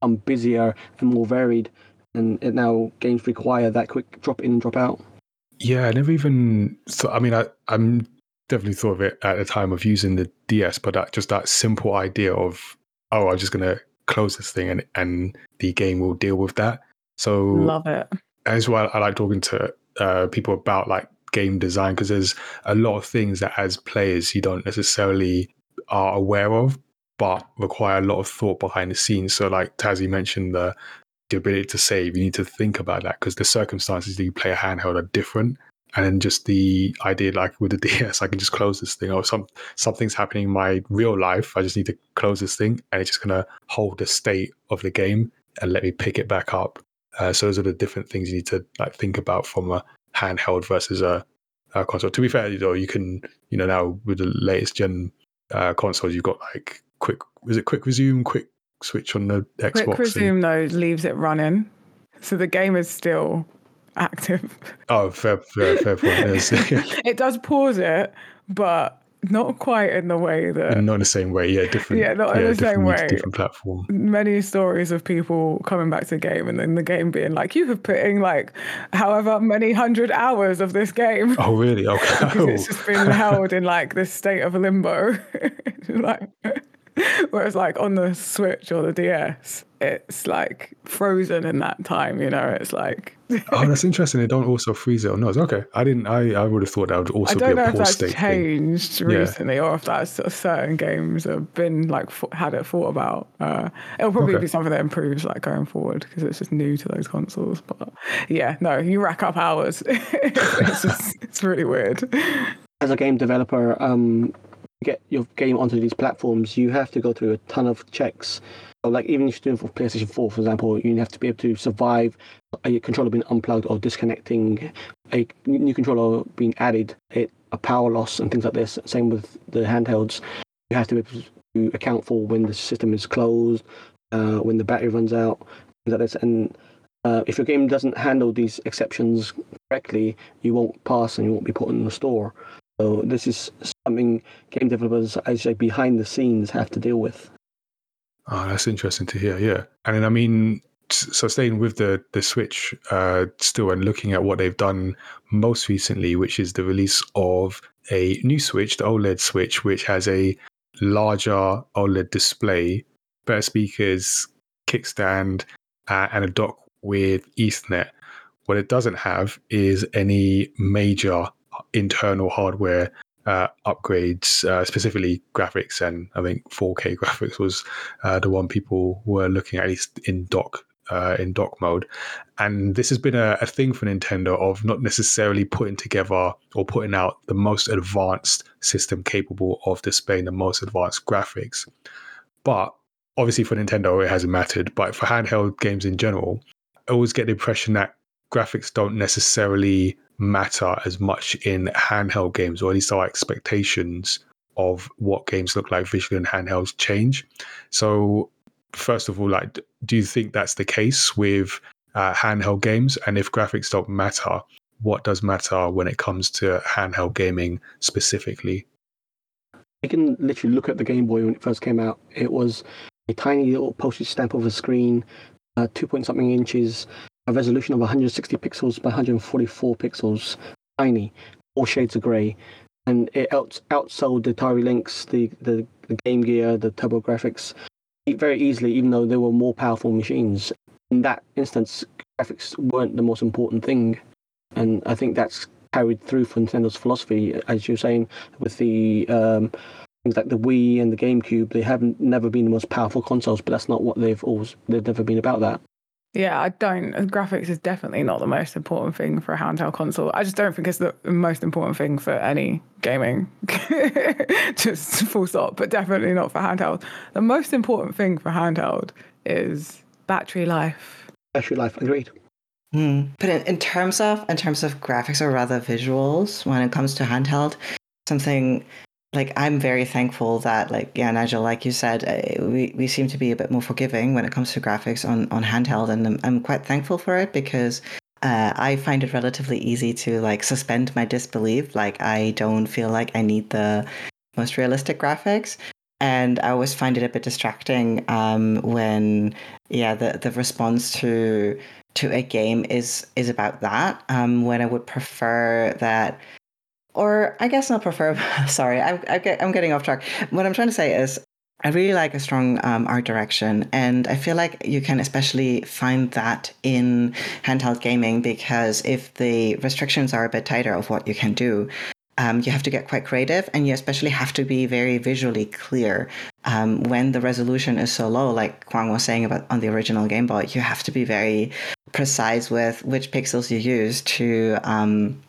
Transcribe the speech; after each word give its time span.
become 0.00 0.16
busier 0.16 0.74
and 0.98 1.10
more 1.10 1.26
varied, 1.26 1.70
and 2.14 2.42
it 2.42 2.54
now 2.54 2.92
games 3.00 3.26
require 3.26 3.70
that 3.70 3.88
quick 3.88 4.20
drop 4.20 4.42
in 4.42 4.52
and 4.52 4.60
drop 4.60 4.76
out. 4.76 5.00
Yeah, 5.58 5.88
I 5.88 5.92
never 5.92 6.12
even 6.12 6.76
thought. 6.88 7.14
I 7.14 7.18
mean, 7.18 7.32
I, 7.32 7.46
I'm 7.68 8.06
definitely 8.48 8.74
thought 8.74 8.92
of 8.92 9.00
it 9.00 9.18
at 9.22 9.36
the 9.38 9.44
time 9.44 9.72
of 9.72 9.84
using 9.84 10.16
the 10.16 10.30
DS, 10.48 10.78
but 10.78 10.94
that 10.94 11.12
just 11.12 11.30
that 11.30 11.48
simple 11.48 11.94
idea 11.94 12.34
of 12.34 12.76
oh, 13.10 13.28
I'm 13.30 13.38
just 13.38 13.52
gonna 13.52 13.80
close 14.06 14.36
this 14.36 14.52
thing 14.52 14.68
and 14.68 14.84
and 14.94 15.36
the 15.58 15.72
game 15.72 16.00
will 16.00 16.14
deal 16.14 16.36
with 16.36 16.56
that. 16.56 16.80
So 17.16 17.44
Love 17.44 17.86
it. 17.86 18.06
as 18.44 18.68
well, 18.68 18.90
I 18.92 18.98
like 18.98 19.16
talking 19.16 19.40
to 19.40 19.74
uh, 19.98 20.26
people 20.26 20.52
about 20.52 20.88
like 20.88 21.08
game 21.36 21.58
design 21.58 21.94
because 21.94 22.08
there's 22.08 22.34
a 22.64 22.74
lot 22.74 22.96
of 22.96 23.04
things 23.04 23.40
that 23.40 23.52
as 23.58 23.76
players 23.76 24.34
you 24.34 24.40
don't 24.40 24.64
necessarily 24.64 25.48
are 25.88 26.14
aware 26.14 26.52
of, 26.54 26.78
but 27.18 27.46
require 27.58 27.98
a 27.98 28.06
lot 28.06 28.18
of 28.18 28.26
thought 28.26 28.58
behind 28.58 28.90
the 28.90 28.94
scenes. 28.94 29.34
So 29.34 29.48
like 29.48 29.76
Tazzy 29.76 30.08
mentioned 30.08 30.54
the 30.54 30.74
the 31.28 31.36
ability 31.36 31.64
to 31.64 31.78
save, 31.78 32.16
you 32.16 32.22
need 32.22 32.34
to 32.34 32.44
think 32.44 32.78
about 32.78 33.02
that 33.02 33.18
because 33.20 33.34
the 33.34 33.44
circumstances 33.44 34.16
that 34.16 34.24
you 34.24 34.32
play 34.32 34.52
a 34.52 34.56
handheld 34.56 34.96
are 34.96 35.10
different. 35.12 35.58
And 35.96 36.04
then 36.06 36.20
just 36.20 36.46
the 36.46 36.94
idea, 37.04 37.32
like 37.32 37.60
with 37.60 37.72
the 37.72 37.76
DS, 37.88 38.22
I 38.22 38.28
can 38.28 38.38
just 38.38 38.52
close 38.52 38.80
this 38.80 38.94
thing, 38.94 39.10
or 39.10 39.24
some 39.24 39.46
something's 39.74 40.14
happening 40.14 40.44
in 40.44 40.50
my 40.50 40.82
real 40.88 41.18
life. 41.18 41.56
I 41.56 41.62
just 41.62 41.76
need 41.76 41.86
to 41.86 41.98
close 42.14 42.40
this 42.40 42.56
thing, 42.56 42.80
and 42.92 43.00
it's 43.00 43.10
just 43.10 43.22
gonna 43.22 43.46
hold 43.68 43.98
the 43.98 44.06
state 44.06 44.52
of 44.70 44.80
the 44.82 44.90
game 44.90 45.32
and 45.60 45.72
let 45.72 45.82
me 45.82 45.90
pick 45.90 46.18
it 46.18 46.28
back 46.28 46.54
up. 46.54 46.78
Uh, 47.18 47.32
so 47.32 47.46
those 47.46 47.58
are 47.58 47.62
the 47.62 47.72
different 47.72 48.08
things 48.08 48.28
you 48.28 48.36
need 48.36 48.46
to 48.46 48.64
like 48.78 48.94
think 48.94 49.18
about 49.18 49.46
from 49.46 49.70
a 49.72 49.82
handheld 50.16 50.64
versus 50.64 51.02
a, 51.02 51.24
uh, 51.74 51.84
console. 51.84 52.10
To 52.10 52.20
be 52.20 52.28
fair, 52.28 52.56
though, 52.58 52.72
you 52.72 52.86
can 52.86 53.20
you 53.50 53.58
know 53.58 53.66
now 53.66 53.98
with 54.04 54.18
the 54.18 54.26
latest 54.26 54.76
gen 54.76 55.12
uh, 55.52 55.74
consoles, 55.74 56.14
you've 56.14 56.22
got 56.22 56.38
like 56.54 56.82
quick 56.98 57.18
is 57.48 57.56
it 57.56 57.64
quick 57.64 57.86
resume, 57.86 58.24
quick 58.24 58.48
switch 58.82 59.14
on 59.14 59.28
the 59.28 59.46
Xbox. 59.58 59.72
Quick 59.72 59.88
and- 59.88 59.98
resume 59.98 60.40
though 60.40 60.64
leaves 60.70 61.04
it 61.04 61.16
running, 61.16 61.68
so 62.20 62.36
the 62.36 62.46
game 62.46 62.76
is 62.76 62.88
still 62.88 63.46
active. 63.96 64.58
oh, 64.88 65.10
fair, 65.10 65.38
fair, 65.38 65.76
fair 65.78 65.96
point. 65.96 66.52
It 67.04 67.16
does 67.16 67.38
pause 67.38 67.78
it, 67.78 68.12
but 68.48 69.02
not 69.30 69.58
quite 69.58 69.92
in 69.92 70.08
the 70.08 70.18
way 70.18 70.50
that 70.50 70.82
not 70.82 70.94
in 70.94 71.00
the 71.00 71.04
same 71.04 71.32
way. 71.32 71.50
Yeah, 71.50 71.66
different. 71.70 72.00
Yeah, 72.00 72.14
not 72.14 72.36
in 72.36 72.44
the 72.44 72.54
same 72.54 72.84
way. 72.84 73.06
Different 73.08 73.34
platform. 73.34 73.86
many 73.88 74.40
stories 74.42 74.90
of 74.90 75.04
people 75.04 75.60
coming 75.64 75.90
back 75.90 76.04
to 76.04 76.10
the 76.10 76.18
game 76.18 76.48
and 76.48 76.58
then 76.58 76.74
the 76.74 76.82
game 76.82 77.10
being 77.10 77.32
like, 77.32 77.54
you 77.54 77.66
have 77.66 77.82
put 77.82 77.96
in 77.96 78.20
like 78.20 78.52
however 78.92 79.40
many 79.40 79.72
hundred 79.72 80.10
hours 80.10 80.60
of 80.60 80.72
this 80.72 80.92
game. 80.92 81.36
Oh, 81.38 81.54
really? 81.54 81.86
okay 81.96 82.18
Because 82.20 82.48
it's 82.48 82.66
just 82.66 82.86
been 82.86 83.10
held 83.10 83.52
in 83.52 83.64
like 83.64 83.94
this 83.94 84.12
state 84.12 84.40
of 84.40 84.54
limbo. 84.54 85.18
like 85.88 86.30
whereas 87.30 87.54
like 87.54 87.78
on 87.80 87.94
the 87.94 88.14
Switch 88.14 88.70
or 88.72 88.82
the 88.82 88.92
DS, 88.92 89.64
it's 89.80 90.26
like 90.26 90.72
frozen 90.84 91.44
in 91.44 91.58
that 91.58 91.84
time, 91.84 92.20
you 92.20 92.30
know, 92.30 92.56
it's 92.60 92.72
like 92.72 93.12
oh, 93.52 93.66
that's 93.66 93.82
interesting. 93.82 94.20
They 94.20 94.26
don't 94.28 94.46
also 94.46 94.72
freeze 94.72 95.04
it 95.04 95.10
on 95.10 95.20
those. 95.20 95.36
Okay, 95.36 95.64
I 95.74 95.82
didn't. 95.82 96.06
I, 96.06 96.32
I 96.34 96.44
would 96.44 96.62
have 96.62 96.70
thought 96.70 96.88
that 96.88 96.98
would 96.98 97.10
also 97.10 97.34
be 97.34 97.40
don't 97.40 97.52
a 97.52 97.54
know 97.56 97.64
if 97.64 97.70
pause 97.72 97.78
that's 97.78 97.90
state 97.94 98.10
thing. 98.12 98.20
changed 98.20 99.00
recently 99.00 99.58
or 99.58 99.74
if 99.74 99.84
that's 99.84 100.12
sort 100.12 100.26
of 100.28 100.32
certain 100.32 100.76
games 100.76 101.24
have 101.24 101.52
been 101.54 101.88
like 101.88 102.06
f- 102.06 102.24
had 102.32 102.54
it 102.54 102.64
thought 102.64 102.86
about. 102.86 103.26
Uh, 103.40 103.68
it'll 103.98 104.12
probably 104.12 104.34
Okay. 104.36 104.42
be 104.42 104.46
something 104.48 104.70
that 104.70 104.80
improves 104.80 105.24
like 105.24 105.42
going 105.42 105.66
forward 105.66 106.06
because 106.08 106.22
it's 106.22 106.38
just 106.38 106.52
new 106.52 106.76
to 106.76 106.88
those 106.88 107.08
consoles. 107.08 107.60
But 107.62 107.92
yeah, 108.28 108.56
no, 108.60 108.78
you 108.78 109.00
rack 109.00 109.24
up 109.24 109.36
hours. 109.36 109.82
it's 109.86 110.82
just 110.82 111.16
it's 111.20 111.42
really 111.42 111.64
weird. 111.64 112.08
as 112.80 112.90
a 112.92 112.96
game 112.96 113.16
developer, 113.16 113.80
um, 113.82 114.32
get 114.84 115.00
your 115.08 115.26
game 115.36 115.58
onto 115.58 115.80
these 115.80 115.94
platforms, 115.94 116.56
you 116.56 116.70
have 116.70 116.90
to 116.92 117.00
go 117.00 117.12
through 117.12 117.32
a 117.32 117.38
ton 117.48 117.66
of 117.66 117.88
checks. 117.90 118.40
So 118.84 118.90
like 118.90 119.06
even 119.06 119.28
if 119.28 119.36
you're 119.36 119.54
doing 119.54 119.56
for 119.56 119.68
PlayStation 119.72 120.08
4, 120.08 120.30
for 120.30 120.40
example, 120.40 120.78
you 120.78 120.96
have 120.96 121.08
to 121.08 121.18
be 121.18 121.28
able 121.28 121.38
to 121.38 121.56
survive 121.56 122.16
a 122.64 122.78
controller 122.80 123.10
being 123.10 123.24
unplugged 123.30 123.66
or 123.66 123.78
disconnecting, 123.78 124.72
a 125.12 125.26
new 125.46 125.74
controller 125.74 126.24
being 126.36 126.54
added, 126.58 126.94
a 127.14 127.58
power 127.58 127.90
loss 127.90 128.20
and 128.20 128.30
things 128.30 128.44
like 128.44 128.54
this. 128.54 128.78
Same 128.84 129.08
with 129.08 129.38
the 129.48 129.60
handhelds. 129.60 130.20
You 130.70 130.76
have 130.76 130.88
to 130.88 130.96
be 130.96 131.00
able 131.00 131.24
to 131.54 131.76
account 131.76 132.04
for 132.04 132.26
when 132.26 132.42
the 132.42 132.54
system 132.54 132.92
is 132.92 133.06
closed, 133.06 133.64
uh, 134.12 134.38
when 134.38 134.58
the 134.58 134.64
battery 134.64 134.88
runs 134.88 135.12
out, 135.12 135.38
things 135.38 135.92
like 135.92 136.00
this. 136.00 136.14
And 136.16 136.56
uh, 137.04 137.22
if 137.26 137.38
your 137.38 137.44
game 137.44 137.66
doesn't 137.66 137.96
handle 137.96 138.32
these 138.32 138.60
exceptions 138.64 139.32
correctly, 139.70 140.16
you 140.42 140.54
won't 140.54 140.82
pass 140.84 141.18
and 141.18 141.26
you 141.26 141.32
won't 141.32 141.46
be 141.46 141.52
put 141.52 141.68
in 141.68 141.84
the 141.84 141.90
store. 141.90 142.34
So 142.80 143.02
this 143.04 143.26
is 143.26 143.50
something 143.86 144.22
game 144.50 144.68
developers, 144.68 145.16
as 145.18 145.42
say, 145.42 145.54
behind 145.54 145.98
the 145.98 146.04
scenes 146.04 146.50
have 146.50 146.70
to 146.70 146.80
deal 146.80 146.98
with. 146.98 147.30
Oh, 148.28 148.48
that's 148.48 148.66
interesting 148.66 149.06
to 149.08 149.18
hear. 149.18 149.38
Yeah, 149.38 149.64
and 149.84 149.96
then 149.96 150.04
I 150.04 150.08
mean, 150.08 150.60
so 150.90 151.28
staying 151.28 151.58
with 151.58 151.76
the 151.76 152.04
the 152.12 152.22
Switch 152.22 152.74
uh, 152.90 153.26
still 153.38 153.70
and 153.70 153.84
looking 153.84 154.12
at 154.12 154.24
what 154.24 154.38
they've 154.38 154.56
done 154.56 154.96
most 155.30 155.68
recently, 155.68 156.16
which 156.16 156.38
is 156.38 156.52
the 156.52 156.64
release 156.64 157.02
of 157.14 157.60
a 157.90 158.20
new 158.24 158.38
Switch, 158.38 158.76
the 158.76 158.84
OLED 158.84 159.20
Switch, 159.20 159.64
which 159.64 159.84
has 159.84 160.06
a 160.08 160.36
larger 160.80 161.62
OLED 161.76 162.10
display, 162.10 162.84
better 163.24 163.42
speakers, 163.42 164.26
kickstand, 164.66 165.44
uh, 165.88 166.08
and 166.12 166.24
a 166.24 166.30
dock 166.30 166.58
with 166.82 167.34
Ethernet. 167.36 167.90
What 168.46 168.58
it 168.58 168.68
doesn't 168.68 168.94
have 168.94 169.38
is 169.50 169.86
any 169.94 170.50
major 170.58 171.26
internal 171.72 172.30
hardware 172.30 172.92
uh, 173.26 173.48
upgrades, 173.66 174.44
uh, 174.44 174.64
specifically 174.64 175.22
graphics, 175.34 175.80
and 175.80 176.08
I 176.14 176.22
think 176.22 176.48
4K 176.50 176.96
graphics 177.02 177.38
was 177.38 177.64
uh, 178.02 178.18
the 178.18 178.30
one 178.30 178.48
people 178.48 179.02
were 179.04 179.28
looking 179.28 179.58
at, 179.58 179.64
at 179.64 179.70
least 179.70 179.98
in 180.00 180.26
dock 180.26 180.64
uh, 180.90 181.16
in 181.18 181.32
dock 181.32 181.60
mode. 181.60 181.86
And 182.38 182.74
this 182.74 182.88
has 182.90 182.98
been 182.98 183.14
a, 183.14 183.38
a 183.40 183.46
thing 183.46 183.72
for 183.72 183.86
Nintendo 183.86 184.38
of 184.38 184.64
not 184.64 184.82
necessarily 184.82 185.44
putting 185.44 185.76
together 185.76 186.32
or 186.54 186.64
putting 186.64 186.94
out 186.94 187.18
the 187.26 187.34
most 187.34 187.68
advanced 187.68 188.44
system 188.60 189.02
capable 189.02 189.60
of 189.66 189.82
displaying 189.82 190.26
the 190.26 190.32
most 190.32 190.62
advanced 190.62 191.04
graphics. 191.06 191.68
But 192.44 192.72
obviously 193.16 193.44
for 193.44 193.56
Nintendo, 193.56 194.04
it 194.04 194.08
hasn't 194.08 194.32
mattered. 194.32 194.74
But 194.74 194.94
for 194.94 195.06
handheld 195.06 195.58
games 195.60 195.84
in 195.84 195.96
general, 195.96 196.40
I 196.88 196.92
always 196.92 197.12
get 197.12 197.26
the 197.26 197.32
impression 197.32 197.74
that 197.74 197.94
graphics 198.32 198.72
don't 198.72 198.96
necessarily 198.96 199.96
matter 200.18 200.76
as 200.84 200.98
much 201.00 201.34
in 201.46 201.66
handheld 201.74 202.34
games, 202.34 202.62
or 202.62 202.70
at 202.70 202.74
least 202.74 202.92
our 202.92 203.04
expectations 203.04 204.20
of 204.56 204.88
what 204.96 205.26
games 205.26 205.54
look 205.54 205.70
like 205.70 205.86
visually 205.86 206.16
in 206.16 206.24
handhelds 206.24 206.76
change. 206.78 207.26
So, 207.70 208.30
first 208.72 209.08
of 209.08 209.20
all, 209.20 209.28
like, 209.28 209.58
do 209.84 209.96
you 209.96 210.02
think 210.02 210.32
that's 210.32 210.54
the 210.54 210.64
case 210.64 211.16
with 211.16 211.60
uh, 211.94 212.14
handheld 212.14 212.62
games? 212.62 212.96
And 213.06 213.18
if 213.18 213.30
graphics 213.30 213.70
don't 213.70 213.88
matter, 213.88 214.40
what 214.82 215.04
does 215.04 215.22
matter 215.22 215.70
when 215.70 215.88
it 215.88 215.98
comes 215.98 216.30
to 216.32 216.60
handheld 216.66 217.14
gaming 217.14 217.60
specifically? 217.80 218.66
You 219.82 219.88
can 219.88 220.16
literally 220.18 220.54
look 220.54 220.68
at 220.68 220.78
the 220.78 220.84
Game 220.84 221.06
Boy 221.06 221.24
when 221.24 221.34
it 221.34 221.42
first 221.42 221.60
came 221.60 221.78
out. 221.78 222.00
It 222.14 222.32
was 222.32 222.64
a 223.08 223.14
tiny 223.14 223.50
little 223.50 223.72
postage 223.74 224.08
stamp 224.08 224.34
of 224.34 224.44
a 224.46 224.50
screen, 224.50 225.04
uh, 225.56 225.68
two 225.74 225.86
point 225.86 226.06
something 226.06 226.32
inches, 226.32 226.86
a 227.26 227.32
resolution 227.32 227.74
of 227.74 227.80
160 227.80 228.36
pixels 228.36 228.80
by 228.80 228.88
144 228.88 229.76
pixels, 229.76 230.36
tiny, 230.78 231.12
all 231.54 231.64
shades 231.64 231.96
of 231.96 232.02
grey, 232.02 232.36
and 232.86 233.10
it 233.14 233.32
out- 233.32 233.60
outsold 233.70 234.24
the 234.24 234.34
Atari 234.34 234.62
Lynx, 234.62 235.04
the, 235.06 235.30
the, 235.40 235.66
the 235.88 235.96
Game 236.04 236.22
Gear, 236.22 236.56
the 236.56 236.70
TurboGrafx 236.70 237.54
very 238.08 238.40
easily, 238.40 238.72
even 238.72 238.90
though 238.90 239.04
they 239.04 239.16
were 239.16 239.32
more 239.32 239.52
powerful 239.54 239.90
machines. 239.90 240.52
In 240.90 241.02
that 241.02 241.24
instance, 241.34 241.84
graphics 242.20 242.56
weren't 242.58 242.96
the 242.96 243.02
most 243.02 243.22
important 243.22 243.64
thing, 243.64 243.98
and 244.54 244.82
I 244.86 244.94
think 244.94 245.16
that's 245.16 245.48
carried 245.72 246.00
through 246.02 246.26
for 246.26 246.40
Nintendo's 246.40 246.76
philosophy, 246.76 247.40
as 247.48 247.66
you're 247.66 247.76
saying, 247.76 248.08
with 248.38 248.56
the 248.58 249.08
um, 249.08 249.50
things 250.04 250.16
like 250.16 250.28
the 250.28 250.38
Wii 250.38 250.80
and 250.80 250.92
the 250.92 250.96
GameCube. 250.96 251.52
They 251.52 251.62
haven't 251.62 252.00
never 252.00 252.30
been 252.30 252.44
the 252.44 252.50
most 252.50 252.70
powerful 252.70 253.02
consoles, 253.02 253.40
but 253.40 253.50
that's 253.50 253.68
not 253.68 253.82
what 253.82 253.98
they've 253.98 254.22
always. 254.22 254.54
They've 254.68 254.86
never 254.86 255.02
been 255.02 255.18
about 255.18 255.40
that. 255.40 255.60
Yeah, 256.16 256.40
I 256.40 256.48
don't. 256.48 256.92
Graphics 257.10 257.50
is 257.50 257.58
definitely 257.58 258.02
not 258.02 258.20
the 258.20 258.26
most 258.26 258.56
important 258.56 258.96
thing 258.96 259.20
for 259.20 259.34
a 259.34 259.38
handheld 259.38 259.74
console. 259.74 260.10
I 260.14 260.24
just 260.24 260.34
don't 260.34 260.56
think 260.56 260.66
it's 260.66 260.78
the 260.78 260.94
most 261.04 261.42
important 261.42 261.76
thing 261.76 261.98
for 261.98 262.12
any 262.12 262.62
gaming. 262.80 263.30
just 264.56 265.02
full 265.02 265.26
stop, 265.26 265.56
but 265.56 265.68
definitely 265.68 266.14
not 266.14 266.32
for 266.32 266.38
handheld. 266.38 266.82
The 267.12 267.20
most 267.20 267.52
important 267.52 267.96
thing 267.96 268.16
for 268.16 268.30
handheld 268.30 268.92
is 269.26 269.82
battery 270.06 270.46
life. 270.46 271.10
Battery 271.34 271.58
life, 271.58 271.76
agreed. 271.76 272.10
Hmm. 272.72 273.08
But 273.20 273.28
in, 273.28 273.42
in 273.42 273.58
terms 273.58 274.00
of 274.00 274.24
in 274.30 274.38
terms 274.38 274.62
of 274.62 274.80
graphics 274.80 275.20
or 275.20 275.30
rather 275.30 275.60
visuals, 275.60 276.46
when 276.46 276.62
it 276.62 276.72
comes 276.72 276.94
to 276.94 277.04
handheld, 277.04 277.56
something 278.08 278.64
like 279.12 279.32
I'm 279.36 279.58
very 279.58 279.84
thankful 279.84 280.38
that 280.40 280.70
like 280.70 280.92
yeah 280.94 281.10
Nigel, 281.10 281.42
like 281.42 281.64
you 281.64 281.72
said, 281.72 282.04
uh, 282.04 282.44
we 282.44 282.72
we 282.76 282.86
seem 282.86 283.08
to 283.08 283.18
be 283.18 283.30
a 283.30 283.36
bit 283.36 283.50
more 283.50 283.62
forgiving 283.62 284.14
when 284.14 284.24
it 284.24 284.32
comes 284.32 284.52
to 284.52 284.60
graphics 284.60 285.08
on 285.08 285.30
on 285.30 285.44
handheld, 285.44 285.88
and 285.88 286.06
I'm, 286.06 286.18
I'm 286.24 286.40
quite 286.40 286.64
thankful 286.66 286.98
for 286.98 287.16
it 287.16 287.32
because. 287.32 287.82
Uh, 288.22 288.50
I 288.56 288.76
find 288.76 289.04
it 289.04 289.12
relatively 289.12 289.58
easy 289.58 289.92
to 289.92 290.22
like 290.22 290.42
suspend 290.42 290.96
my 290.96 291.04
disbelief. 291.04 291.74
Like 291.74 292.00
I 292.00 292.30
don't 292.30 292.66
feel 292.66 292.88
like 292.88 293.14
I 293.14 293.20
need 293.20 293.50
the 293.50 293.86
most 294.38 294.56
realistic 294.56 294.98
graphics, 294.98 295.58
and 296.00 296.40
I 296.40 296.48
always 296.48 296.72
find 296.72 296.96
it 296.96 297.02
a 297.02 297.10
bit 297.10 297.22
distracting 297.22 298.04
um, 298.08 298.56
when 298.62 299.34
yeah 299.68 299.94
the 299.94 300.18
the 300.20 300.30
response 300.30 300.92
to 300.94 301.60
to 301.94 302.10
a 302.12 302.22
game 302.22 302.64
is 302.70 303.06
is 303.16 303.28
about 303.28 303.60
that 303.62 304.02
um 304.08 304.44
when 304.44 304.60
i 304.60 304.66
would 304.66 304.86
prefer 304.86 305.74
that 305.80 306.20
or 306.96 307.36
i 307.40 307.46
guess 307.46 307.70
not 307.70 307.82
prefer 307.82 308.16
sorry 308.48 308.80
I'm, 308.80 309.00
I 309.08 309.18
get, 309.18 309.42
I'm 309.42 309.52
getting 309.52 309.72
off 309.72 309.82
track. 309.84 310.02
What 310.30 310.46
i'm 310.46 310.52
trying 310.52 310.68
to 310.68 310.74
say 310.74 311.00
is 311.00 311.20
i 311.62 311.68
really 311.68 311.94
like 311.94 312.14
a 312.14 312.20
strong 312.20 312.58
um, 312.64 312.86
art 312.88 313.04
direction 313.04 313.68
and 313.72 314.08
i 314.08 314.16
feel 314.16 314.36
like 314.36 314.66
you 314.66 314.80
can 314.80 314.98
especially 314.98 315.60
find 315.62 316.10
that 316.12 316.52
in 316.62 317.14
handheld 317.44 317.80
gaming 317.80 318.22
because 318.22 318.84
if 318.84 319.14
the 319.14 319.56
restrictions 319.56 320.12
are 320.12 320.24
a 320.24 320.28
bit 320.28 320.44
tighter 320.44 320.74
of 320.74 320.90
what 320.90 321.06
you 321.06 321.14
can 321.14 321.32
do 321.32 321.68
um, 322.18 322.40
you 322.40 322.52
have 322.52 322.62
to 322.62 322.70
get 322.70 322.88
quite 322.88 323.04
creative 323.04 323.48
and 323.52 323.66
you 323.66 323.74
especially 323.74 324.10
have 324.10 324.32
to 324.34 324.44
be 324.44 324.66
very 324.66 324.98
visually 324.98 325.46
clear. 325.46 326.08
Um, 326.44 326.82
when 326.84 327.12
the 327.12 327.20
resolution 327.20 327.76
is 327.76 327.92
so 327.92 328.08
low 328.08 328.30
like 328.30 328.66
kwang 328.66 328.90
was 328.90 329.02
saying 329.02 329.24
about 329.24 329.46
on 329.50 329.60
the 329.60 329.68
original 329.68 330.06
game 330.06 330.28
boy 330.28 330.46
you 330.50 330.60
have 330.60 330.84
to 330.84 330.92
be 330.92 331.04
very 331.04 331.50
precise 331.92 332.50
with 332.50 332.84
which 332.84 333.10
pixels 333.10 333.50
you 333.50 333.58
use 333.58 334.00
to 334.02 334.56
um, 334.62 335.20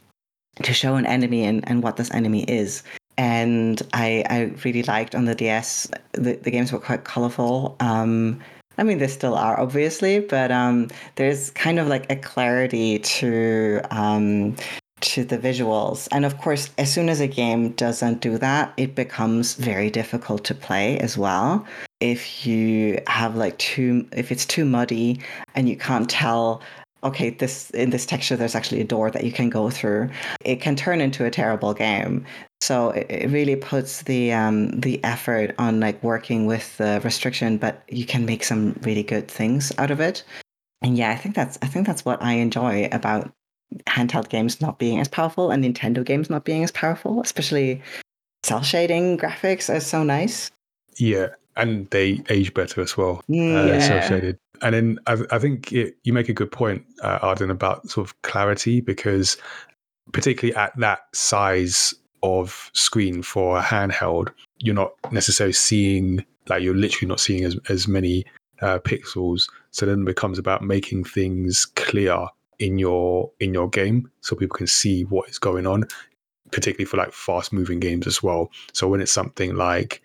to 0.64 0.74
show 0.74 0.96
an 0.96 1.06
enemy 1.06 1.44
and, 1.46 1.68
and 1.70 1.84
what 1.84 1.98
this 1.98 2.12
enemy 2.12 2.44
is 2.44 2.84
and 3.18 3.82
I, 3.94 4.24
I 4.30 4.42
really 4.64 4.84
liked 4.84 5.16
on 5.16 5.26
the 5.26 5.36
ds 5.36 5.90
the, 6.14 6.34
the 6.34 6.52
games 6.52 6.72
were 6.72 6.80
quite 6.80 7.04
colorful 7.04 7.76
um, 7.80 8.40
I 8.78 8.84
mean, 8.84 9.00
they 9.00 9.08
still 9.08 9.36
are, 9.36 9.60
obviously, 9.60 10.20
but 10.20 10.52
um, 10.52 10.90
there's 11.16 11.50
kind 11.52 11.80
of 11.80 11.88
like 11.88 12.12
a 12.12 12.16
clarity 12.16 13.00
to 13.00 13.82
um, 13.90 14.56
to 15.02 15.24
the 15.24 15.38
visuals. 15.38 16.08
And 16.12 16.26
of 16.26 16.38
course, 16.40 16.70
as 16.78 16.92
soon 16.92 17.10
as 17.10 17.20
a 17.20 17.28
game 17.28 17.72
doesn't 17.72 18.22
do 18.22 18.38
that, 18.38 18.74
it 18.78 18.96
becomes 18.96 19.56
very 19.56 19.90
difficult 19.90 20.44
to 20.46 20.56
play 20.56 20.98
as 21.00 21.18
well. 21.18 21.66
If 22.00 22.46
you 22.46 23.00
have 23.08 23.36
like 23.36 23.58
too, 23.58 24.08
if 24.12 24.32
it's 24.32 24.46
too 24.46 24.66
muddy 24.66 25.20
and 25.56 25.68
you 25.70 25.78
can't 25.78 26.10
tell, 26.10 26.62
okay, 27.04 27.30
this 27.30 27.70
in 27.72 27.90
this 27.90 28.06
texture, 28.06 28.36
there's 28.36 28.56
actually 28.56 28.82
a 28.82 28.86
door 28.86 29.12
that 29.12 29.24
you 29.24 29.32
can 29.32 29.50
go 29.50 29.70
through, 29.70 30.10
it 30.44 30.62
can 30.62 30.76
turn 30.76 31.02
into 31.02 31.26
a 31.26 31.32
terrible 31.32 31.74
game. 31.74 32.26
So 32.62 32.90
it, 32.92 33.06
it 33.10 33.30
really 33.30 33.56
puts 33.56 34.04
the 34.04 34.34
um, 34.34 34.70
the 34.80 35.04
effort 35.04 35.54
on 35.58 35.80
like 35.80 36.02
working 36.04 36.46
with 36.46 36.78
the 36.78 37.02
restriction, 37.04 37.58
but 37.58 37.84
you 37.90 38.06
can 38.06 38.26
make 38.26 38.44
some 38.44 38.80
really 38.82 39.04
good 39.04 39.28
things 39.28 39.72
out 39.78 39.92
of 39.92 40.00
it. 40.00 40.24
And 40.82 40.98
yeah, 40.98 41.12
I 41.12 41.16
think 41.16 41.36
that's 41.36 41.58
I 41.62 41.68
think 41.68 41.88
that's 41.88 42.06
what 42.06 42.22
I 42.22 42.34
enjoy 42.34 42.90
about 42.92 43.32
handheld 43.86 44.30
games 44.30 44.62
not 44.62 44.80
being 44.80 45.00
as 45.00 45.08
powerful 45.08 45.52
and 45.52 45.64
Nintendo 45.64 46.04
games 46.04 46.30
not 46.30 46.46
being 46.46 46.64
as 46.64 46.72
powerful, 46.72 47.22
especially 47.22 47.82
cel 48.44 48.64
shading 48.64 49.18
graphics 49.18 49.74
are 49.74 49.80
so 49.80 50.04
nice. 50.04 50.52
Yeah, 50.98 51.28
and 51.56 51.90
they 51.90 52.22
age 52.30 52.54
better 52.54 52.82
as 52.82 52.98
well. 52.98 53.22
Mm, 53.30 53.56
uh, 53.56 53.74
yeah. 53.74 53.80
Cel 53.80 54.02
shaded. 54.02 54.40
And 54.62 54.74
then 54.74 55.00
I, 55.08 55.18
I 55.32 55.40
think 55.40 55.72
it, 55.72 55.98
you 56.04 56.14
make 56.14 56.30
a 56.30 56.34
good 56.34 56.52
point, 56.52 56.84
uh, 57.04 57.20
Arden, 57.22 57.52
about 57.52 57.90
sort 57.90 58.08
of 58.08 58.22
clarity 58.22 58.82
because 58.82 59.38
particularly 60.12 60.56
at 60.56 60.78
that 60.78 61.02
size 61.14 61.94
of 62.24 62.72
screen 62.74 63.22
for 63.22 63.58
a 63.58 63.62
handheld, 63.62 64.30
you're 64.60 64.76
not 64.76 64.94
necessarily 65.12 65.54
seeing 65.54 66.26
like 66.48 66.64
you're 66.64 66.76
literally 66.76 67.08
not 67.08 67.20
seeing 67.20 67.44
as 67.44 67.58
as 67.70 67.88
many 67.88 68.26
uh, 68.62 68.80
pixels. 68.80 69.50
So 69.72 69.86
then 69.86 70.02
it 70.02 70.06
becomes 70.06 70.40
about 70.40 70.64
making 70.64 71.04
things 71.04 71.66
clear 71.66 72.28
in 72.60 72.80
your 72.80 73.32
in 73.40 73.54
your 73.54 73.70
game 73.70 74.10
so 74.22 74.36
people 74.36 74.56
can 74.56 74.68
see 74.68 75.04
what 75.04 75.30
is 75.30 75.38
going 75.40 75.68
on 75.68 75.84
particularly 76.52 76.86
for 76.86 76.98
like 76.98 77.12
fast 77.12 77.54
moving 77.54 77.80
games 77.80 78.08
as 78.08 78.24
well 78.24 78.50
so 78.74 78.88
when 78.88 79.02
it's 79.02 79.12
something 79.12 79.56
like 79.56 80.02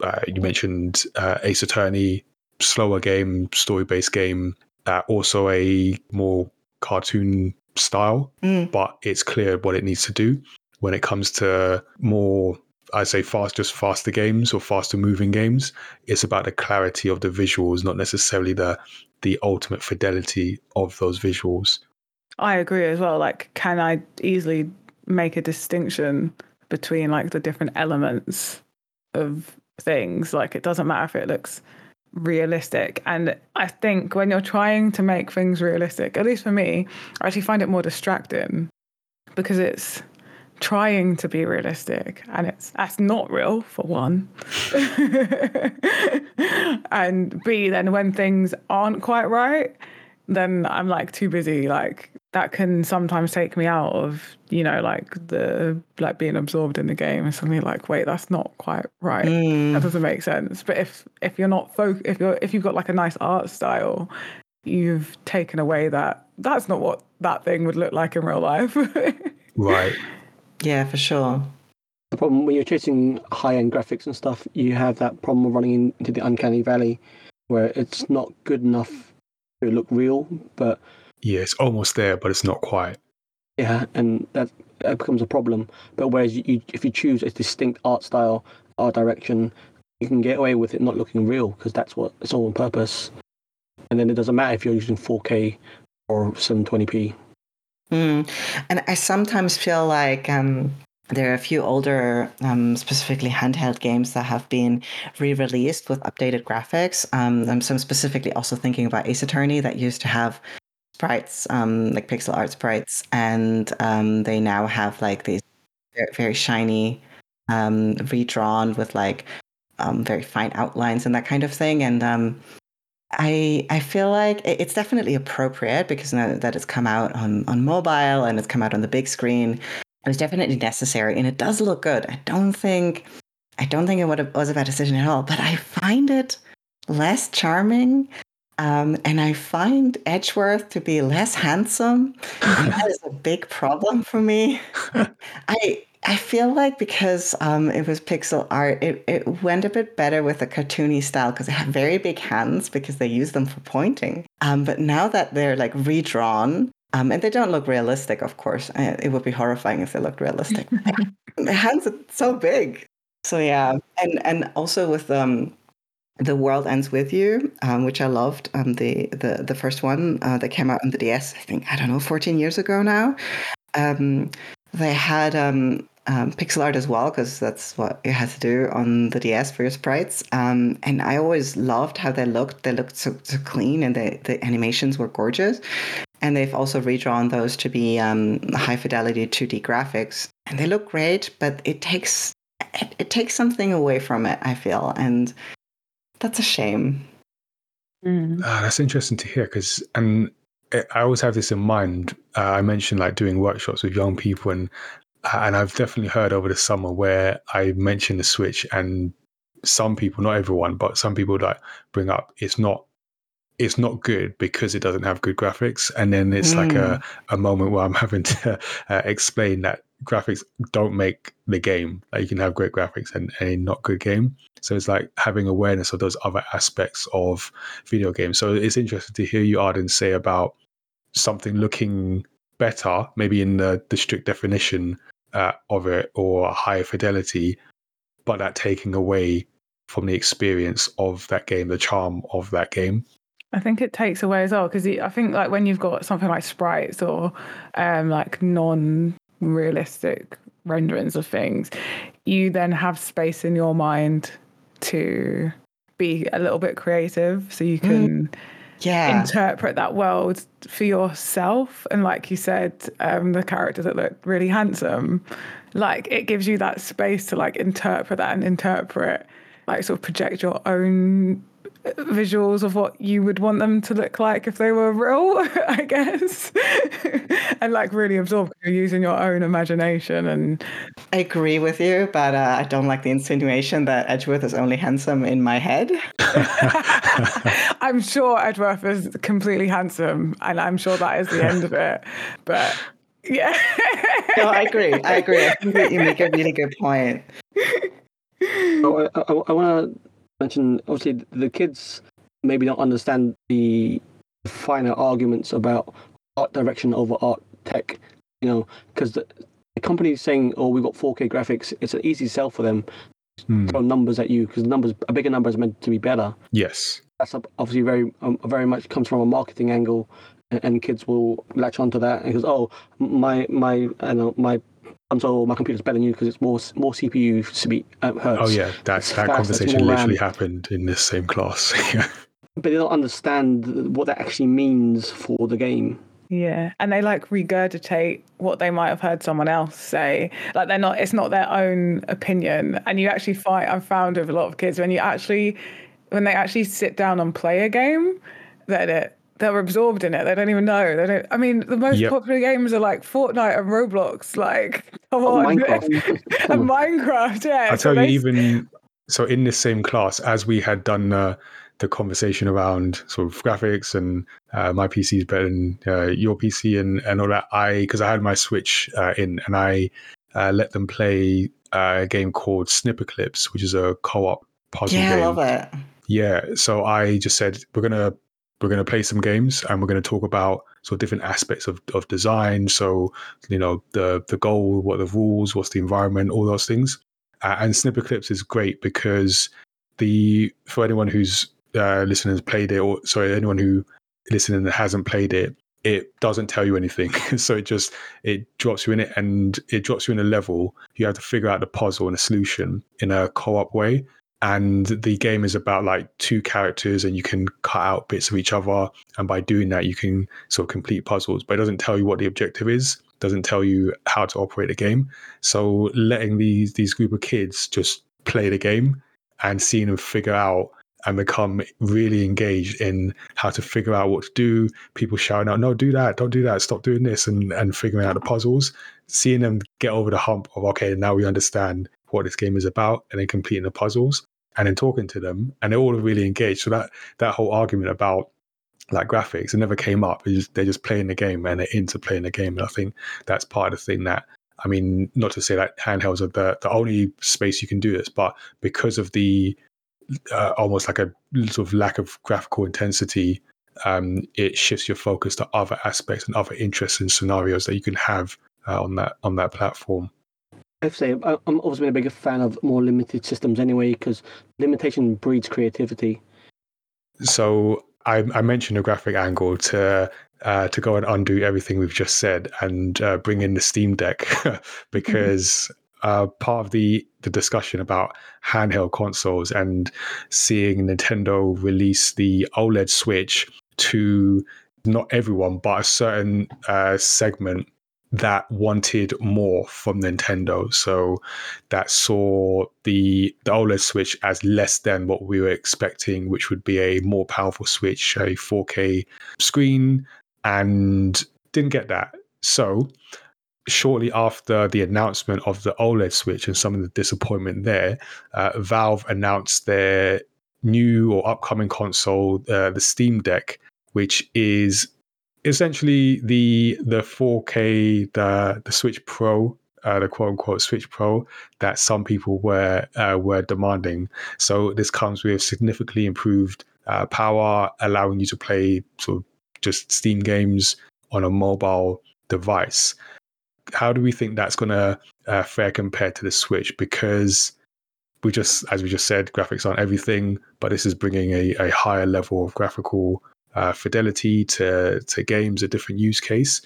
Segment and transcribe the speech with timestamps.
[0.00, 2.24] uh, you mentioned uh, ace attorney
[2.60, 4.54] slower game story based game
[4.86, 6.50] uh, also a more
[6.80, 8.70] cartoon style Mm.
[8.70, 10.40] but it's clear what it needs to do
[10.80, 12.58] when it comes to more
[12.92, 15.72] I say fast, just faster games or faster moving games.
[16.06, 18.78] It's about the clarity of the visuals, not necessarily the
[19.22, 21.80] the ultimate fidelity of those visuals.
[22.38, 23.18] I agree as well.
[23.18, 24.70] Like, can I easily
[25.06, 26.32] make a distinction
[26.68, 28.62] between like the different elements
[29.14, 30.32] of things?
[30.32, 31.62] Like, it doesn't matter if it looks
[32.14, 33.02] realistic.
[33.06, 36.86] And I think when you're trying to make things realistic, at least for me,
[37.20, 38.68] I actually find it more distracting
[39.34, 40.02] because it's
[40.60, 44.28] trying to be realistic and it's that's not real for one
[46.92, 49.74] and b then when things aren't quite right
[50.28, 54.80] then i'm like too busy like that can sometimes take me out of you know
[54.80, 58.86] like the like being absorbed in the game and suddenly like wait that's not quite
[59.00, 59.82] right that mm.
[59.82, 62.88] doesn't make sense but if if you're not fo- if you're if you've got like
[62.88, 64.08] a nice art style
[64.64, 68.76] you've taken away that that's not what that thing would look like in real life
[69.56, 69.94] Right.
[70.62, 71.42] Yeah, for sure.
[72.10, 75.54] The problem when you're chasing high end graphics and stuff, you have that problem of
[75.54, 77.00] running into the uncanny valley
[77.48, 79.12] where it's not good enough
[79.62, 80.26] to look real,
[80.56, 80.80] but
[81.24, 82.98] Yeah, it's almost there, but it's not quite.
[83.56, 84.50] yeah, and that,
[84.80, 85.70] that becomes a problem.
[85.96, 88.44] But whereas you, you, if you choose a distinct art style,
[88.76, 89.50] art direction,
[90.00, 92.52] you can get away with it not looking real because that's what it's all on
[92.52, 93.10] purpose.
[93.90, 95.56] And then it doesn't matter if you're using 4K
[96.10, 97.14] or 720p.
[97.90, 98.28] Mm.
[98.68, 100.74] And I sometimes feel like um,
[101.08, 104.82] there are a few older, um, specifically handheld games that have been
[105.18, 107.06] re-released with updated graphics.
[107.14, 110.38] Um, I'm so specifically also thinking about Ace Attorney that used to have
[110.94, 115.42] sprites, um, like pixel art sprites, and um, they now have like these
[115.94, 117.02] very, very shiny,
[117.48, 119.24] um, redrawn with like
[119.78, 121.82] um, very fine outlines and that kind of thing.
[121.82, 122.40] And um,
[123.12, 127.64] I I feel like it's definitely appropriate because now that it's come out on on
[127.64, 129.60] mobile and it's come out on the big screen,
[130.06, 132.06] it's definitely necessary and it does look good.
[132.06, 133.04] I don't think
[133.58, 136.38] I don't think it was a bad decision at all, but I find it
[136.88, 138.08] less charming.
[138.58, 142.14] Um, and I find Edgeworth to be less handsome.
[142.40, 144.60] That is a big problem for me.
[145.48, 149.96] I I feel like because um, it was pixel art, it, it went a bit
[149.96, 153.46] better with a cartoony style because they have very big hands because they use them
[153.46, 154.26] for pointing.
[154.42, 158.70] Um, but now that they're like redrawn, um, and they don't look realistic, of course.
[158.70, 160.68] Uh, It would be horrifying if they looked realistic.
[161.36, 162.84] the hands are so big.
[163.24, 165.56] So yeah, and and also with um,
[166.18, 168.48] the world ends with you, um, which I loved.
[168.54, 171.64] Um, the the the first one uh, that came out on the DS, I think
[171.70, 173.16] I don't know, 14 years ago now.
[173.74, 174.30] Um,
[174.72, 178.68] they had um, um, pixel art as well because that's what it had to do
[178.72, 180.22] on the DS for your sprites.
[180.32, 182.62] Um, and I always loved how they looked.
[182.62, 185.60] They looked so, so clean, and the the animations were gorgeous.
[186.22, 190.90] And they've also redrawn those to be um, high fidelity 2D graphics, and they look
[190.90, 191.30] great.
[191.38, 192.32] But it takes
[192.74, 194.38] it, it takes something away from it.
[194.42, 195.34] I feel, and
[196.24, 197.06] that's a shame.
[198.02, 198.40] Mm.
[198.42, 200.30] Ah, that's interesting to hear because, and
[200.72, 202.16] I I always have this in mind.
[202.34, 204.70] Uh, I mentioned like doing workshops with young people, and
[205.24, 209.12] uh, and I've definitely heard over the summer where I mentioned the Switch, and
[209.64, 211.58] some people, not everyone, but some people like
[211.92, 212.86] bring up it's not
[213.58, 217.36] it's not good because it doesn't have good graphics, and then it's like a a
[217.36, 220.42] moment where I'm having to uh, explain that graphics
[220.72, 222.02] don't make the game.
[222.12, 224.36] Like you can have great graphics and a not good game.
[224.60, 227.52] So it's like having awareness of those other aspects of
[227.86, 228.38] video games.
[228.38, 230.54] So it's interesting to hear you, Arden, say about
[231.14, 232.24] something looking
[232.58, 234.98] better, maybe in the, the strict definition
[235.32, 237.58] uh, of it or higher fidelity,
[238.24, 239.46] but that taking away
[239.88, 243.04] from the experience of that game, the charm of that game.
[243.54, 246.28] I think it takes away as well because I think like when you've got something
[246.28, 247.32] like sprites or
[247.74, 251.70] um, like non-realistic renderings of things,
[252.24, 254.32] you then have space in your mind
[254.80, 255.52] to
[255.96, 258.28] be a little bit creative, so you can.
[258.28, 258.34] Mm
[258.80, 259.20] yeah.
[259.20, 261.86] interpret that world for yourself.
[261.90, 265.24] And like you said, um, the characters that look really handsome,
[265.74, 269.26] like it gives you that space to like interpret that and interpret,
[269.66, 271.42] like sort of project your own
[271.84, 275.36] visuals of what you would want them to look like if they were real,
[275.68, 276.52] I guess,
[277.60, 278.52] and like really absorb.
[278.62, 280.64] You're using your own imagination, and
[281.12, 284.76] I agree with you, but uh, I don't like the insinuation that Edgeworth is only
[284.76, 285.92] handsome in my head.
[287.80, 292.02] I'm sure Edgeworth is completely handsome, and I'm sure that is the end of it.
[292.46, 292.74] But
[293.24, 293.56] yeah,
[294.38, 294.94] no, I agree.
[295.02, 295.46] I agree.
[295.46, 297.22] I think you make a really good point.
[298.42, 300.00] Oh, I, I, I want to
[300.44, 302.02] mention obviously the kids
[302.42, 304.00] maybe don't understand the
[304.46, 305.94] finer arguments about
[306.36, 307.98] art direction over art tech.
[308.42, 309.26] You know, because the,
[309.74, 312.84] the company saying, "Oh, we've got 4K graphics," it's an easy sell for them.
[313.46, 313.66] Hmm.
[313.66, 316.34] Throw numbers at you because numbers a bigger number is meant to be better.
[316.52, 320.08] Yes, that's obviously very um, very much comes from a marketing angle,
[320.50, 324.60] and, and kids will latch onto that because oh my my I know my
[325.14, 328.42] console, my computer's better than you because it's more more CPU speed uh, hertz.
[328.42, 330.32] Oh yeah, that's that conversation literally RAM.
[330.32, 331.72] happened in this same class.
[332.54, 335.98] but they don't understand what that actually means for the game.
[336.30, 340.30] Yeah, and they like regurgitate what they might have heard someone else say.
[340.54, 342.80] Like they're not, it's not their own opinion.
[342.86, 343.68] And you actually fight.
[343.68, 345.56] I've found with a lot of kids when you actually,
[346.10, 348.18] when they actually sit down and play a game,
[348.66, 350.24] that it they're absorbed in it.
[350.24, 350.96] They don't even know.
[350.96, 351.26] They don't.
[351.30, 352.10] I mean, the most yep.
[352.10, 354.36] popular games are like Fortnite and Roblox.
[354.36, 355.84] Like, come oh, on, Minecraft.
[356.50, 357.44] and Minecraft.
[357.44, 357.68] Yeah.
[357.70, 358.68] I tell so you, even
[359.08, 361.36] so, in this same class, as we had done uh,
[361.78, 366.36] the conversation around sort of graphics and uh, my PC is better than uh, your
[366.36, 367.46] PC and and all that.
[367.52, 369.90] I because I had my Switch uh, in and I
[370.34, 375.10] uh, let them play uh, a game called Snipperclips, which is a co-op puzzle yeah,
[375.10, 375.18] game.
[375.18, 375.68] Yeah, I love it.
[376.06, 378.14] Yeah, so I just said we're gonna
[378.64, 381.22] we're going to play some games and we're going to talk about sort of different
[381.22, 382.66] aspects of, of design.
[382.68, 383.12] So,
[383.48, 386.98] you know, the the goal, what the rules, what's the environment, all those things.
[387.42, 389.50] Uh, and Snipperclips is great because
[389.98, 393.84] the for anyone who's uh, listening has played it, or sorry, anyone who
[394.30, 395.54] listening that hasn't played it,
[395.84, 397.12] it doesn't tell you anything.
[397.36, 397.92] so it just
[398.22, 400.74] it drops you in it, and it drops you in a level.
[400.96, 404.06] You have to figure out the puzzle and a solution in a co-op way
[404.44, 408.36] and the game is about like two characters and you can cut out bits of
[408.36, 408.90] each other.
[409.16, 412.04] And by doing that you can sort of complete puzzles but it doesn't tell you
[412.04, 412.98] what the objective is.
[413.20, 415.08] Doesn't tell you how to operate a game.
[415.40, 419.02] So letting these these group of kids just play the game
[419.42, 420.72] and seeing them figure out
[421.06, 425.60] and become really engaged in how to figure out what to do people shouting out
[425.60, 428.74] no do that don't do that stop doing this and and figuring out the puzzles.
[429.06, 432.66] Seeing them get over the hump of okay now we understand what this game is
[432.66, 434.26] about and then completing the puzzles
[434.56, 436.62] and in talking to them, and they're all really engaged.
[436.62, 438.30] So that that whole argument about
[438.92, 440.24] like graphics, it never came up.
[440.24, 442.58] Just, they're just playing the game and they're into playing the game.
[442.58, 442.94] And I think
[443.24, 444.24] that's part of the thing that
[444.64, 447.96] I mean, not to say that handhelds are the the only space you can do
[447.96, 449.56] this, but because of the
[450.32, 451.12] uh, almost like a
[451.46, 453.42] sort of lack of graphical intensity,
[453.84, 457.80] um, it shifts your focus to other aspects and other interests and scenarios that you
[457.82, 458.36] can have
[458.68, 460.10] uh, on that on that platform.
[460.84, 463.92] I have to say, I'm always been a bigger fan of more limited systems anyway,
[463.92, 464.22] because
[464.58, 466.20] limitation breeds creativity.
[467.22, 470.10] So I, I, mentioned a graphic angle to
[470.42, 473.96] uh, to go and undo everything we've just said and uh, bring in the Steam
[473.96, 474.26] Deck
[474.90, 475.70] because
[476.02, 478.14] uh, part of the the discussion about
[478.44, 479.90] handheld consoles and
[480.28, 484.44] seeing Nintendo release the OLED Switch to
[484.84, 487.66] not everyone but a certain uh, segment
[488.18, 490.72] that wanted more from Nintendo.
[490.72, 491.20] So
[491.70, 496.62] that saw the, the OLED Switch as less than what we were expecting, which would
[496.62, 499.04] be a more powerful Switch, a 4K
[499.40, 500.06] screen,
[500.44, 502.14] and didn't get that.
[502.42, 502.88] So
[503.66, 507.98] shortly after the announcement of the OLED Switch and some of the disappointment there,
[508.34, 510.20] uh, Valve announced their
[510.62, 513.58] new or upcoming console, uh, the Steam Deck,
[513.92, 514.88] which is
[515.44, 521.26] essentially the the 4K the the Switch Pro uh, the quote unquote Switch Pro
[521.60, 524.08] that some people were uh, were demanding.
[524.38, 529.24] So this comes with significantly improved uh, power, allowing you to play sort of
[529.60, 530.76] just Steam games
[531.12, 532.94] on a mobile device.
[533.72, 536.76] How do we think that's going to uh, fare compared to the Switch?
[536.76, 537.52] Because
[538.22, 541.70] we just, as we just said, graphics aren't everything, but this is bringing a, a
[541.70, 543.22] higher level of graphical
[543.54, 546.60] uh, fidelity to to games, a different use case.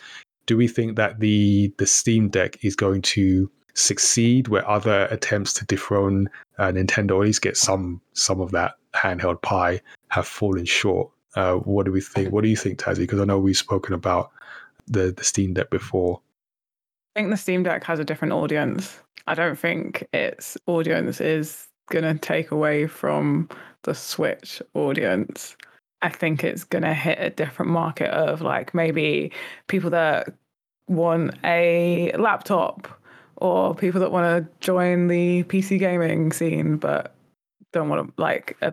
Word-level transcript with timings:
Do 0.46 0.56
we 0.56 0.68
think 0.68 0.96
that 0.96 1.20
the 1.20 1.72
the 1.78 1.86
Steam 1.86 2.28
Deck 2.28 2.64
is 2.64 2.74
going 2.76 3.02
to 3.02 3.50
succeed 3.74 4.48
where 4.48 4.68
other 4.68 5.06
attempts 5.10 5.52
to 5.54 5.64
dethrone 5.66 6.28
uh, 6.58 6.68
Nintendo, 6.68 7.12
or 7.12 7.22
at 7.22 7.26
least 7.26 7.42
get 7.42 7.56
some 7.56 8.00
some 8.14 8.40
of 8.40 8.50
that 8.52 8.74
handheld 8.94 9.42
pie, 9.42 9.80
have 10.08 10.26
fallen 10.26 10.64
short? 10.64 11.10
Uh, 11.34 11.54
what 11.54 11.86
do 11.86 11.92
we 11.92 12.00
think? 12.00 12.32
What 12.32 12.42
do 12.42 12.48
you 12.48 12.56
think, 12.56 12.78
Tazzy? 12.78 12.98
Because 12.98 13.20
I 13.20 13.24
know 13.24 13.38
we've 13.38 13.56
spoken 13.56 13.94
about 13.94 14.30
the 14.86 15.12
the 15.12 15.24
Steam 15.24 15.54
Deck 15.54 15.70
before. 15.70 16.20
I 17.14 17.20
think 17.20 17.30
the 17.30 17.36
Steam 17.36 17.62
Deck 17.62 17.84
has 17.84 17.98
a 17.98 18.04
different 18.04 18.32
audience. 18.32 19.00
I 19.26 19.34
don't 19.34 19.58
think 19.58 20.06
its 20.12 20.56
audience 20.66 21.20
is 21.20 21.68
going 21.90 22.04
to 22.04 22.18
take 22.18 22.50
away 22.50 22.86
from 22.86 23.48
the 23.82 23.94
Switch 23.94 24.62
audience. 24.74 25.56
I 26.02 26.10
think 26.10 26.44
it's 26.44 26.64
going 26.64 26.82
to 26.82 26.94
hit 26.94 27.18
a 27.20 27.30
different 27.30 27.72
market 27.72 28.10
of 28.10 28.40
like 28.40 28.74
maybe 28.74 29.32
people 29.66 29.90
that 29.90 30.32
want 30.88 31.34
a 31.44 32.12
laptop 32.18 32.88
or 33.36 33.74
people 33.74 34.00
that 34.00 34.10
want 34.10 34.26
to 34.26 34.50
join 34.60 35.08
the 35.08 35.42
PC 35.44 35.78
gaming 35.78 36.32
scene 36.32 36.76
but 36.76 37.14
don't 37.72 37.88
want 37.88 38.06
to 38.06 38.22
like 38.22 38.56
a, 38.62 38.72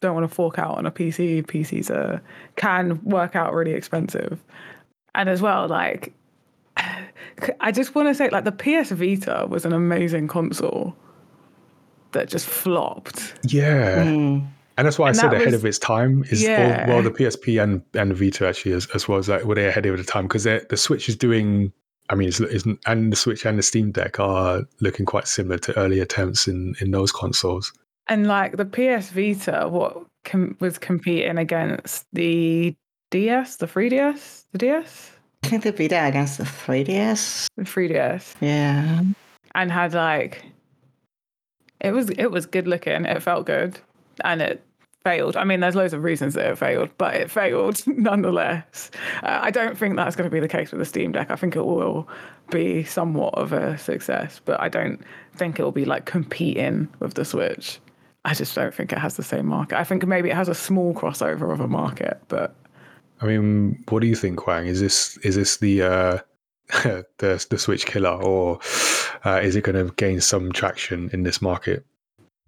don't 0.00 0.14
want 0.14 0.28
to 0.28 0.34
fork 0.34 0.58
out 0.58 0.76
on 0.76 0.86
a 0.86 0.90
PC. 0.90 1.44
PCs 1.46 1.90
are, 1.90 2.20
can 2.56 3.02
work 3.04 3.34
out 3.34 3.54
really 3.54 3.72
expensive. 3.72 4.42
And 5.14 5.28
as 5.28 5.40
well, 5.40 5.68
like 5.68 6.12
I 7.60 7.72
just 7.72 7.94
want 7.94 8.08
to 8.08 8.14
say, 8.14 8.28
like 8.30 8.44
the 8.44 8.52
PS 8.52 8.90
Vita 8.90 9.46
was 9.48 9.64
an 9.64 9.72
amazing 9.72 10.28
console 10.28 10.96
that 12.12 12.28
just 12.28 12.46
flopped. 12.46 13.34
Yeah. 13.44 14.04
Mm. 14.04 14.48
And 14.78 14.86
that's 14.86 14.98
why 14.98 15.08
And 15.08 15.16
I 15.18 15.20
said 15.22 15.32
ahead 15.32 15.46
was- 15.46 15.54
of 15.54 15.64
its 15.64 15.78
time 15.78 16.24
is 16.30 16.42
Yeah. 16.42 16.84
or, 16.84 16.94
well 16.94 17.02
the 17.02 17.10
PSP 17.10 17.62
and 17.62 17.82
and 17.94 18.14
Vita 18.14 18.46
actually 18.46 18.72
as, 18.72 18.86
as 18.94 19.08
well 19.08 19.18
as 19.18 19.28
like 19.28 19.44
were 19.44 19.54
they 19.54 19.66
ahead 19.68 19.86
of 19.86 19.96
the 19.96 20.04
time 20.04 20.24
because 20.26 20.44
the 20.44 20.76
Switch 20.76 21.08
is 21.08 21.16
doing 21.16 21.72
I 22.10 22.14
mean 22.14 22.28
it's, 22.28 22.40
it's, 22.40 22.64
and 22.86 23.12
the 23.12 23.16
Switch 23.16 23.44
and 23.46 23.58
the 23.58 23.62
Steam 23.62 23.90
Deck 23.90 24.20
are 24.20 24.62
looking 24.80 25.06
quite 25.06 25.26
similar 25.28 25.58
to 25.58 25.78
early 25.78 26.00
attempts 26.00 26.46
in 26.46 26.74
in 26.80 26.90
those 26.90 27.10
consoles. 27.12 27.72
And 28.08 28.26
like 28.28 28.56
the 28.56 28.64
PS 28.64 29.10
Vita, 29.10 29.66
what 29.68 30.04
com- 30.24 30.56
was 30.60 30.78
competing 30.78 31.38
against 31.38 32.06
the 32.12 32.74
DS, 33.10 33.56
the 33.56 33.66
3DS, 33.66 34.44
the 34.52 34.58
DS, 34.58 35.10
I 35.42 35.48
think 35.48 35.62
the 35.64 35.72
Vita 35.72 36.04
against 36.06 36.38
the 36.38 36.44
3DS. 36.44 37.46
the 37.56 37.64
3DS, 37.64 38.34
Yeah. 38.40 39.02
and 39.56 39.72
had 39.72 39.94
like 39.94 40.44
it 41.80 41.92
was 41.92 42.10
it 42.10 42.30
was 42.30 42.46
good 42.46 42.68
looking. 42.68 43.04
It 43.06 43.22
felt 43.22 43.46
good, 43.46 43.78
and 44.24 44.42
it 44.42 44.64
failed. 45.06 45.36
I 45.36 45.44
mean, 45.44 45.60
there's 45.60 45.76
loads 45.76 45.92
of 45.92 46.02
reasons 46.02 46.34
that 46.34 46.50
it 46.50 46.58
failed, 46.58 46.90
but 46.98 47.14
it 47.14 47.30
failed 47.30 47.80
nonetheless. 47.86 48.90
Uh, 49.22 49.38
I 49.40 49.50
don't 49.50 49.78
think 49.78 49.94
that's 49.94 50.16
going 50.16 50.28
to 50.28 50.34
be 50.34 50.40
the 50.40 50.48
case 50.48 50.72
with 50.72 50.80
the 50.80 50.84
Steam 50.84 51.12
Deck. 51.12 51.30
I 51.30 51.36
think 51.36 51.54
it 51.54 51.64
will 51.64 52.08
be 52.50 52.82
somewhat 52.82 53.34
of 53.34 53.52
a 53.52 53.78
success, 53.78 54.40
but 54.44 54.60
I 54.60 54.68
don't 54.68 55.00
think 55.36 55.60
it 55.60 55.62
will 55.62 55.70
be 55.70 55.84
like 55.84 56.06
competing 56.06 56.88
with 56.98 57.14
the 57.14 57.24
Switch. 57.24 57.78
I 58.24 58.34
just 58.34 58.52
don't 58.56 58.74
think 58.74 58.92
it 58.92 58.98
has 58.98 59.16
the 59.16 59.22
same 59.22 59.46
market. 59.46 59.78
I 59.78 59.84
think 59.84 60.04
maybe 60.04 60.30
it 60.30 60.34
has 60.34 60.48
a 60.48 60.54
small 60.54 60.92
crossover 60.92 61.52
of 61.52 61.60
a 61.60 61.68
market, 61.68 62.20
but 62.26 62.56
I 63.20 63.26
mean, 63.26 63.82
what 63.88 64.00
do 64.00 64.08
you 64.08 64.16
think, 64.16 64.46
Wang? 64.48 64.66
Is 64.66 64.80
this 64.80 65.16
is 65.18 65.36
this 65.36 65.58
the 65.58 65.82
uh, 65.82 66.18
the 67.18 67.46
the 67.48 67.58
Switch 67.58 67.86
killer, 67.86 68.20
or 68.20 68.58
uh, 69.24 69.40
is 69.42 69.54
it 69.54 69.62
going 69.62 69.86
to 69.86 69.94
gain 69.94 70.20
some 70.20 70.50
traction 70.50 71.10
in 71.12 71.22
this 71.22 71.40
market? 71.40 71.86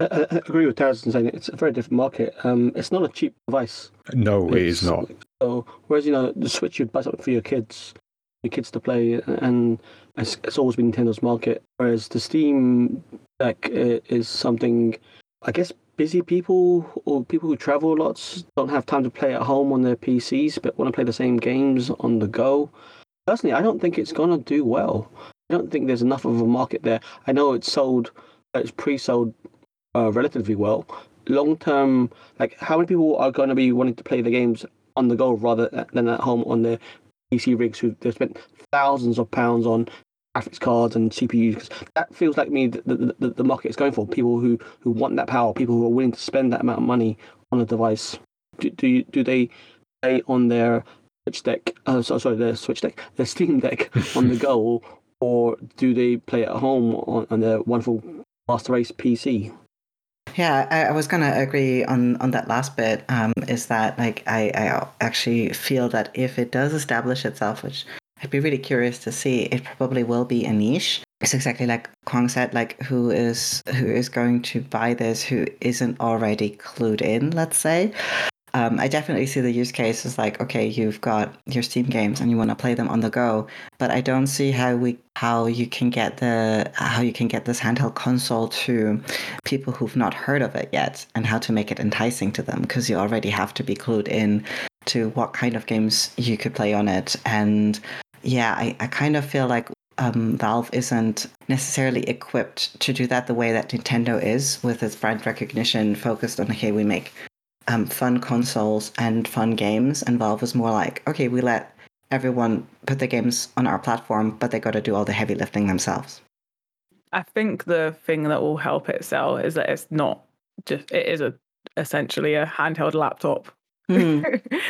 I, 0.00 0.04
I 0.30 0.36
agree 0.36 0.66
with 0.66 0.76
Taz 0.76 1.04
in 1.04 1.12
saying 1.12 1.26
it's 1.26 1.48
a 1.48 1.56
very 1.56 1.72
different 1.72 1.96
market. 1.96 2.34
Um, 2.44 2.72
it's 2.76 2.92
not 2.92 3.02
a 3.04 3.08
cheap 3.08 3.34
device. 3.48 3.90
No, 4.14 4.48
it 4.48 4.62
is 4.62 4.82
It's- 4.82 4.90
not. 5.08 5.10
So 5.42 5.64
whereas 5.86 6.04
you 6.06 6.12
know 6.12 6.32
the 6.34 6.48
Switch, 6.48 6.78
you'd 6.78 6.92
buy 6.92 7.02
something 7.02 7.22
for 7.22 7.30
your 7.30 7.42
kids, 7.42 7.94
your 8.42 8.50
kids 8.50 8.70
to 8.72 8.80
play, 8.80 9.20
and 9.26 9.78
it's, 10.16 10.36
it's 10.44 10.58
always 10.58 10.76
been 10.76 10.92
Nintendo's 10.92 11.22
market. 11.22 11.62
Whereas 11.76 12.08
the 12.08 12.18
Steam 12.20 13.02
Deck 13.38 13.68
is 13.70 14.28
something, 14.28 14.96
I 15.42 15.52
guess, 15.52 15.72
busy 15.96 16.22
people 16.22 16.90
or 17.04 17.24
people 17.24 17.48
who 17.48 17.56
travel 17.56 17.92
a 17.92 17.98
lot 18.02 18.44
don't 18.56 18.68
have 18.68 18.86
time 18.86 19.04
to 19.04 19.10
play 19.10 19.34
at 19.34 19.42
home 19.42 19.72
on 19.72 19.82
their 19.82 19.96
PCs, 19.96 20.60
but 20.60 20.76
want 20.78 20.88
to 20.88 20.92
play 20.92 21.04
the 21.04 21.12
same 21.12 21.36
games 21.36 21.90
on 22.00 22.18
the 22.18 22.26
go. 22.28 22.70
Personally, 23.26 23.52
I 23.54 23.62
don't 23.62 23.80
think 23.80 23.98
it's 23.98 24.12
gonna 24.12 24.38
do 24.38 24.64
well. 24.64 25.10
I 25.50 25.54
don't 25.54 25.70
think 25.70 25.86
there's 25.86 26.02
enough 26.02 26.24
of 26.24 26.40
a 26.40 26.46
market 26.46 26.82
there. 26.82 27.00
I 27.26 27.32
know 27.32 27.52
it's 27.52 27.70
sold, 27.70 28.10
it's 28.54 28.70
pre-sold 28.72 29.34
uh, 29.98 30.10
relatively 30.12 30.54
well. 30.54 30.86
Long 31.28 31.56
term, 31.56 32.10
like 32.38 32.58
how 32.58 32.76
many 32.76 32.86
people 32.86 33.16
are 33.16 33.30
going 33.30 33.48
to 33.50 33.54
be 33.54 33.72
wanting 33.72 33.96
to 33.96 34.04
play 34.04 34.22
the 34.22 34.30
games 34.30 34.64
on 34.96 35.08
the 35.08 35.16
go 35.16 35.32
rather 35.32 35.68
than 35.92 36.08
at 36.08 36.20
home 36.20 36.42
on 36.44 36.62
their 36.62 36.78
PC 37.32 37.58
rigs 37.58 37.78
who 37.78 37.94
they've 38.00 38.14
spent 38.14 38.38
thousands 38.72 39.18
of 39.18 39.30
pounds 39.30 39.66
on 39.66 39.88
graphics 40.36 40.58
cards 40.60 40.96
and 40.96 41.10
CPUs? 41.12 41.54
'Cause 41.56 41.70
that 41.94 42.14
feels 42.14 42.36
like 42.36 42.50
me 42.50 42.68
the, 42.68 42.82
the, 42.86 43.14
the, 43.18 43.30
the 43.30 43.44
market 43.44 43.68
is 43.68 43.76
going 43.76 43.92
for 43.92 44.06
people 44.06 44.38
who, 44.40 44.58
who 44.80 44.90
want 44.90 45.16
that 45.16 45.26
power, 45.26 45.52
people 45.52 45.74
who 45.74 45.84
are 45.84 45.90
willing 45.90 46.12
to 46.12 46.20
spend 46.20 46.52
that 46.52 46.62
amount 46.62 46.78
of 46.78 46.84
money 46.86 47.18
on 47.52 47.60
a 47.60 47.66
device. 47.66 48.18
Do 48.58 48.70
do, 48.70 48.86
you, 48.86 49.04
do 49.04 49.22
they 49.22 49.50
play 50.02 50.22
on 50.26 50.48
their 50.48 50.84
Switch 51.26 51.42
deck? 51.42 51.74
Uh, 51.86 52.00
so, 52.00 52.16
sorry, 52.18 52.36
their 52.36 52.56
Switch 52.56 52.80
deck, 52.80 52.98
their 53.16 53.26
Steam 53.26 53.60
deck 53.60 53.90
on 54.16 54.28
the 54.28 54.36
go, 54.36 54.80
or 55.20 55.56
do 55.76 55.92
they 55.92 56.16
play 56.16 56.44
at 56.44 56.56
home 56.56 56.94
on, 56.94 57.26
on 57.30 57.40
their 57.40 57.60
wonderful 57.62 58.02
Master 58.48 58.72
Race 58.72 58.90
PC? 58.92 59.52
Yeah, 60.38 60.68
I, 60.70 60.84
I 60.84 60.92
was 60.92 61.08
gonna 61.08 61.32
agree 61.34 61.84
on 61.84 62.16
on 62.18 62.30
that 62.30 62.46
last 62.46 62.76
bit. 62.76 63.04
Um, 63.08 63.32
is 63.48 63.66
that 63.66 63.98
like 63.98 64.22
I 64.28 64.52
I 64.54 64.86
actually 65.00 65.48
feel 65.52 65.88
that 65.88 66.10
if 66.14 66.38
it 66.38 66.52
does 66.52 66.72
establish 66.72 67.24
itself, 67.24 67.64
which 67.64 67.84
I'd 68.22 68.30
be 68.30 68.38
really 68.38 68.58
curious 68.58 69.00
to 69.00 69.10
see, 69.10 69.42
it 69.46 69.64
probably 69.64 70.04
will 70.04 70.24
be 70.24 70.44
a 70.44 70.52
niche. 70.52 71.02
It's 71.20 71.34
exactly 71.34 71.66
like 71.66 71.90
Kwang 72.04 72.28
said, 72.28 72.54
like 72.54 72.80
who 72.84 73.10
is 73.10 73.62
who 73.74 73.86
is 73.86 74.08
going 74.08 74.42
to 74.42 74.60
buy 74.60 74.94
this 74.94 75.24
who 75.24 75.44
isn't 75.60 75.98
already 75.98 76.50
clued 76.50 77.02
in, 77.02 77.32
let's 77.32 77.58
say. 77.58 77.92
Um, 78.54 78.80
I 78.80 78.88
definitely 78.88 79.26
see 79.26 79.40
the 79.40 79.50
use 79.50 79.72
case 79.72 80.06
as 80.06 80.18
like, 80.18 80.40
okay, 80.40 80.66
you've 80.66 81.00
got 81.00 81.34
your 81.46 81.62
Steam 81.62 81.86
games 81.86 82.20
and 82.20 82.30
you 82.30 82.36
want 82.36 82.50
to 82.50 82.56
play 82.56 82.74
them 82.74 82.88
on 82.88 83.00
the 83.00 83.10
go, 83.10 83.46
but 83.78 83.90
I 83.90 84.00
don't 84.00 84.26
see 84.26 84.50
how 84.50 84.76
we 84.76 84.98
how 85.16 85.46
you 85.46 85.66
can 85.66 85.90
get 85.90 86.18
the 86.18 86.70
how 86.74 87.02
you 87.02 87.12
can 87.12 87.28
get 87.28 87.44
this 87.44 87.60
handheld 87.60 87.94
console 87.94 88.48
to 88.48 89.02
people 89.44 89.72
who've 89.72 89.96
not 89.96 90.14
heard 90.14 90.42
of 90.42 90.54
it 90.54 90.68
yet 90.72 91.04
and 91.14 91.26
how 91.26 91.38
to 91.38 91.52
make 91.52 91.70
it 91.70 91.80
enticing 91.80 92.32
to 92.32 92.42
them 92.42 92.62
because 92.62 92.88
you 92.88 92.96
already 92.96 93.30
have 93.30 93.52
to 93.54 93.62
be 93.62 93.74
clued 93.74 94.08
in 94.08 94.44
to 94.86 95.10
what 95.10 95.32
kind 95.32 95.54
of 95.54 95.66
games 95.66 96.12
you 96.16 96.38
could 96.38 96.54
play 96.54 96.72
on 96.72 96.88
it. 96.88 97.16
And 97.26 97.78
yeah 98.22 98.54
i, 98.56 98.76
I 98.80 98.86
kind 98.86 99.16
of 99.16 99.24
feel 99.24 99.46
like 99.46 99.68
um, 99.98 100.38
valve 100.38 100.70
isn't 100.72 101.26
necessarily 101.48 102.02
equipped 102.08 102.78
to 102.80 102.92
do 102.92 103.06
that 103.08 103.26
the 103.26 103.34
way 103.34 103.52
that 103.52 103.70
nintendo 103.70 104.22
is 104.22 104.62
with 104.62 104.82
its 104.82 104.94
brand 104.94 105.26
recognition 105.26 105.94
focused 105.94 106.38
on 106.38 106.50
okay 106.50 106.72
we 106.72 106.84
make 106.84 107.12
um, 107.68 107.86
fun 107.86 108.18
consoles 108.18 108.92
and 108.98 109.28
fun 109.28 109.52
games 109.52 110.02
and 110.02 110.18
valve 110.18 110.40
was 110.40 110.54
more 110.54 110.70
like 110.70 111.02
okay 111.08 111.28
we 111.28 111.40
let 111.40 111.74
everyone 112.10 112.66
put 112.86 112.98
their 112.98 113.08
games 113.08 113.48
on 113.56 113.66
our 113.66 113.78
platform 113.78 114.30
but 114.38 114.50
they 114.50 114.58
got 114.58 114.72
to 114.72 114.80
do 114.80 114.94
all 114.94 115.04
the 115.04 115.12
heavy 115.12 115.34
lifting 115.34 115.66
themselves 115.66 116.20
I 117.12 117.22
think 117.22 117.64
the 117.64 117.96
thing 118.04 118.24
that 118.24 118.42
will 118.42 118.56
help 118.56 118.88
it 118.88 119.04
sell 119.04 119.36
is 119.36 119.54
that 119.54 119.70
it's 119.70 119.86
not 119.90 120.24
just 120.66 120.90
it 120.90 121.06
is 121.06 121.20
a 121.20 121.34
essentially 121.76 122.34
a 122.34 122.46
handheld 122.46 122.94
laptop. 122.94 123.48
Hmm. 123.88 124.22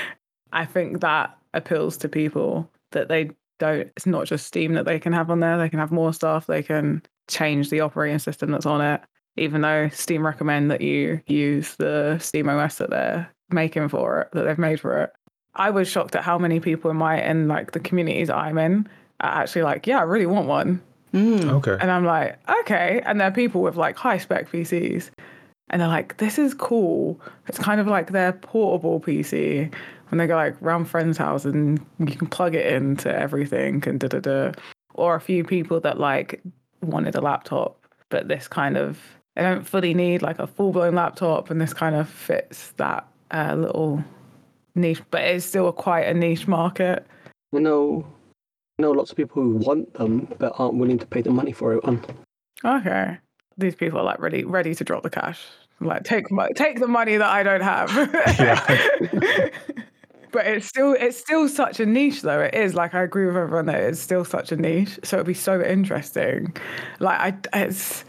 I 0.52 0.64
think 0.64 1.00
that 1.00 1.36
appeals 1.54 1.96
to 1.98 2.08
people 2.08 2.70
that 2.92 3.08
they 3.08 3.30
don't 3.58 3.90
it's 3.96 4.06
not 4.06 4.26
just 4.26 4.46
Steam 4.46 4.74
that 4.74 4.84
they 4.84 4.98
can 4.98 5.12
have 5.12 5.30
on 5.30 5.40
there. 5.40 5.58
They 5.58 5.68
can 5.68 5.78
have 5.78 5.92
more 5.92 6.12
stuff. 6.12 6.46
They 6.46 6.62
can 6.62 7.02
change 7.28 7.70
the 7.70 7.80
operating 7.80 8.18
system 8.18 8.50
that's 8.50 8.66
on 8.66 8.80
it. 8.80 9.00
Even 9.36 9.60
though 9.60 9.88
Steam 9.90 10.26
recommend 10.26 10.70
that 10.70 10.80
you 10.80 11.20
use 11.26 11.76
the 11.76 12.18
Steam 12.18 12.48
OS 12.48 12.76
that 12.78 12.90
they're 12.90 13.30
making 13.50 13.88
for 13.88 14.22
it, 14.22 14.28
that 14.32 14.42
they've 14.42 14.58
made 14.58 14.80
for 14.80 15.02
it. 15.02 15.12
I 15.54 15.70
was 15.70 15.88
shocked 15.88 16.14
at 16.14 16.22
how 16.22 16.38
many 16.38 16.60
people 16.60 16.90
in 16.90 16.96
my 16.96 17.22
in 17.22 17.48
like 17.48 17.72
the 17.72 17.80
communities 17.80 18.30
I'm 18.30 18.58
in 18.58 18.88
are 19.20 19.42
actually 19.42 19.62
like, 19.62 19.86
yeah, 19.86 19.98
I 19.98 20.02
really 20.02 20.26
want 20.26 20.46
one. 20.46 20.82
Hmm. 21.12 21.48
Okay. 21.48 21.76
And 21.80 21.90
I'm 21.90 22.04
like, 22.04 22.38
okay. 22.60 23.02
And 23.04 23.20
there 23.20 23.28
are 23.28 23.32
people 23.32 23.62
with 23.62 23.76
like 23.76 23.96
high 23.96 24.18
spec 24.18 24.50
PCs. 24.50 25.10
And 25.70 25.82
they're 25.82 25.88
like, 25.88 26.16
this 26.18 26.38
is 26.38 26.54
cool. 26.54 27.20
It's 27.46 27.58
kind 27.58 27.80
of 27.80 27.86
like 27.86 28.12
their 28.12 28.32
portable 28.32 29.00
PC 29.00 29.72
when 30.08 30.18
they 30.18 30.26
go 30.26 30.36
like 30.36 30.56
round 30.60 30.88
friends' 30.88 31.18
house 31.18 31.44
and 31.44 31.84
you 31.98 32.06
can 32.06 32.26
plug 32.26 32.54
it 32.54 32.66
into 32.66 33.14
everything 33.14 33.82
and 33.86 34.00
da 34.00 34.08
da 34.08 34.20
da. 34.20 34.52
Or 34.94 35.14
a 35.14 35.20
few 35.20 35.44
people 35.44 35.80
that 35.80 35.98
like 35.98 36.40
wanted 36.80 37.14
a 37.14 37.20
laptop, 37.20 37.78
but 38.08 38.28
this 38.28 38.48
kind 38.48 38.76
of 38.76 38.98
they 39.38 39.44
don't 39.44 39.66
fully 39.66 39.94
need 39.94 40.20
like 40.20 40.40
a 40.40 40.48
full 40.48 40.72
blown 40.72 40.96
laptop, 40.96 41.48
and 41.48 41.60
this 41.60 41.72
kind 41.72 41.94
of 41.94 42.08
fits 42.08 42.72
that 42.76 43.06
uh, 43.30 43.54
little 43.56 44.04
niche. 44.74 45.00
But 45.12 45.22
it's 45.22 45.46
still 45.46 45.68
a 45.68 45.72
quite 45.72 46.08
a 46.08 46.14
niche 46.14 46.48
market. 46.48 47.06
I 47.54 47.60
know 47.60 48.04
I 48.78 48.82
know 48.82 48.90
lots 48.90 49.12
of 49.12 49.16
people 49.16 49.40
who 49.40 49.54
want 49.54 49.94
them 49.94 50.26
but 50.38 50.54
aren't 50.58 50.74
willing 50.74 50.98
to 50.98 51.06
pay 51.06 51.22
the 51.22 51.30
money 51.30 51.52
for 51.52 51.74
it. 51.74 51.80
And 51.84 52.04
Okay. 52.64 53.18
These 53.56 53.76
people 53.76 54.00
are 54.00 54.04
like 54.04 54.18
ready 54.18 54.42
ready 54.44 54.74
to 54.74 54.82
drop 54.82 55.04
the 55.04 55.10
cash. 55.10 55.40
Like 55.80 56.02
take 56.02 56.32
my 56.32 56.48
take 56.56 56.80
the 56.80 56.88
money 56.88 57.16
that 57.16 57.30
I 57.30 57.44
don't 57.44 57.60
have. 57.60 57.90
but 60.32 60.46
it's 60.48 60.66
still 60.66 60.94
it's 60.98 61.16
still 61.16 61.48
such 61.48 61.78
a 61.78 61.86
niche 61.86 62.22
though. 62.22 62.40
It 62.40 62.54
is 62.54 62.74
like 62.74 62.92
I 62.92 63.04
agree 63.04 63.26
with 63.26 63.36
everyone 63.36 63.66
that 63.66 63.80
it's 63.80 64.00
still 64.00 64.24
such 64.24 64.50
a 64.50 64.56
niche. 64.56 64.98
So 65.04 65.18
it'd 65.18 65.28
be 65.28 65.34
so 65.34 65.62
interesting. 65.62 66.56
Like 66.98 67.36
I 67.54 67.60
it's 67.62 68.04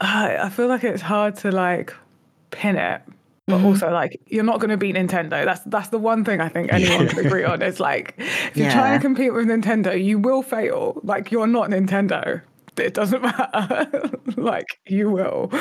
I 0.00 0.36
I 0.36 0.48
feel 0.50 0.68
like 0.68 0.84
it's 0.84 1.02
hard 1.02 1.36
to 1.38 1.50
like 1.50 1.94
pin 2.50 2.76
it. 2.76 3.02
But 3.46 3.60
also, 3.60 3.90
like, 3.90 4.18
you're 4.28 4.42
not 4.42 4.58
going 4.58 4.70
to 4.70 4.78
beat 4.78 4.94
Nintendo. 4.96 5.44
That's 5.44 5.60
that's 5.66 5.88
the 5.88 5.98
one 5.98 6.24
thing 6.24 6.40
I 6.40 6.48
think 6.48 6.72
anyone 6.72 7.08
can 7.08 7.26
agree 7.26 7.44
on. 7.44 7.60
It's 7.62 7.78
like, 7.78 8.14
if 8.16 8.56
you're 8.56 8.70
trying 8.70 8.98
to 8.98 9.02
compete 9.02 9.34
with 9.34 9.46
Nintendo, 9.48 10.02
you 10.02 10.18
will 10.18 10.40
fail. 10.42 10.98
Like, 11.02 11.30
you're 11.30 11.46
not 11.46 11.68
Nintendo. 11.68 12.40
It 12.78 12.94
doesn't 12.94 13.20
matter. 13.30 14.10
like, 14.38 14.80
you 14.86 15.10
will. 15.10 15.52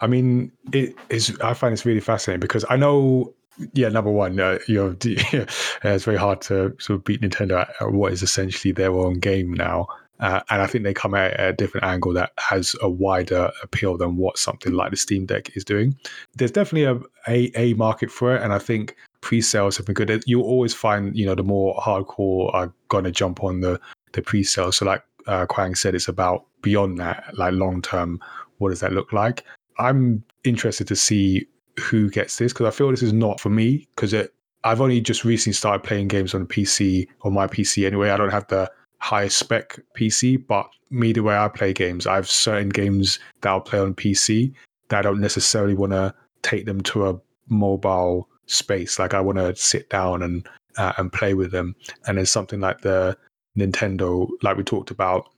I 0.00 0.06
mean, 0.08 0.52
it 0.72 0.94
is. 1.08 1.38
I 1.42 1.54
find 1.54 1.72
this 1.72 1.86
really 1.86 2.00
fascinating 2.00 2.40
because 2.40 2.66
I 2.68 2.76
know, 2.76 3.32
yeah, 3.72 3.88
number 3.88 4.10
one, 4.10 4.38
uh, 4.38 4.58
you're, 4.68 4.94
it's 5.02 6.04
very 6.04 6.18
hard 6.18 6.42
to 6.42 6.76
sort 6.78 6.98
of 6.98 7.04
beat 7.04 7.22
Nintendo 7.22 7.66
at 7.80 7.92
what 7.92 8.12
is 8.12 8.22
essentially 8.22 8.72
their 8.72 8.92
own 8.92 9.14
game 9.14 9.54
now. 9.54 9.88
Uh, 10.20 10.40
and 10.50 10.60
I 10.60 10.66
think 10.66 10.84
they 10.84 10.92
come 10.92 11.14
at 11.14 11.40
a 11.40 11.52
different 11.52 11.86
angle 11.86 12.12
that 12.12 12.32
has 12.38 12.76
a 12.82 12.90
wider 12.90 13.50
appeal 13.62 13.96
than 13.96 14.16
what 14.16 14.38
something 14.38 14.74
like 14.74 14.90
the 14.90 14.96
Steam 14.96 15.24
Deck 15.24 15.56
is 15.56 15.64
doing. 15.64 15.96
There's 16.36 16.50
definitely 16.50 16.84
a, 16.84 17.00
a, 17.26 17.50
a 17.58 17.74
market 17.74 18.10
for 18.10 18.36
it. 18.36 18.42
And 18.42 18.52
I 18.52 18.58
think 18.58 18.96
pre-sales 19.22 19.78
have 19.78 19.86
been 19.86 19.94
good. 19.94 20.22
You'll 20.26 20.44
always 20.44 20.74
find, 20.74 21.16
you 21.16 21.24
know, 21.24 21.34
the 21.34 21.42
more 21.42 21.74
hardcore 21.76 22.54
are 22.54 22.72
going 22.88 23.04
to 23.04 23.10
jump 23.10 23.42
on 23.42 23.60
the, 23.60 23.80
the 24.12 24.20
pre-sale. 24.20 24.72
So 24.72 24.84
like 24.84 25.02
uh, 25.26 25.46
Kwang 25.46 25.74
said, 25.74 25.94
it's 25.94 26.08
about 26.08 26.44
beyond 26.60 26.98
that, 26.98 27.24
like 27.34 27.54
long-term, 27.54 28.20
what 28.58 28.68
does 28.68 28.80
that 28.80 28.92
look 28.92 29.14
like? 29.14 29.44
I'm 29.78 30.22
interested 30.44 30.86
to 30.88 30.96
see 30.96 31.46
who 31.78 32.10
gets 32.10 32.36
this 32.36 32.52
because 32.52 32.66
I 32.66 32.76
feel 32.76 32.90
this 32.90 33.02
is 33.02 33.12
not 33.12 33.40
for 33.40 33.50
me 33.50 33.88
because. 33.96 34.14
I've 34.62 34.82
only 34.82 35.00
just 35.00 35.24
recently 35.24 35.54
started 35.54 35.82
playing 35.84 36.08
games 36.08 36.34
on 36.34 36.46
PC 36.46 37.08
on 37.22 37.32
my 37.32 37.46
PC 37.46 37.86
anyway. 37.86 38.10
I 38.10 38.18
don't 38.18 38.28
have 38.28 38.46
the 38.48 38.70
highest 39.00 39.38
spec 39.38 39.80
PC, 39.96 40.46
but 40.46 40.68
me 40.90 41.12
the 41.12 41.22
way 41.22 41.36
I 41.36 41.48
play 41.48 41.72
games, 41.72 42.06
I 42.06 42.16
have 42.16 42.28
certain 42.28 42.68
games 42.68 43.18
that 43.40 43.50
I'll 43.50 43.60
play 43.60 43.78
on 43.78 43.94
PC 43.94 44.52
that 44.88 44.98
I 44.98 45.02
don't 45.02 45.20
necessarily 45.20 45.74
want 45.74 45.92
to 45.92 46.14
take 46.42 46.66
them 46.66 46.80
to 46.82 47.08
a 47.08 47.20
mobile 47.48 48.28
space. 48.46 48.98
Like 48.98 49.14
I 49.14 49.20
want 49.20 49.38
to 49.38 49.54
sit 49.56 49.88
down 49.90 50.22
and 50.22 50.46
uh, 50.76 50.92
and 50.98 51.12
play 51.12 51.34
with 51.34 51.50
them. 51.50 51.74
And 52.06 52.18
there's 52.18 52.30
something 52.30 52.60
like 52.60 52.80
the 52.82 53.16
Nintendo, 53.58 54.28
like 54.42 54.56
we 54.56 54.62
talked 54.62 54.90
about, 54.90 55.30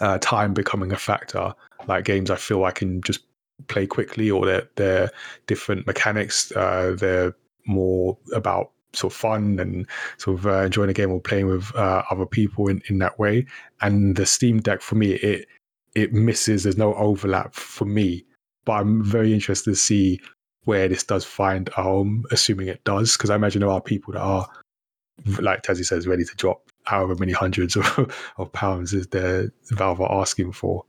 uh, 0.00 0.18
time 0.18 0.54
becoming 0.54 0.92
a 0.92 0.96
factor. 0.96 1.54
Like 1.86 2.04
games, 2.04 2.30
I 2.30 2.36
feel 2.36 2.64
I 2.64 2.70
can 2.70 3.00
just 3.02 3.20
play 3.68 3.86
quickly, 3.86 4.30
or 4.30 4.62
they're 4.76 5.10
different 5.46 5.86
mechanics. 5.86 6.52
Uh, 6.52 6.94
they're 6.98 7.34
more 7.66 8.16
about 8.32 8.72
sort 8.92 9.12
of 9.12 9.18
fun 9.18 9.58
and 9.58 9.86
sort 10.16 10.38
of 10.38 10.46
uh, 10.46 10.62
enjoying 10.62 10.90
a 10.90 10.94
game 10.94 11.10
or 11.10 11.20
playing 11.20 11.46
with 11.46 11.74
uh, 11.74 12.02
other 12.10 12.26
people 12.26 12.68
in, 12.68 12.82
in 12.88 12.98
that 12.98 13.18
way. 13.18 13.46
And 13.80 14.16
the 14.16 14.26
Steam 14.26 14.60
Deck 14.60 14.80
for 14.80 14.94
me, 14.94 15.12
it 15.12 15.46
it 15.94 16.12
misses. 16.12 16.62
There's 16.62 16.76
no 16.76 16.94
overlap 16.94 17.54
for 17.54 17.84
me, 17.84 18.24
but 18.64 18.74
I'm 18.74 19.02
very 19.02 19.32
interested 19.32 19.70
to 19.70 19.76
see 19.76 20.20
where 20.64 20.88
this 20.88 21.02
does 21.02 21.24
find 21.24 21.68
a 21.76 21.82
home, 21.82 22.24
assuming 22.30 22.68
it 22.68 22.84
does, 22.84 23.16
because 23.16 23.30
I 23.30 23.36
imagine 23.36 23.60
there 23.60 23.70
are 23.70 23.80
people 23.80 24.12
that 24.12 24.20
are, 24.20 24.46
like 25.40 25.62
Tazzy 25.62 25.84
says, 25.84 26.06
ready 26.06 26.24
to 26.24 26.36
drop 26.36 26.68
however 26.84 27.14
many 27.14 27.32
hundreds 27.32 27.76
of, 27.76 28.14
of 28.36 28.52
pounds 28.52 28.92
is 28.92 29.08
the 29.08 29.50
Valve 29.70 30.00
are 30.00 30.20
asking 30.20 30.52
for. 30.52 30.84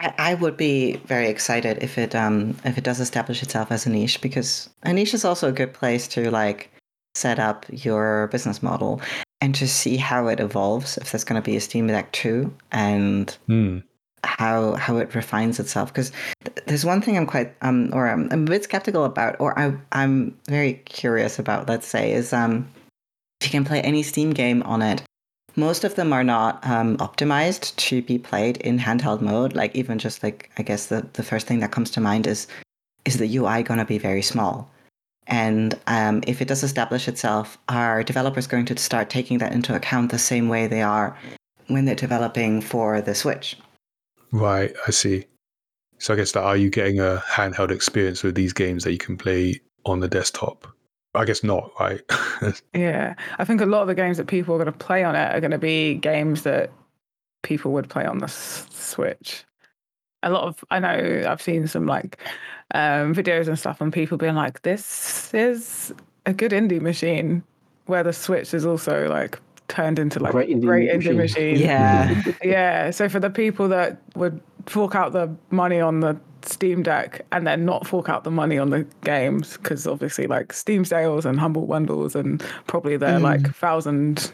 I, 0.00 0.14
I 0.18 0.34
would 0.34 0.56
be 0.56 0.96
very 1.06 1.28
excited 1.28 1.82
if 1.82 1.96
it 1.98 2.14
um 2.14 2.56
if 2.64 2.76
it 2.76 2.84
does 2.84 3.00
establish 3.00 3.42
itself 3.42 3.72
as 3.72 3.86
a 3.86 3.90
niche 3.90 4.20
because 4.20 4.68
a 4.82 4.92
niche 4.92 5.14
is 5.14 5.24
also 5.24 5.48
a 5.48 5.52
good 5.52 5.72
place 5.72 6.06
to 6.08 6.30
like 6.30 6.70
set 7.16 7.38
up 7.38 7.66
your 7.70 8.28
business 8.28 8.62
model 8.62 9.00
and 9.40 9.54
to 9.54 9.66
see 9.66 9.96
how 9.96 10.28
it 10.28 10.40
evolves 10.40 10.98
if 10.98 11.12
there's 11.12 11.24
going 11.24 11.40
to 11.40 11.44
be 11.44 11.56
a 11.56 11.60
Steam 11.60 11.86
Deck 11.86 12.12
2 12.12 12.52
and 12.72 13.36
Hmm. 13.46 13.78
how 14.24 14.74
how 14.74 14.96
it 14.98 15.14
refines 15.14 15.58
itself. 15.60 15.92
Because 15.92 16.12
th- 16.44 16.56
there's 16.66 16.84
one 16.84 17.00
thing 17.00 17.16
I'm 17.16 17.26
quite 17.26 17.54
um 17.62 17.90
or 17.92 18.08
I'm, 18.08 18.28
I'm 18.32 18.42
a 18.44 18.50
bit 18.50 18.64
skeptical 18.64 19.04
about 19.04 19.36
or 19.38 19.58
I 19.58 19.74
I'm 19.92 20.36
very 20.48 20.74
curious 20.84 21.38
about 21.38 21.68
let's 21.68 21.86
say 21.86 22.12
is 22.12 22.32
um 22.32 22.68
if 23.40 23.46
you 23.48 23.50
can 23.50 23.64
play 23.64 23.80
any 23.82 24.02
Steam 24.02 24.30
game 24.32 24.62
on 24.62 24.82
it 24.82 25.02
most 25.56 25.84
of 25.84 25.94
them 25.94 26.12
are 26.12 26.24
not 26.24 26.64
um, 26.66 26.98
optimized 26.98 27.74
to 27.76 28.02
be 28.02 28.18
played 28.18 28.58
in 28.58 28.78
handheld 28.78 29.22
mode. 29.22 29.54
Like 29.54 29.74
even 29.74 29.98
just 29.98 30.22
like 30.22 30.50
I 30.58 30.62
guess 30.62 30.86
the 30.86 31.06
the 31.14 31.22
first 31.22 31.46
thing 31.46 31.60
that 31.60 31.72
comes 31.72 31.90
to 31.92 32.00
mind 32.00 32.26
is 32.26 32.46
is 33.06 33.16
the 33.16 33.36
UI 33.36 33.62
going 33.62 33.78
to 33.78 33.86
be 33.86 33.98
very 33.98 34.22
small 34.22 34.68
and 35.26 35.78
um, 35.86 36.22
if 36.26 36.40
it 36.40 36.48
does 36.48 36.62
establish 36.62 37.08
itself, 37.08 37.58
are 37.68 38.02
developers 38.02 38.46
going 38.46 38.66
to 38.66 38.76
start 38.76 39.10
taking 39.10 39.38
that 39.38 39.52
into 39.52 39.74
account 39.74 40.10
the 40.10 40.18
same 40.18 40.48
way 40.48 40.66
they 40.66 40.82
are 40.82 41.16
when 41.66 41.84
they're 41.84 41.94
developing 41.94 42.60
for 42.60 43.00
the 43.00 43.14
Switch? 43.14 43.56
Right, 44.32 44.74
I 44.86 44.90
see. 44.90 45.24
So 45.98 46.14
I 46.14 46.16
guess 46.16 46.32
that 46.32 46.42
are 46.44 46.56
you 46.56 46.70
getting 46.70 47.00
a 47.00 47.22
handheld 47.26 47.70
experience 47.70 48.22
with 48.22 48.34
these 48.34 48.52
games 48.52 48.84
that 48.84 48.92
you 48.92 48.98
can 48.98 49.16
play 49.16 49.60
on 49.84 50.00
the 50.00 50.08
desktop? 50.08 50.66
I 51.14 51.24
guess 51.24 51.42
not, 51.42 51.70
right? 51.80 52.02
Yeah. 52.74 53.14
I 53.38 53.44
think 53.44 53.62
a 53.62 53.66
lot 53.66 53.80
of 53.80 53.88
the 53.88 53.94
games 53.94 54.18
that 54.18 54.26
people 54.26 54.54
are 54.54 54.58
going 54.58 54.70
to 54.70 54.78
play 54.78 55.02
on 55.02 55.16
it 55.16 55.34
are 55.34 55.40
going 55.40 55.50
to 55.50 55.58
be 55.58 55.94
games 55.94 56.42
that 56.42 56.70
people 57.42 57.72
would 57.72 57.88
play 57.88 58.04
on 58.04 58.18
the 58.18 58.26
s- 58.26 58.66
Switch. 58.70 59.44
A 60.22 60.30
lot 60.30 60.44
of, 60.44 60.62
I 60.70 60.78
know 60.78 61.24
I've 61.26 61.40
seen 61.40 61.66
some 61.66 61.86
like 61.86 62.18
um, 62.74 63.14
videos 63.14 63.48
and 63.48 63.58
stuff 63.58 63.80
and 63.80 63.92
people 63.92 64.18
being 64.18 64.34
like, 64.34 64.62
this 64.62 65.32
is 65.34 65.92
a 66.26 66.32
good 66.32 66.52
indie 66.52 66.80
machine 66.80 67.42
where 67.86 68.02
the 68.02 68.12
Switch 68.12 68.52
is 68.52 68.66
also 68.66 69.08
like 69.08 69.38
turned 69.68 69.98
into 69.98 70.18
like 70.20 70.32
Great 70.32 70.48
indie 70.48 70.62
great 70.62 70.90
indie 70.90 71.14
machine. 71.14 71.16
machine. 71.16 71.56
Yeah. 71.58 72.22
Yeah. 72.44 72.90
So 72.90 73.08
for 73.08 73.20
the 73.20 73.30
people 73.30 73.68
that 73.68 73.98
would 74.14 74.40
fork 74.66 74.94
out 74.94 75.12
the 75.12 75.34
money 75.50 75.80
on 75.80 76.00
the 76.00 76.18
Steam 76.42 76.82
Deck 76.82 77.24
and 77.32 77.46
then 77.46 77.64
not 77.64 77.86
fork 77.86 78.08
out 78.08 78.24
the 78.24 78.30
money 78.30 78.58
on 78.58 78.70
the 78.70 78.86
games, 79.04 79.56
because 79.56 79.86
obviously 79.86 80.26
like 80.26 80.52
Steam 80.52 80.84
sales 80.84 81.24
and 81.26 81.38
humble 81.40 81.66
bundles 81.66 82.14
and 82.14 82.40
probably 82.66 82.96
their 82.96 83.18
like 83.18 83.54
thousand 83.54 84.32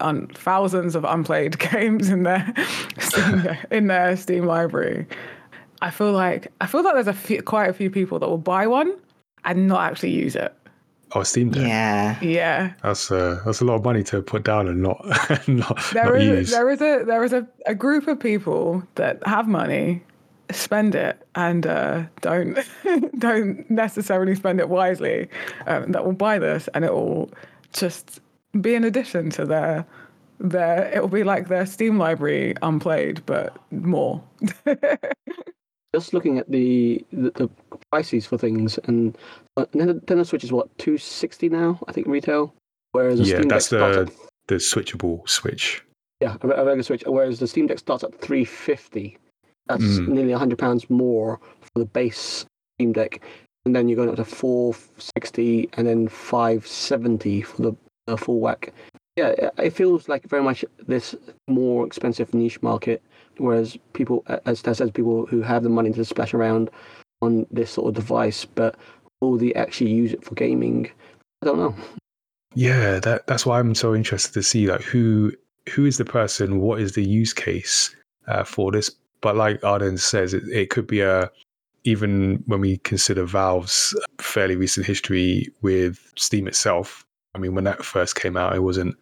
un, 0.00 0.26
thousands 0.28 0.94
of 0.94 1.04
unplayed 1.04 1.58
games 1.72 2.08
in 2.08 2.22
their 2.22 2.52
Steam, 2.98 3.48
in 3.70 3.86
their 3.88 4.16
Steam 4.16 4.46
library. 4.46 5.06
I 5.82 5.90
feel 5.90 6.12
like 6.12 6.52
I 6.60 6.66
feel 6.66 6.82
like 6.82 6.94
there's 6.94 7.06
a 7.06 7.12
few, 7.12 7.42
quite 7.42 7.68
a 7.68 7.72
few 7.72 7.90
people 7.90 8.18
that 8.18 8.28
will 8.28 8.38
buy 8.38 8.66
one 8.66 8.96
and 9.44 9.68
not 9.68 9.80
actually 9.90 10.12
use 10.12 10.34
it. 10.36 10.52
oh, 11.12 11.22
Steam 11.22 11.50
Deck. 11.50 11.66
yeah. 11.66 12.20
Yeah. 12.20 12.72
That's 12.82 13.10
uh, 13.10 13.40
that's 13.44 13.60
a 13.60 13.64
lot 13.64 13.74
of 13.76 13.84
money 13.84 14.02
to 14.04 14.22
put 14.22 14.42
down 14.44 14.68
and 14.68 14.82
not 14.82 14.98
not, 15.48 15.78
there 15.92 16.12
not 16.12 16.20
is 16.20 16.38
use. 16.38 16.50
there 16.50 16.70
is 16.70 16.80
a 16.80 17.04
there 17.04 17.24
is 17.24 17.32
a, 17.32 17.46
a 17.66 17.74
group 17.74 18.08
of 18.08 18.18
people 18.18 18.82
that 18.96 19.24
have 19.26 19.46
money 19.48 20.02
spend 20.52 20.94
it 20.94 21.26
and 21.34 21.66
uh, 21.66 22.04
don't 22.20 22.58
don't 23.18 23.68
necessarily 23.70 24.34
spend 24.34 24.60
it 24.60 24.68
wisely 24.68 25.28
um, 25.66 25.90
that 25.92 26.04
will 26.04 26.12
buy 26.12 26.38
this 26.38 26.68
and 26.74 26.84
it 26.84 26.92
will 26.92 27.30
just 27.72 28.20
be 28.60 28.74
an 28.74 28.84
addition 28.84 29.28
to 29.30 29.44
their 29.44 29.84
their 30.38 30.88
it 30.94 31.00
will 31.00 31.08
be 31.08 31.24
like 31.24 31.48
their 31.48 31.66
steam 31.66 31.98
library 31.98 32.54
unplayed 32.62 33.24
but 33.26 33.56
more 33.72 34.22
Just 35.96 36.12
looking 36.12 36.36
at 36.38 36.50
the 36.50 37.02
the, 37.10 37.30
the 37.30 37.48
prices 37.90 38.26
for 38.26 38.36
things, 38.36 38.78
and 38.84 39.16
uh, 39.56 39.64
Nintendo 39.72 40.26
Switch 40.26 40.44
is 40.44 40.52
what 40.52 40.68
two 40.76 40.98
sixty 40.98 41.48
now, 41.48 41.78
I 41.88 41.92
think 41.92 42.06
retail. 42.06 42.52
Whereas 42.92 43.20
yeah, 43.20 43.38
Steam 43.38 43.48
that's 43.48 43.70
Deck 43.70 43.80
the 43.94 44.00
at, 44.02 44.10
the 44.48 44.54
switchable 44.56 45.26
Switch. 45.26 45.82
yeah 46.20 46.36
a, 46.42 46.48
a 46.48 46.64
regular 46.64 46.82
Switch. 46.82 47.02
Whereas 47.06 47.38
the 47.38 47.46
Steam 47.46 47.66
Deck 47.66 47.78
starts 47.78 48.04
at 48.04 48.20
three 48.20 48.44
fifty. 48.44 49.16
That's 49.68 49.82
Mm. 49.82 50.08
nearly 50.08 50.32
hundred 50.32 50.58
pounds 50.58 50.88
more 50.90 51.40
for 51.62 51.78
the 51.78 51.86
base 51.86 52.44
Steam 52.78 52.92
Deck, 52.92 53.22
and 53.64 53.74
then 53.74 53.88
you're 53.88 53.96
going 53.96 54.10
up 54.10 54.16
to 54.16 54.24
four 54.24 54.74
sixty 54.98 55.70
and 55.78 55.86
then 55.86 56.08
five 56.08 56.66
seventy 56.66 57.40
for 57.40 57.62
the, 57.62 57.72
the 58.06 58.18
full 58.18 58.38
whack. 58.40 58.74
Yeah, 59.16 59.32
it 59.56 59.70
feels 59.70 60.10
like 60.10 60.28
very 60.28 60.42
much 60.42 60.62
this 60.86 61.14
more 61.48 61.86
expensive 61.86 62.34
niche 62.34 62.60
market, 62.60 63.02
whereas 63.38 63.76
people, 63.92 64.24
as 64.44 64.62
Tess 64.62 64.78
says, 64.78 64.90
people 64.90 65.26
who 65.26 65.42
have 65.42 65.62
the 65.62 65.68
money 65.68 65.92
to 65.92 66.04
splash 66.04 66.34
around 66.34 66.70
on 67.22 67.46
this 67.50 67.70
sort 67.70 67.88
of 67.88 67.94
device, 67.94 68.44
but 68.44 68.76
will 69.20 69.36
they 69.36 69.54
actually 69.54 69.90
use 69.90 70.12
it 70.12 70.24
for 70.24 70.34
gaming? 70.34 70.90
I 71.42 71.46
don't 71.46 71.58
know. 71.58 71.74
Yeah, 72.54 73.00
that 73.00 73.26
that's 73.26 73.44
why 73.44 73.58
I'm 73.58 73.74
so 73.74 73.94
interested 73.94 74.32
to 74.34 74.42
see 74.42 74.66
like 74.66 74.82
who 74.82 75.32
who 75.68 75.84
is 75.84 75.98
the 75.98 76.04
person, 76.04 76.60
what 76.60 76.80
is 76.80 76.92
the 76.92 77.04
use 77.04 77.32
case 77.32 77.94
uh, 78.28 78.44
for 78.44 78.72
this. 78.72 78.90
But 79.20 79.36
like 79.36 79.62
Arden 79.64 79.98
says, 79.98 80.34
it, 80.34 80.44
it 80.48 80.70
could 80.70 80.86
be 80.86 81.00
a 81.00 81.30
even 81.84 82.42
when 82.46 82.60
we 82.60 82.78
consider 82.78 83.24
Valve's 83.24 83.94
fairly 84.20 84.56
recent 84.56 84.86
history 84.86 85.46
with 85.62 86.12
Steam 86.16 86.48
itself. 86.48 87.06
I 87.34 87.38
mean, 87.38 87.54
when 87.54 87.64
that 87.64 87.84
first 87.84 88.16
came 88.16 88.36
out, 88.36 88.56
it 88.56 88.62
wasn't 88.62 88.96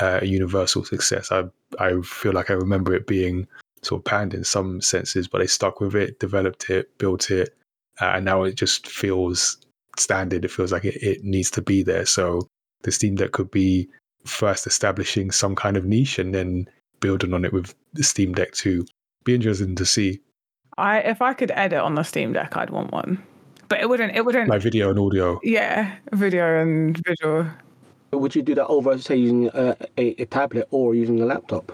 uh, 0.00 0.20
a 0.22 0.26
universal 0.26 0.84
success. 0.84 1.32
I 1.32 1.44
I 1.78 2.00
feel 2.02 2.32
like 2.32 2.50
I 2.50 2.54
remember 2.54 2.94
it 2.94 3.06
being 3.06 3.46
sort 3.82 4.00
of 4.00 4.04
panned 4.04 4.34
in 4.34 4.44
some 4.44 4.80
senses, 4.80 5.28
but 5.28 5.38
they 5.38 5.46
stuck 5.46 5.80
with 5.80 5.94
it, 5.94 6.20
developed 6.20 6.70
it, 6.70 6.96
built 6.98 7.30
it, 7.30 7.56
uh, 8.00 8.12
and 8.14 8.24
now 8.24 8.42
it 8.42 8.54
just 8.54 8.86
feels 8.86 9.58
standard. 9.98 10.44
It 10.44 10.50
feels 10.50 10.72
like 10.72 10.84
it, 10.84 11.02
it 11.02 11.24
needs 11.24 11.50
to 11.52 11.62
be 11.62 11.82
there. 11.82 12.06
So 12.06 12.48
the 12.82 12.92
Steam 12.92 13.16
Deck 13.16 13.32
could 13.32 13.50
be 13.50 13.88
first 14.24 14.66
establishing 14.66 15.30
some 15.30 15.54
kind 15.54 15.76
of 15.76 15.84
niche 15.84 16.18
and 16.18 16.34
then 16.34 16.68
building 17.00 17.32
on 17.32 17.44
it 17.44 17.52
with 17.52 17.74
the 17.94 18.02
Steam 18.02 18.32
Deck 18.34 18.52
2. 18.52 18.86
Be 19.24 19.34
interesting 19.34 19.74
to 19.76 19.86
see. 19.86 20.20
I 20.78 20.98
if 21.00 21.20
I 21.20 21.34
could 21.34 21.50
edit 21.50 21.80
on 21.80 21.94
the 21.94 22.02
Steam 22.02 22.32
Deck, 22.32 22.56
I'd 22.56 22.70
want 22.70 22.92
one. 22.92 23.22
But 23.68 23.80
it 23.80 23.88
wouldn't. 23.88 24.16
It 24.16 24.24
wouldn't. 24.24 24.48
Like 24.48 24.62
video 24.62 24.90
and 24.90 24.98
audio. 24.98 25.38
yeah, 25.42 25.96
video 26.12 26.60
and 26.60 27.00
visual. 27.06 27.46
Would 28.12 28.34
you 28.34 28.42
do 28.42 28.56
that 28.56 28.66
over, 28.66 28.98
say, 28.98 29.16
using 29.16 29.48
a, 29.54 29.76
a, 29.96 30.22
a 30.22 30.26
tablet 30.26 30.66
or 30.72 30.96
using 30.96 31.20
a 31.20 31.26
laptop? 31.26 31.70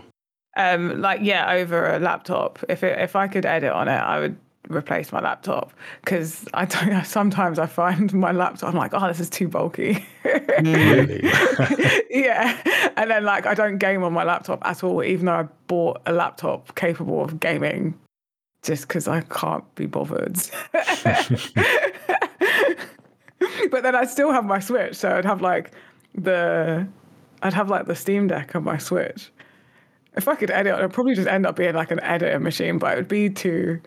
Um, 0.57 1.03
like 1.03 1.21
yeah, 1.23 1.53
over 1.53 1.87
a 1.87 1.99
laptop. 1.99 2.65
If 2.69 2.83
it, 2.83 2.99
if 2.99 3.15
I 3.15 3.29
could 3.29 3.47
edit 3.47 3.73
on 3.73 3.89
it, 3.89 3.93
I 3.93 4.21
would 4.21 4.37
replace 4.69 5.13
my 5.13 5.21
laptop 5.21 5.73
because 6.03 6.45
I 6.55 6.65
don't. 6.65 7.05
Sometimes 7.05 7.59
I 7.59 7.67
find 7.67 8.13
my 8.15 8.33
laptop. 8.33 8.71
I'm 8.71 8.77
like, 8.77 8.93
oh, 8.95 9.07
this 9.07 9.21
is 9.21 9.31
too 9.31 9.49
bulky. 9.49 10.05
Really? 10.25 11.21
yeah, 12.11 12.57
and 12.97 13.11
then 13.11 13.25
like 13.25 13.47
I 13.47 13.55
don't 13.55 13.79
game 13.79 14.03
on 14.03 14.13
my 14.13 14.25
laptop 14.25 14.67
at 14.67 14.83
all, 14.83 15.05
even 15.05 15.27
though 15.27 15.35
I 15.35 15.43
bought 15.67 16.01
a 16.07 16.13
laptop 16.13 16.75
capable 16.75 17.23
of 17.23 17.39
gaming, 17.39 17.95
just 18.63 18.89
because 18.89 19.09
I 19.09 19.21
can't 19.23 19.73
be 19.75 19.87
bothered. 19.87 20.39
but 23.71 23.83
then 23.83 23.95
I'd 23.95 24.11
still 24.11 24.33
have 24.33 24.45
my 24.45 24.59
Switch, 24.59 24.97
so 24.97 25.17
I'd 25.17 25.25
have 25.25 25.43
like 25.43 25.73
the, 26.15 26.87
I'd 27.43 27.55
have 27.55 27.69
like 27.69 27.87
the 27.87 27.95
Steam 27.95 28.27
Deck 28.27 28.57
on 28.57 28.65
my 28.65 28.79
Switch. 28.79 29.31
If 30.17 30.29
I 30.29 30.35
could 30.35 30.51
edit, 30.51 30.79
it'd 30.79 30.93
probably 30.93 31.15
just 31.15 31.29
end 31.29 31.47
up 31.47 31.57
being 31.57 31.75
like 31.75 31.91
an 31.91 32.01
editing 32.01 32.43
machine, 32.43 32.79
but 32.79 32.93
it 32.93 32.97
would 32.97 33.09
be 33.09 33.29
too. 33.29 33.81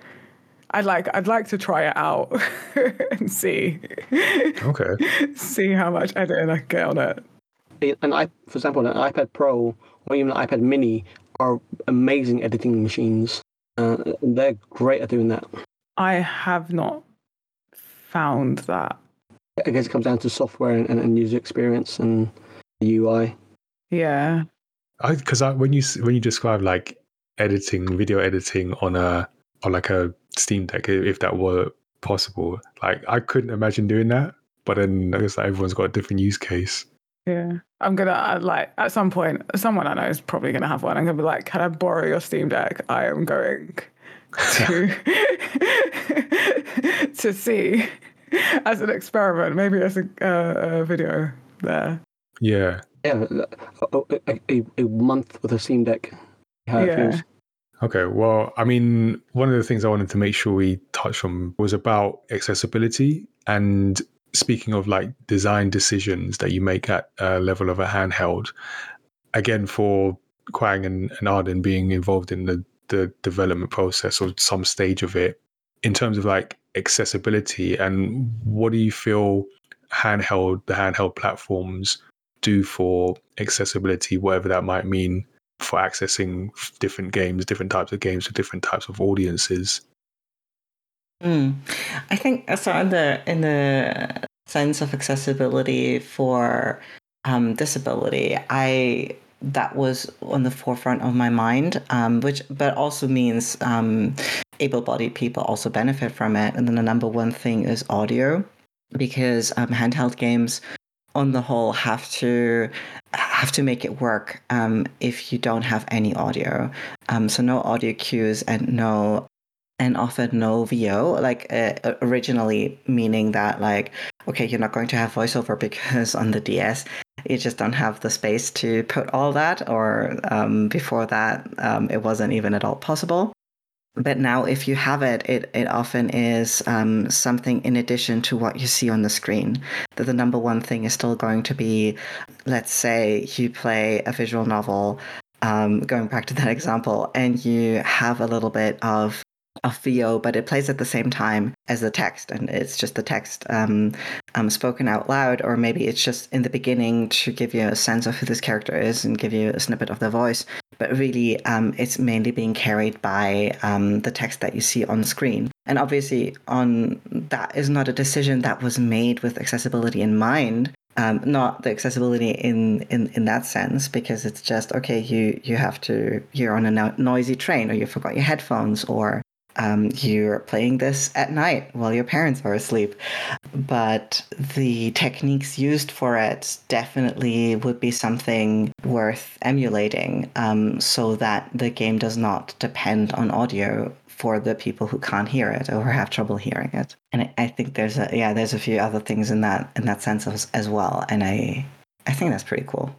I'd 0.72 0.86
like 0.86 1.08
I'd 1.16 1.28
like 1.28 1.48
to 1.48 1.58
try 1.58 1.88
it 1.88 1.98
out 1.98 2.40
and 3.12 3.32
see 3.32 3.80
okay. 4.12 4.96
see 5.36 5.72
how 5.72 5.90
much 5.90 6.14
editing 6.16 6.50
I 6.50 6.58
can 6.58 6.68
get 6.68 6.86
on 6.86 6.98
it. 7.00 7.98
An 8.04 8.14
i, 8.14 8.28
for 8.48 8.58
example, 8.58 8.86
an 8.86 8.94
iPad 8.94 9.34
Pro 9.34 9.76
or 10.06 10.16
even 10.16 10.32
an 10.32 10.38
iPad 10.38 10.60
Mini 10.60 11.06
are 11.40 11.60
amazing 11.88 12.44
editing 12.44 12.84
machines. 12.84 13.42
Uh, 13.78 13.98
they're 14.22 14.58
great 14.70 15.02
at 15.02 15.10
doing 15.10 15.30
that. 15.30 15.46
I 15.98 16.16
have 16.16 16.74
not 16.74 17.04
found 17.74 18.60
that. 18.60 18.98
I 19.66 19.72
guess 19.72 19.86
it 19.86 19.90
comes 19.90 20.06
down 20.06 20.20
to 20.20 20.30
software 20.30 20.72
and, 20.72 20.88
and 20.90 21.18
user 21.18 21.38
experience 21.38 22.00
and 22.00 22.30
the 22.80 22.98
UI. 22.98 23.36
Yeah. 23.90 24.44
Because 25.08 25.42
I, 25.42 25.52
when 25.52 25.74
you 25.74 25.82
when 26.02 26.16
you 26.16 26.22
describe 26.22 26.62
like 26.62 26.98
editing, 27.38 27.98
video 27.98 28.20
editing 28.20 28.74
on 28.82 28.96
a 28.96 29.28
on 29.64 29.72
like 29.72 29.90
a 29.90 30.14
Steam 30.38 30.66
Deck, 30.66 30.90
if 30.90 31.20
that 31.20 31.38
were 31.38 31.72
possible, 32.02 32.60
like 32.82 33.04
I 33.08 33.20
couldn't 33.20 33.50
imagine 33.50 33.88
doing 33.88 34.08
that. 34.10 34.36
But 34.66 34.78
then 34.78 35.14
I 35.16 35.20
guess 35.20 35.38
like, 35.38 35.48
everyone's 35.48 35.74
got 35.74 35.84
a 35.84 35.90
different 35.90 36.20
use 36.20 36.38
case. 36.38 36.86
Yeah. 37.26 37.60
I'm 37.82 37.96
gonna 37.96 38.12
uh, 38.12 38.40
like 38.42 38.72
at 38.78 38.92
some 38.92 39.10
point 39.10 39.42
someone 39.56 39.88
I 39.88 39.94
know 39.94 40.04
is 40.04 40.20
probably 40.20 40.52
gonna 40.52 40.68
have 40.68 40.84
one. 40.84 40.98
I'm 40.98 41.06
gonna 41.06 41.18
be 41.18 41.24
like, 41.24 41.46
can 41.46 41.62
I 41.62 41.70
borrow 41.70 42.06
your 42.06 42.20
Steam 42.20 42.50
Deck? 42.50 42.82
I 42.90 43.06
am 43.06 43.24
going 43.26 43.74
to 44.38 44.96
to 47.18 47.34
see 47.34 47.88
as 48.66 48.82
an 48.82 48.90
experiment, 48.90 49.56
maybe 49.56 49.82
as 49.82 49.98
a, 49.98 50.04
uh, 50.22 50.80
a 50.80 50.86
video 50.86 51.32
there. 51.62 52.02
Yeah. 52.42 52.82
Yeah, 53.04 53.26
a, 53.92 53.98
a, 54.28 54.40
a, 54.50 54.64
a 54.78 54.84
month 54.84 55.42
with 55.42 55.52
a 55.54 55.60
Steam 55.60 55.84
Deck. 55.84 56.14
How 56.68 56.80
it 56.80 56.88
Yeah. 56.88 57.12
feels. 57.12 57.24
Okay. 57.82 58.06
Well, 58.06 58.54
I 58.58 58.66
mean, 58.66 59.22
one 59.32 59.50
of 59.50 59.56
the 59.56 59.64
things 59.64 59.86
I 59.86 59.90
wanted 59.90 60.10
to 60.10 60.18
make 60.18 60.36
sure 60.36 60.54
we 60.54 60.80
touched 60.92 61.24
on 61.24 61.56
was 61.58 61.72
about 61.72 62.22
accessibility. 62.30 63.26
And 63.48 64.02
speaking 64.34 64.74
of 64.74 64.88
like 64.88 65.12
design 65.28 65.70
decisions 65.70 66.40
that 66.40 66.52
you 66.52 66.62
make 66.62 66.90
at 66.90 67.10
a 67.20 67.40
level 67.40 67.70
of 67.70 67.80
a 67.80 67.86
handheld, 67.86 68.52
again, 69.34 69.66
for 69.66 70.18
Quang 70.52 70.86
and, 70.86 71.12
and 71.20 71.28
Arden 71.30 71.62
being 71.62 71.92
involved 71.92 72.32
in 72.32 72.46
the, 72.46 72.64
the 72.90 73.14
development 73.22 73.72
process 73.72 74.20
or 74.20 74.34
some 74.38 74.66
stage 74.66 75.02
of 75.04 75.16
it, 75.16 75.40
in 75.82 75.94
terms 75.94 76.18
of 76.18 76.26
like 76.26 76.58
accessibility, 76.76 77.78
and 77.78 78.30
what 78.44 78.74
do 78.74 78.78
you 78.78 78.92
feel 78.92 79.46
handheld, 79.92 80.66
the 80.66 80.74
handheld 80.74 81.16
platforms 81.16 81.98
do 82.42 82.64
for 82.64 83.16
accessibility, 83.38 84.18
whatever 84.18 84.50
that 84.50 84.64
might 84.64 84.86
mean? 84.86 85.26
for 85.60 85.80
accessing 85.80 86.50
different 86.80 87.12
games, 87.12 87.46
different 87.46 87.72
types 87.72 87.92
of 87.92 88.00
games 88.00 88.26
to 88.26 88.34
different 88.34 88.64
types 88.64 88.88
of 88.88 89.00
audiences. 89.02 89.82
Mm. 91.24 91.56
I 92.10 92.16
think 92.16 92.50
so 92.58 92.72
in 92.78 92.90
the 92.90 93.22
in 93.28 93.42
the 93.42 94.24
sense 94.48 94.82
of 94.82 94.94
accessibility 94.94 96.00
for 96.00 96.82
um, 97.26 97.56
disability, 97.56 98.38
I 98.50 99.18
that 99.42 99.76
was 99.76 100.10
on 100.22 100.44
the 100.44 100.52
forefront 100.52 101.02
of 101.02 101.14
my 101.14 101.30
mind, 101.30 101.82
um, 101.90 102.22
which 102.22 102.42
but 102.50 102.76
also 102.76 103.08
means 103.08 103.58
um, 103.62 104.16
able-bodied 104.60 105.16
people 105.16 105.44
also 105.44 105.70
benefit 105.70 106.12
from 106.12 106.36
it. 106.36 106.56
And 106.56 106.68
then 106.68 106.76
the 106.76 106.84
number 106.84 107.08
one 107.08 107.32
thing 107.32 107.64
is 107.64 107.84
audio, 107.90 108.44
because 108.98 109.54
um, 109.58 109.68
handheld 109.68 110.16
games, 110.16 110.62
on 111.20 111.34
the 111.34 111.42
whole, 111.42 111.74
have 111.74 112.10
to 112.12 112.70
have 113.14 113.52
to 113.52 113.64
make 113.64 113.84
it 113.84 114.00
work 114.00 114.42
um, 114.50 114.86
if 115.00 115.34
you 115.34 115.40
don't 115.40 115.64
have 115.64 115.86
any 115.90 116.14
audio. 116.16 116.72
Um, 117.10 117.28
so 117.28 117.44
no 117.44 117.62
audio 117.62 117.94
cues 117.94 118.42
and 118.44 118.72
no 118.74 119.28
and 119.80 119.96
often 119.96 120.38
no 120.38 120.66
VO, 120.66 121.18
like 121.22 121.48
uh, 121.52 121.94
originally 122.02 122.80
meaning 122.88 123.32
that 123.32 123.62
like, 123.62 123.92
okay, 124.28 124.46
you're 124.46 124.60
not 124.60 124.74
going 124.74 124.88
to 124.90 124.98
have 124.98 125.14
voiceover 125.14 125.58
because 125.60 126.16
on 126.22 126.32
the 126.32 126.42
DS 126.42 126.86
you 127.28 127.38
just 127.38 127.58
don't 127.58 127.74
have 127.74 128.00
the 128.00 128.10
space 128.10 128.50
to 128.52 128.84
put 128.84 129.10
all 129.14 129.34
that, 129.34 129.68
or 129.70 130.18
um, 130.32 130.70
before 130.70 131.06
that 131.06 131.46
um, 131.58 131.90
it 131.90 132.02
wasn't 132.02 132.32
even 132.32 132.54
at 132.54 132.64
all 132.64 132.78
possible. 132.78 133.34
But 133.96 134.18
now, 134.18 134.46
if 134.46 134.68
you 134.68 134.76
have 134.76 135.02
it, 135.02 135.28
it, 135.28 135.50
it 135.54 135.68
often 135.68 136.10
is 136.10 136.66
um, 136.68 137.10
something 137.10 137.64
in 137.66 137.76
addition 137.76 138.22
to 138.24 138.38
what 138.38 138.60
you 138.60 138.68
see 138.68 138.90
on 138.90 139.02
the 139.02 139.10
screen. 139.10 139.62
That 139.96 140.06
the 140.06 140.14
number 140.14 140.38
one 140.38 140.62
thing 140.62 140.86
is 140.86 140.94
still 140.94 141.16
going 141.16 141.44
to 141.44 141.56
be, 141.56 141.98
let's 142.46 142.72
say 142.72 143.28
you 143.36 143.50
play 143.50 144.02
a 144.06 144.12
visual 144.12 144.46
novel, 144.46 145.00
um, 145.42 145.82
going 145.82 146.08
back 146.08 146.28
to 146.28 146.34
that 146.36 146.48
example, 146.58 147.12
and 147.14 147.44
you 147.44 147.80
have 147.80 148.22
a 148.22 148.28
little 148.28 148.50
bit 148.50 148.78
of 148.82 149.24
of 149.64 149.78
VO, 149.80 150.20
but 150.20 150.36
it 150.36 150.46
plays 150.46 150.70
at 150.70 150.78
the 150.78 150.86
same 150.86 151.10
time 151.10 151.54
as 151.68 151.82
the 151.82 151.92
text, 151.92 152.32
and 152.32 152.50
it's 152.50 152.78
just 152.78 152.96
the 152.96 153.04
text 153.04 153.46
um, 153.50 153.92
um, 154.36 154.50
spoken 154.50 154.88
out 154.88 155.10
loud, 155.10 155.42
or 155.44 155.58
maybe 155.58 155.88
it's 155.88 156.04
just 156.04 156.32
in 156.32 156.44
the 156.44 156.50
beginning 156.50 157.10
to 157.10 157.32
give 157.32 157.54
you 157.54 157.68
a 157.68 157.76
sense 157.76 158.06
of 158.06 158.16
who 158.16 158.26
this 158.26 158.40
character 158.40 158.80
is 158.80 159.04
and 159.04 159.18
give 159.18 159.34
you 159.34 159.50
a 159.50 159.60
snippet 159.60 159.90
of 159.90 160.00
their 160.00 160.10
voice. 160.10 160.46
But 160.80 160.98
really, 160.98 161.44
um, 161.46 161.74
it's 161.78 162.00
mainly 162.00 162.32
being 162.32 162.54
carried 162.54 163.02
by 163.02 163.58
um, 163.62 164.02
the 164.02 164.12
text 164.12 164.40
that 164.42 164.56
you 164.56 164.62
see 164.62 164.86
on 164.86 165.04
screen. 165.04 165.52
And 165.66 165.78
obviously, 165.78 166.36
on 166.48 167.00
that 167.30 167.56
is 167.56 167.70
not 167.70 167.88
a 167.88 167.94
decision 167.94 168.42
that 168.42 168.64
was 168.64 168.80
made 168.80 169.20
with 169.20 169.38
accessibility 169.38 170.02
in 170.02 170.18
mind. 170.18 170.72
Um, 170.98 171.22
not 171.24 171.64
the 171.64 171.70
accessibility 171.70 172.32
in, 172.32 172.82
in 172.90 173.08
in 173.14 173.26
that 173.26 173.46
sense 173.46 173.88
because 173.88 174.26
it's 174.26 174.42
just 174.42 174.74
okay 174.74 175.00
you 175.00 175.40
you 175.46 175.56
have 175.56 175.80
to 175.82 176.22
you're 176.34 176.56
on 176.56 176.66
a 176.66 176.72
no- 176.72 176.94
noisy 176.98 177.36
train 177.36 177.72
or 177.72 177.74
you 177.74 177.86
forgot 177.86 178.16
your 178.16 178.24
headphones 178.24 178.84
or 178.86 179.22
um, 179.60 179.92
you're 179.96 180.40
playing 180.40 180.78
this 180.78 181.12
at 181.16 181.32
night 181.32 181.70
while 181.76 181.94
your 181.94 182.06
parents 182.06 182.42
are 182.46 182.54
asleep. 182.54 182.96
But 183.54 184.26
the 184.56 184.92
techniques 184.92 185.60
used 185.60 185.92
for 185.92 186.18
it 186.18 186.58
definitely 186.70 187.58
would 187.58 187.80
be 187.80 187.92
something 187.92 188.72
worth 188.86 189.38
emulating 189.42 190.32
um, 190.36 190.80
so 190.80 191.16
that 191.18 191.50
the 191.54 191.70
game 191.70 192.00
does 192.00 192.18
not 192.18 192.56
depend 192.60 193.12
on 193.14 193.30
audio 193.32 193.94
for 194.08 194.40
the 194.40 194.56
people 194.56 194.88
who 194.88 195.00
can't 195.00 195.30
hear 195.30 195.50
it 195.50 195.70
or 195.70 195.84
have 195.84 196.10
trouble 196.10 196.38
hearing 196.38 196.72
it. 196.74 196.96
And 197.12 197.30
I, 197.38 197.48
think 197.48 197.76
there's 197.76 197.98
a 197.98 198.10
yeah, 198.12 198.34
there's 198.34 198.54
a 198.54 198.60
few 198.60 198.78
other 198.80 199.00
things 199.00 199.30
in 199.32 199.42
that 199.42 199.72
in 199.76 199.86
that 199.86 200.02
sense 200.02 200.26
as, 200.28 200.48
as 200.54 200.70
well. 200.70 201.06
And 201.10 201.24
I 201.24 201.66
I 202.08 202.14
think 202.14 202.32
that's 202.32 202.44
pretty 202.44 202.66
cool. 202.68 202.96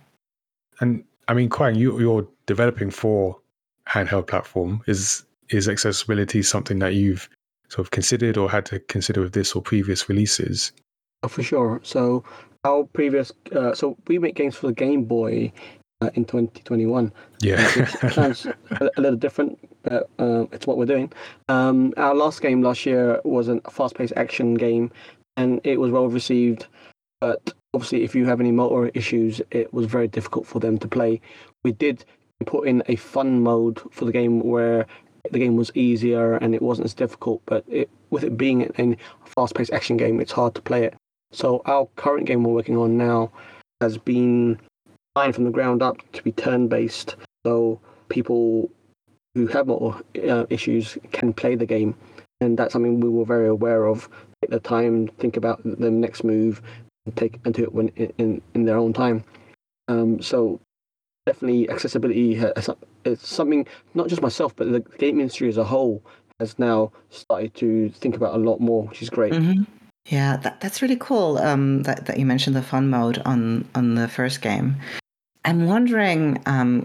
And 0.81 1.05
I 1.29 1.35
mean, 1.35 1.49
Quang, 1.49 1.75
you, 1.75 1.99
you're 2.01 2.27
developing 2.47 2.91
for 2.91 3.39
handheld 3.87 4.27
platform. 4.27 4.83
Is 4.87 5.25
is 5.51 5.69
accessibility 5.69 6.43
something 6.43 6.79
that 6.81 6.95
you've 6.95 7.29
sort 7.69 7.87
of 7.87 7.91
considered 7.91 8.37
or 8.37 8.51
had 8.51 8.67
to 8.67 8.81
consider 8.81 9.21
with 9.21 9.33
this 9.33 9.53
or 9.53 9.63
previous 9.63 10.09
releases? 10.09 10.73
Oh, 11.23 11.29
for 11.29 11.43
sure. 11.43 11.81
So 11.83 12.25
our 12.65 12.85
previous, 12.85 13.33
uh, 13.55 13.75
so 13.75 13.97
we 14.07 14.19
make 14.19 14.35
games 14.35 14.57
for 14.57 14.69
the 14.69 14.73
Game 14.73 15.05
Boy 15.05 15.53
uh, 16.01 16.11
in 16.15 16.25
2021. 16.25 17.13
Yeah. 17.41 17.65
Which 17.75 18.13
sounds 18.15 18.47
a, 18.47 18.91
a 18.97 19.01
little 19.01 19.19
different, 19.19 19.59
but 19.83 20.09
uh, 20.19 20.47
it's 20.53 20.67
what 20.67 20.79
we're 20.79 20.87
doing. 20.87 21.13
Um, 21.49 21.93
our 21.97 22.15
last 22.15 22.43
game 22.43 22.63
last 22.63 22.87
year 22.87 23.21
was 23.25 23.49
a 23.49 23.61
fast-paced 23.71 24.15
action 24.17 24.55
game, 24.55 24.91
and 25.37 25.61
it 25.65 25.79
was 25.79 25.91
well 25.91 26.09
received. 26.09 26.67
But 27.21 27.53
obviously, 27.75 28.03
if 28.03 28.15
you 28.15 28.25
have 28.27 28.41
any 28.41 28.53
motor 28.53 28.91
issues, 28.95 29.43
it 29.51 29.73
was 29.73 29.87
very 29.87 30.09
difficult 30.09 30.47
for 30.47 30.59
them 30.59 30.79
to 30.79 30.89
play. 30.89 31.21
We 31.65 31.73
did 31.73 32.05
put 32.47 32.67
in 32.67 32.83
a 32.87 32.97
fun 32.97 33.43
mode 33.43 33.81
for 33.93 34.07
the 34.07 34.13
game 34.13 34.41
where 34.41 34.87
the 35.31 35.39
game 35.39 35.57
was 35.57 35.71
easier 35.75 36.35
and 36.35 36.55
it 36.55 36.63
wasn't 36.63 36.87
as 36.87 36.95
difficult, 36.95 37.43
but 37.47 37.65
it, 37.69 37.91
with 38.11 38.25
it 38.25 38.37
being 38.37 38.71
a 38.79 38.97
fast-paced 39.25 39.73
action 39.73 39.97
game, 39.97 40.21
it's 40.21 40.33
hard 40.33 40.55
to 40.55 40.63
play 40.63 40.85
it. 40.85 40.95
So 41.33 41.63
our 41.67 41.87
current 41.97 42.27
game 42.27 42.43
we're 42.43 42.53
working 42.53 42.77
on 42.77 42.97
now 42.97 43.31
has 43.81 43.97
been 43.99 44.59
designed 45.15 45.35
from 45.35 45.45
the 45.45 45.51
ground 45.51 45.83
up 45.83 45.99
to 46.13 46.23
be 46.23 46.33
turn-based, 46.33 47.17
so 47.47 47.81
people 48.09 48.71
who 49.35 49.47
have 49.47 49.69
motor 49.69 50.03
uh, 50.29 50.47
issues 50.51 50.99
can 51.13 51.33
play 51.33 51.55
the 51.55 51.67
game, 51.67 51.95
and 52.41 52.59
that's 52.59 52.73
something 52.73 53.01
we 53.01 53.09
were 53.09 53.25
very 53.25 53.49
aware 53.49 53.87
of. 53.87 54.09
Take 54.43 54.51
the 54.51 54.61
time, 54.61 55.07
think 55.19 55.37
about 55.37 55.63
the 55.65 55.91
next 55.91 56.25
move, 56.25 56.63
and 57.07 57.17
take 57.17 57.39
and 57.45 57.55
do 57.55 57.63
it 57.63 57.73
when 57.73 57.89
in 57.89 58.43
in 58.55 58.65
their 58.65 58.77
own 58.77 58.93
time. 58.93 59.23
Um, 59.89 60.21
so 60.21 60.61
definitely 61.27 61.71
accessibility 61.71 62.35
has, 62.35 62.69
it's 63.05 63.29
something 63.29 63.67
not 63.95 64.09
just 64.09 64.23
myself 64.23 64.55
but 64.57 64.71
the 64.71 64.81
game 64.99 65.21
industry 65.21 65.49
as 65.49 65.57
a 65.57 65.65
whole 65.65 66.03
has 66.39 66.59
now 66.59 66.91
started 67.11 67.55
to 67.55 67.91
think 67.91 68.17
about 68.17 68.35
a 68.35 68.39
lot 68.39 68.61
more 68.61 68.85
which 68.85 69.03
is 69.03 69.11
great 69.11 69.33
mm-hmm. 69.33 69.63
yeah 70.07 70.37
that, 70.39 70.61
that's 70.61 70.83
really 70.83 70.97
cool 70.97 71.39
um, 71.39 71.83
that, 71.83 72.07
that 72.07 72.19
you 72.19 72.27
mentioned 72.27 72.57
the 72.57 72.63
fun 72.63 72.89
mode 72.89 73.21
on 73.25 73.67
on 73.75 73.95
the 73.95 74.09
first 74.09 74.41
game 74.41 74.77
i'm 75.45 75.67
wondering 75.67 76.41
um, 76.47 76.85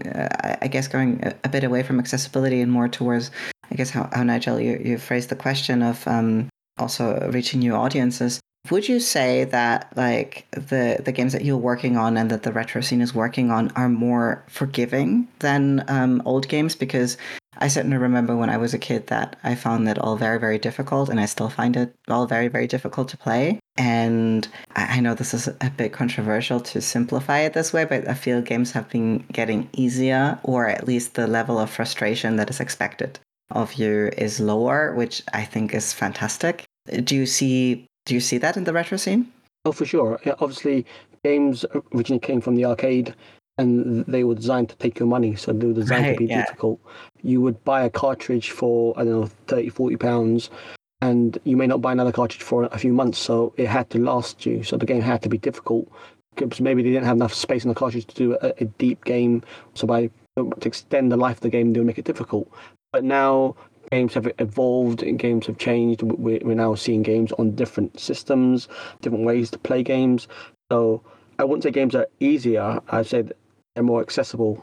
i 0.62 0.68
guess 0.68 0.88
going 0.88 1.22
a, 1.44 1.48
bit 1.48 1.64
away 1.64 1.82
from 1.82 1.98
accessibility 1.98 2.60
and 2.60 2.72
more 2.72 2.88
towards 2.88 3.30
i 3.70 3.74
guess 3.74 3.90
how, 3.90 4.08
how 4.12 4.22
nigel 4.22 4.60
you, 4.60 4.80
you 4.84 4.98
phrased 4.98 5.28
the 5.28 5.36
question 5.36 5.82
of 5.82 6.06
um, 6.06 6.48
also 6.78 7.30
reaching 7.32 7.60
new 7.60 7.74
audiences 7.74 8.40
would 8.70 8.88
you 8.88 9.00
say 9.00 9.44
that 9.44 9.92
like 9.96 10.46
the 10.52 11.00
the 11.04 11.12
games 11.12 11.32
that 11.32 11.44
you're 11.44 11.56
working 11.56 11.96
on 11.96 12.16
and 12.16 12.30
that 12.30 12.42
the 12.42 12.52
retro 12.52 12.80
scene 12.80 13.00
is 13.00 13.14
working 13.14 13.50
on 13.50 13.70
are 13.76 13.88
more 13.88 14.44
forgiving 14.48 15.28
than 15.40 15.84
um, 15.88 16.22
old 16.24 16.48
games? 16.48 16.74
Because 16.74 17.16
I 17.58 17.68
certainly 17.68 17.96
remember 17.96 18.36
when 18.36 18.50
I 18.50 18.58
was 18.58 18.74
a 18.74 18.78
kid 18.78 19.06
that 19.06 19.36
I 19.42 19.54
found 19.54 19.88
it 19.88 19.98
all 19.98 20.16
very 20.16 20.38
very 20.38 20.58
difficult, 20.58 21.08
and 21.08 21.20
I 21.20 21.26
still 21.26 21.48
find 21.48 21.76
it 21.76 21.94
all 22.08 22.26
very 22.26 22.48
very 22.48 22.66
difficult 22.66 23.08
to 23.08 23.16
play. 23.16 23.58
And 23.78 24.48
I 24.74 25.00
know 25.00 25.14
this 25.14 25.34
is 25.34 25.48
a 25.48 25.72
bit 25.76 25.92
controversial 25.92 26.60
to 26.60 26.80
simplify 26.80 27.40
it 27.40 27.52
this 27.52 27.72
way, 27.72 27.84
but 27.84 28.08
I 28.08 28.14
feel 28.14 28.40
games 28.40 28.72
have 28.72 28.88
been 28.88 29.24
getting 29.32 29.68
easier, 29.72 30.38
or 30.42 30.68
at 30.68 30.86
least 30.86 31.14
the 31.14 31.26
level 31.26 31.58
of 31.58 31.70
frustration 31.70 32.36
that 32.36 32.48
is 32.48 32.60
expected 32.60 33.18
of 33.50 33.74
you 33.74 34.10
is 34.16 34.40
lower, 34.40 34.94
which 34.94 35.22
I 35.32 35.44
think 35.44 35.74
is 35.74 35.92
fantastic. 35.92 36.64
Do 37.04 37.14
you 37.14 37.26
see 37.26 37.86
do 38.06 38.14
you 38.14 38.20
see 38.20 38.38
that 38.38 38.56
in 38.56 38.64
the 38.64 38.72
retro 38.72 38.96
scene? 38.96 39.30
Oh, 39.66 39.72
for 39.72 39.84
sure. 39.84 40.18
Yeah, 40.24 40.34
obviously, 40.40 40.86
games 41.24 41.66
originally 41.92 42.20
came 42.20 42.40
from 42.40 42.54
the 42.54 42.64
arcade 42.64 43.14
and 43.58 44.06
they 44.06 44.22
were 44.24 44.34
designed 44.34 44.68
to 44.70 44.76
take 44.76 44.98
your 44.98 45.08
money. 45.08 45.34
So 45.34 45.52
they 45.52 45.66
were 45.66 45.72
designed 45.72 46.04
right, 46.04 46.12
to 46.12 46.18
be 46.18 46.26
yeah. 46.26 46.42
difficult. 46.42 46.80
You 47.22 47.40
would 47.40 47.62
buy 47.64 47.82
a 47.82 47.90
cartridge 47.90 48.50
for, 48.50 48.94
I 48.96 49.04
don't 49.04 49.20
know, 49.20 49.30
30, 49.48 49.70
40 49.70 49.96
pounds, 49.96 50.50
and 51.00 51.38
you 51.44 51.56
may 51.56 51.66
not 51.66 51.82
buy 51.82 51.92
another 51.92 52.12
cartridge 52.12 52.42
for 52.42 52.64
a 52.64 52.78
few 52.78 52.92
months. 52.92 53.18
So 53.18 53.52
it 53.56 53.66
had 53.66 53.90
to 53.90 53.98
last 53.98 54.46
you. 54.46 54.62
So 54.62 54.76
the 54.76 54.86
game 54.86 55.02
had 55.02 55.22
to 55.22 55.28
be 55.28 55.38
difficult 55.38 55.90
because 56.36 56.60
maybe 56.60 56.82
they 56.82 56.90
didn't 56.90 57.06
have 57.06 57.16
enough 57.16 57.34
space 57.34 57.64
in 57.64 57.68
the 57.68 57.74
cartridge 57.74 58.06
to 58.06 58.14
do 58.14 58.38
a, 58.40 58.52
a 58.60 58.64
deep 58.64 59.04
game. 59.04 59.42
So 59.74 59.86
by 59.86 60.10
to 60.36 60.52
extend 60.64 61.10
the 61.10 61.16
life 61.16 61.38
of 61.38 61.40
the 61.40 61.48
game, 61.48 61.72
they 61.72 61.80
would 61.80 61.86
make 61.86 61.98
it 61.98 62.04
difficult. 62.04 62.48
But 62.92 63.04
now 63.04 63.56
games 63.90 64.14
have 64.14 64.30
evolved 64.38 65.02
and 65.02 65.18
games 65.18 65.46
have 65.46 65.58
changed. 65.58 66.02
We're, 66.02 66.40
now 66.54 66.74
seeing 66.74 67.02
games 67.02 67.32
on 67.32 67.54
different 67.54 67.98
systems, 67.98 68.68
different 69.00 69.24
ways 69.24 69.50
to 69.50 69.58
play 69.58 69.82
games. 69.82 70.28
So 70.70 71.02
I 71.38 71.44
wouldn't 71.44 71.62
say 71.62 71.70
games 71.70 71.94
are 71.94 72.08
easier. 72.20 72.80
I'd 72.88 73.06
say 73.06 73.24
they're 73.74 73.84
more 73.84 74.00
accessible 74.00 74.62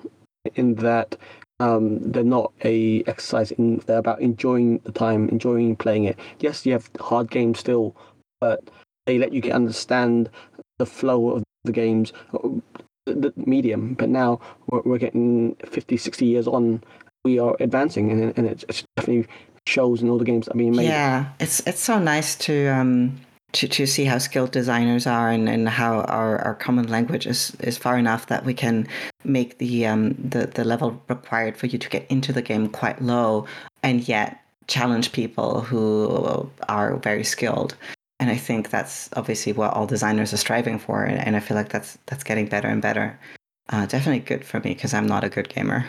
in 0.56 0.76
that 0.76 1.16
um, 1.60 2.12
they're 2.12 2.24
not 2.24 2.52
a 2.64 3.04
exercise. 3.06 3.52
In, 3.52 3.78
they're 3.86 4.00
about 4.00 4.22
enjoying 4.22 4.80
the 4.80 4.92
time, 4.92 5.30
enjoying 5.30 5.76
playing 5.76 6.06
it. 6.06 6.20
Yes, 6.40 6.66
you 6.66 6.74
have 6.74 6.90
hard 7.00 7.30
games 7.30 7.60
still, 7.60 7.96
but 8.42 8.70
they 9.06 9.18
let 9.18 9.34
you 9.34 9.42
get 9.42 9.54
understand 9.54 10.30
the 10.80 10.86
flow 10.86 11.30
of 11.30 11.44
the 11.64 11.72
games, 11.72 12.12
the 13.06 13.34
medium. 13.36 13.94
But 13.94 14.10
now 14.10 14.40
we're, 14.68 14.82
we're 14.82 14.98
getting 14.98 15.56
50, 15.66 15.96
60 15.96 16.26
years 16.26 16.48
on 16.48 16.84
we 17.24 17.40
are 17.40 17.56
advancing, 17.60 18.12
and, 18.12 18.38
and 18.38 18.48
it, 18.48 18.64
it 18.70 18.84
definitely 18.96 19.28
shows 19.68 20.02
in 20.02 20.10
all 20.10 20.18
the 20.18 20.26
games 20.26 20.46
that 20.46 20.56
are 20.56 20.58
being 20.58 20.76
made. 20.76 20.88
Yeah, 20.88 21.30
it's 21.40 21.62
it's 21.66 21.80
so 21.80 22.00
nice 22.00 22.36
to 22.36 22.68
um 22.68 23.20
to, 23.54 23.68
to 23.68 23.86
see 23.86 24.06
how 24.06 24.18
skilled 24.18 24.52
designers 24.52 25.06
are 25.06 25.30
and, 25.30 25.48
and 25.48 25.70
how 25.70 26.02
our, 26.02 26.40
our 26.40 26.56
common 26.56 26.88
language 26.88 27.28
is, 27.28 27.56
is 27.60 27.78
far 27.78 28.00
enough 28.00 28.26
that 28.26 28.46
we 28.46 28.54
can 28.54 28.88
make 29.24 29.60
the 29.60 29.86
um 29.86 30.16
the, 30.16 30.48
the 30.48 30.64
level 30.64 31.02
required 31.08 31.56
for 31.56 31.68
you 31.68 31.78
to 31.78 31.90
get 31.90 32.06
into 32.10 32.34
the 32.34 32.42
game 32.42 32.68
quite 32.68 33.02
low 33.02 33.46
and 33.84 34.08
yet 34.08 34.42
challenge 34.68 35.12
people 35.12 35.62
who 35.62 36.50
are 36.68 36.98
very 36.98 37.24
skilled. 37.24 37.76
And 38.20 38.30
I 38.30 38.38
think 38.38 38.70
that's 38.70 39.10
obviously 39.18 39.52
what 39.54 39.74
all 39.74 39.86
designers 39.86 40.34
are 40.34 40.38
striving 40.38 40.80
for, 40.80 41.04
and, 41.04 41.20
and 41.20 41.36
I 41.36 41.40
feel 41.40 41.58
like 41.58 41.70
that's 41.70 41.98
that's 42.06 42.24
getting 42.24 42.48
better 42.48 42.68
and 42.70 42.82
better. 42.82 43.20
Uh, 43.70 43.86
definitely 43.86 44.20
good 44.20 44.46
for 44.46 44.60
me 44.60 44.74
because 44.74 44.94
I'm 44.94 45.08
not 45.08 45.24
a 45.24 45.30
good 45.30 45.50
gamer. 45.50 45.86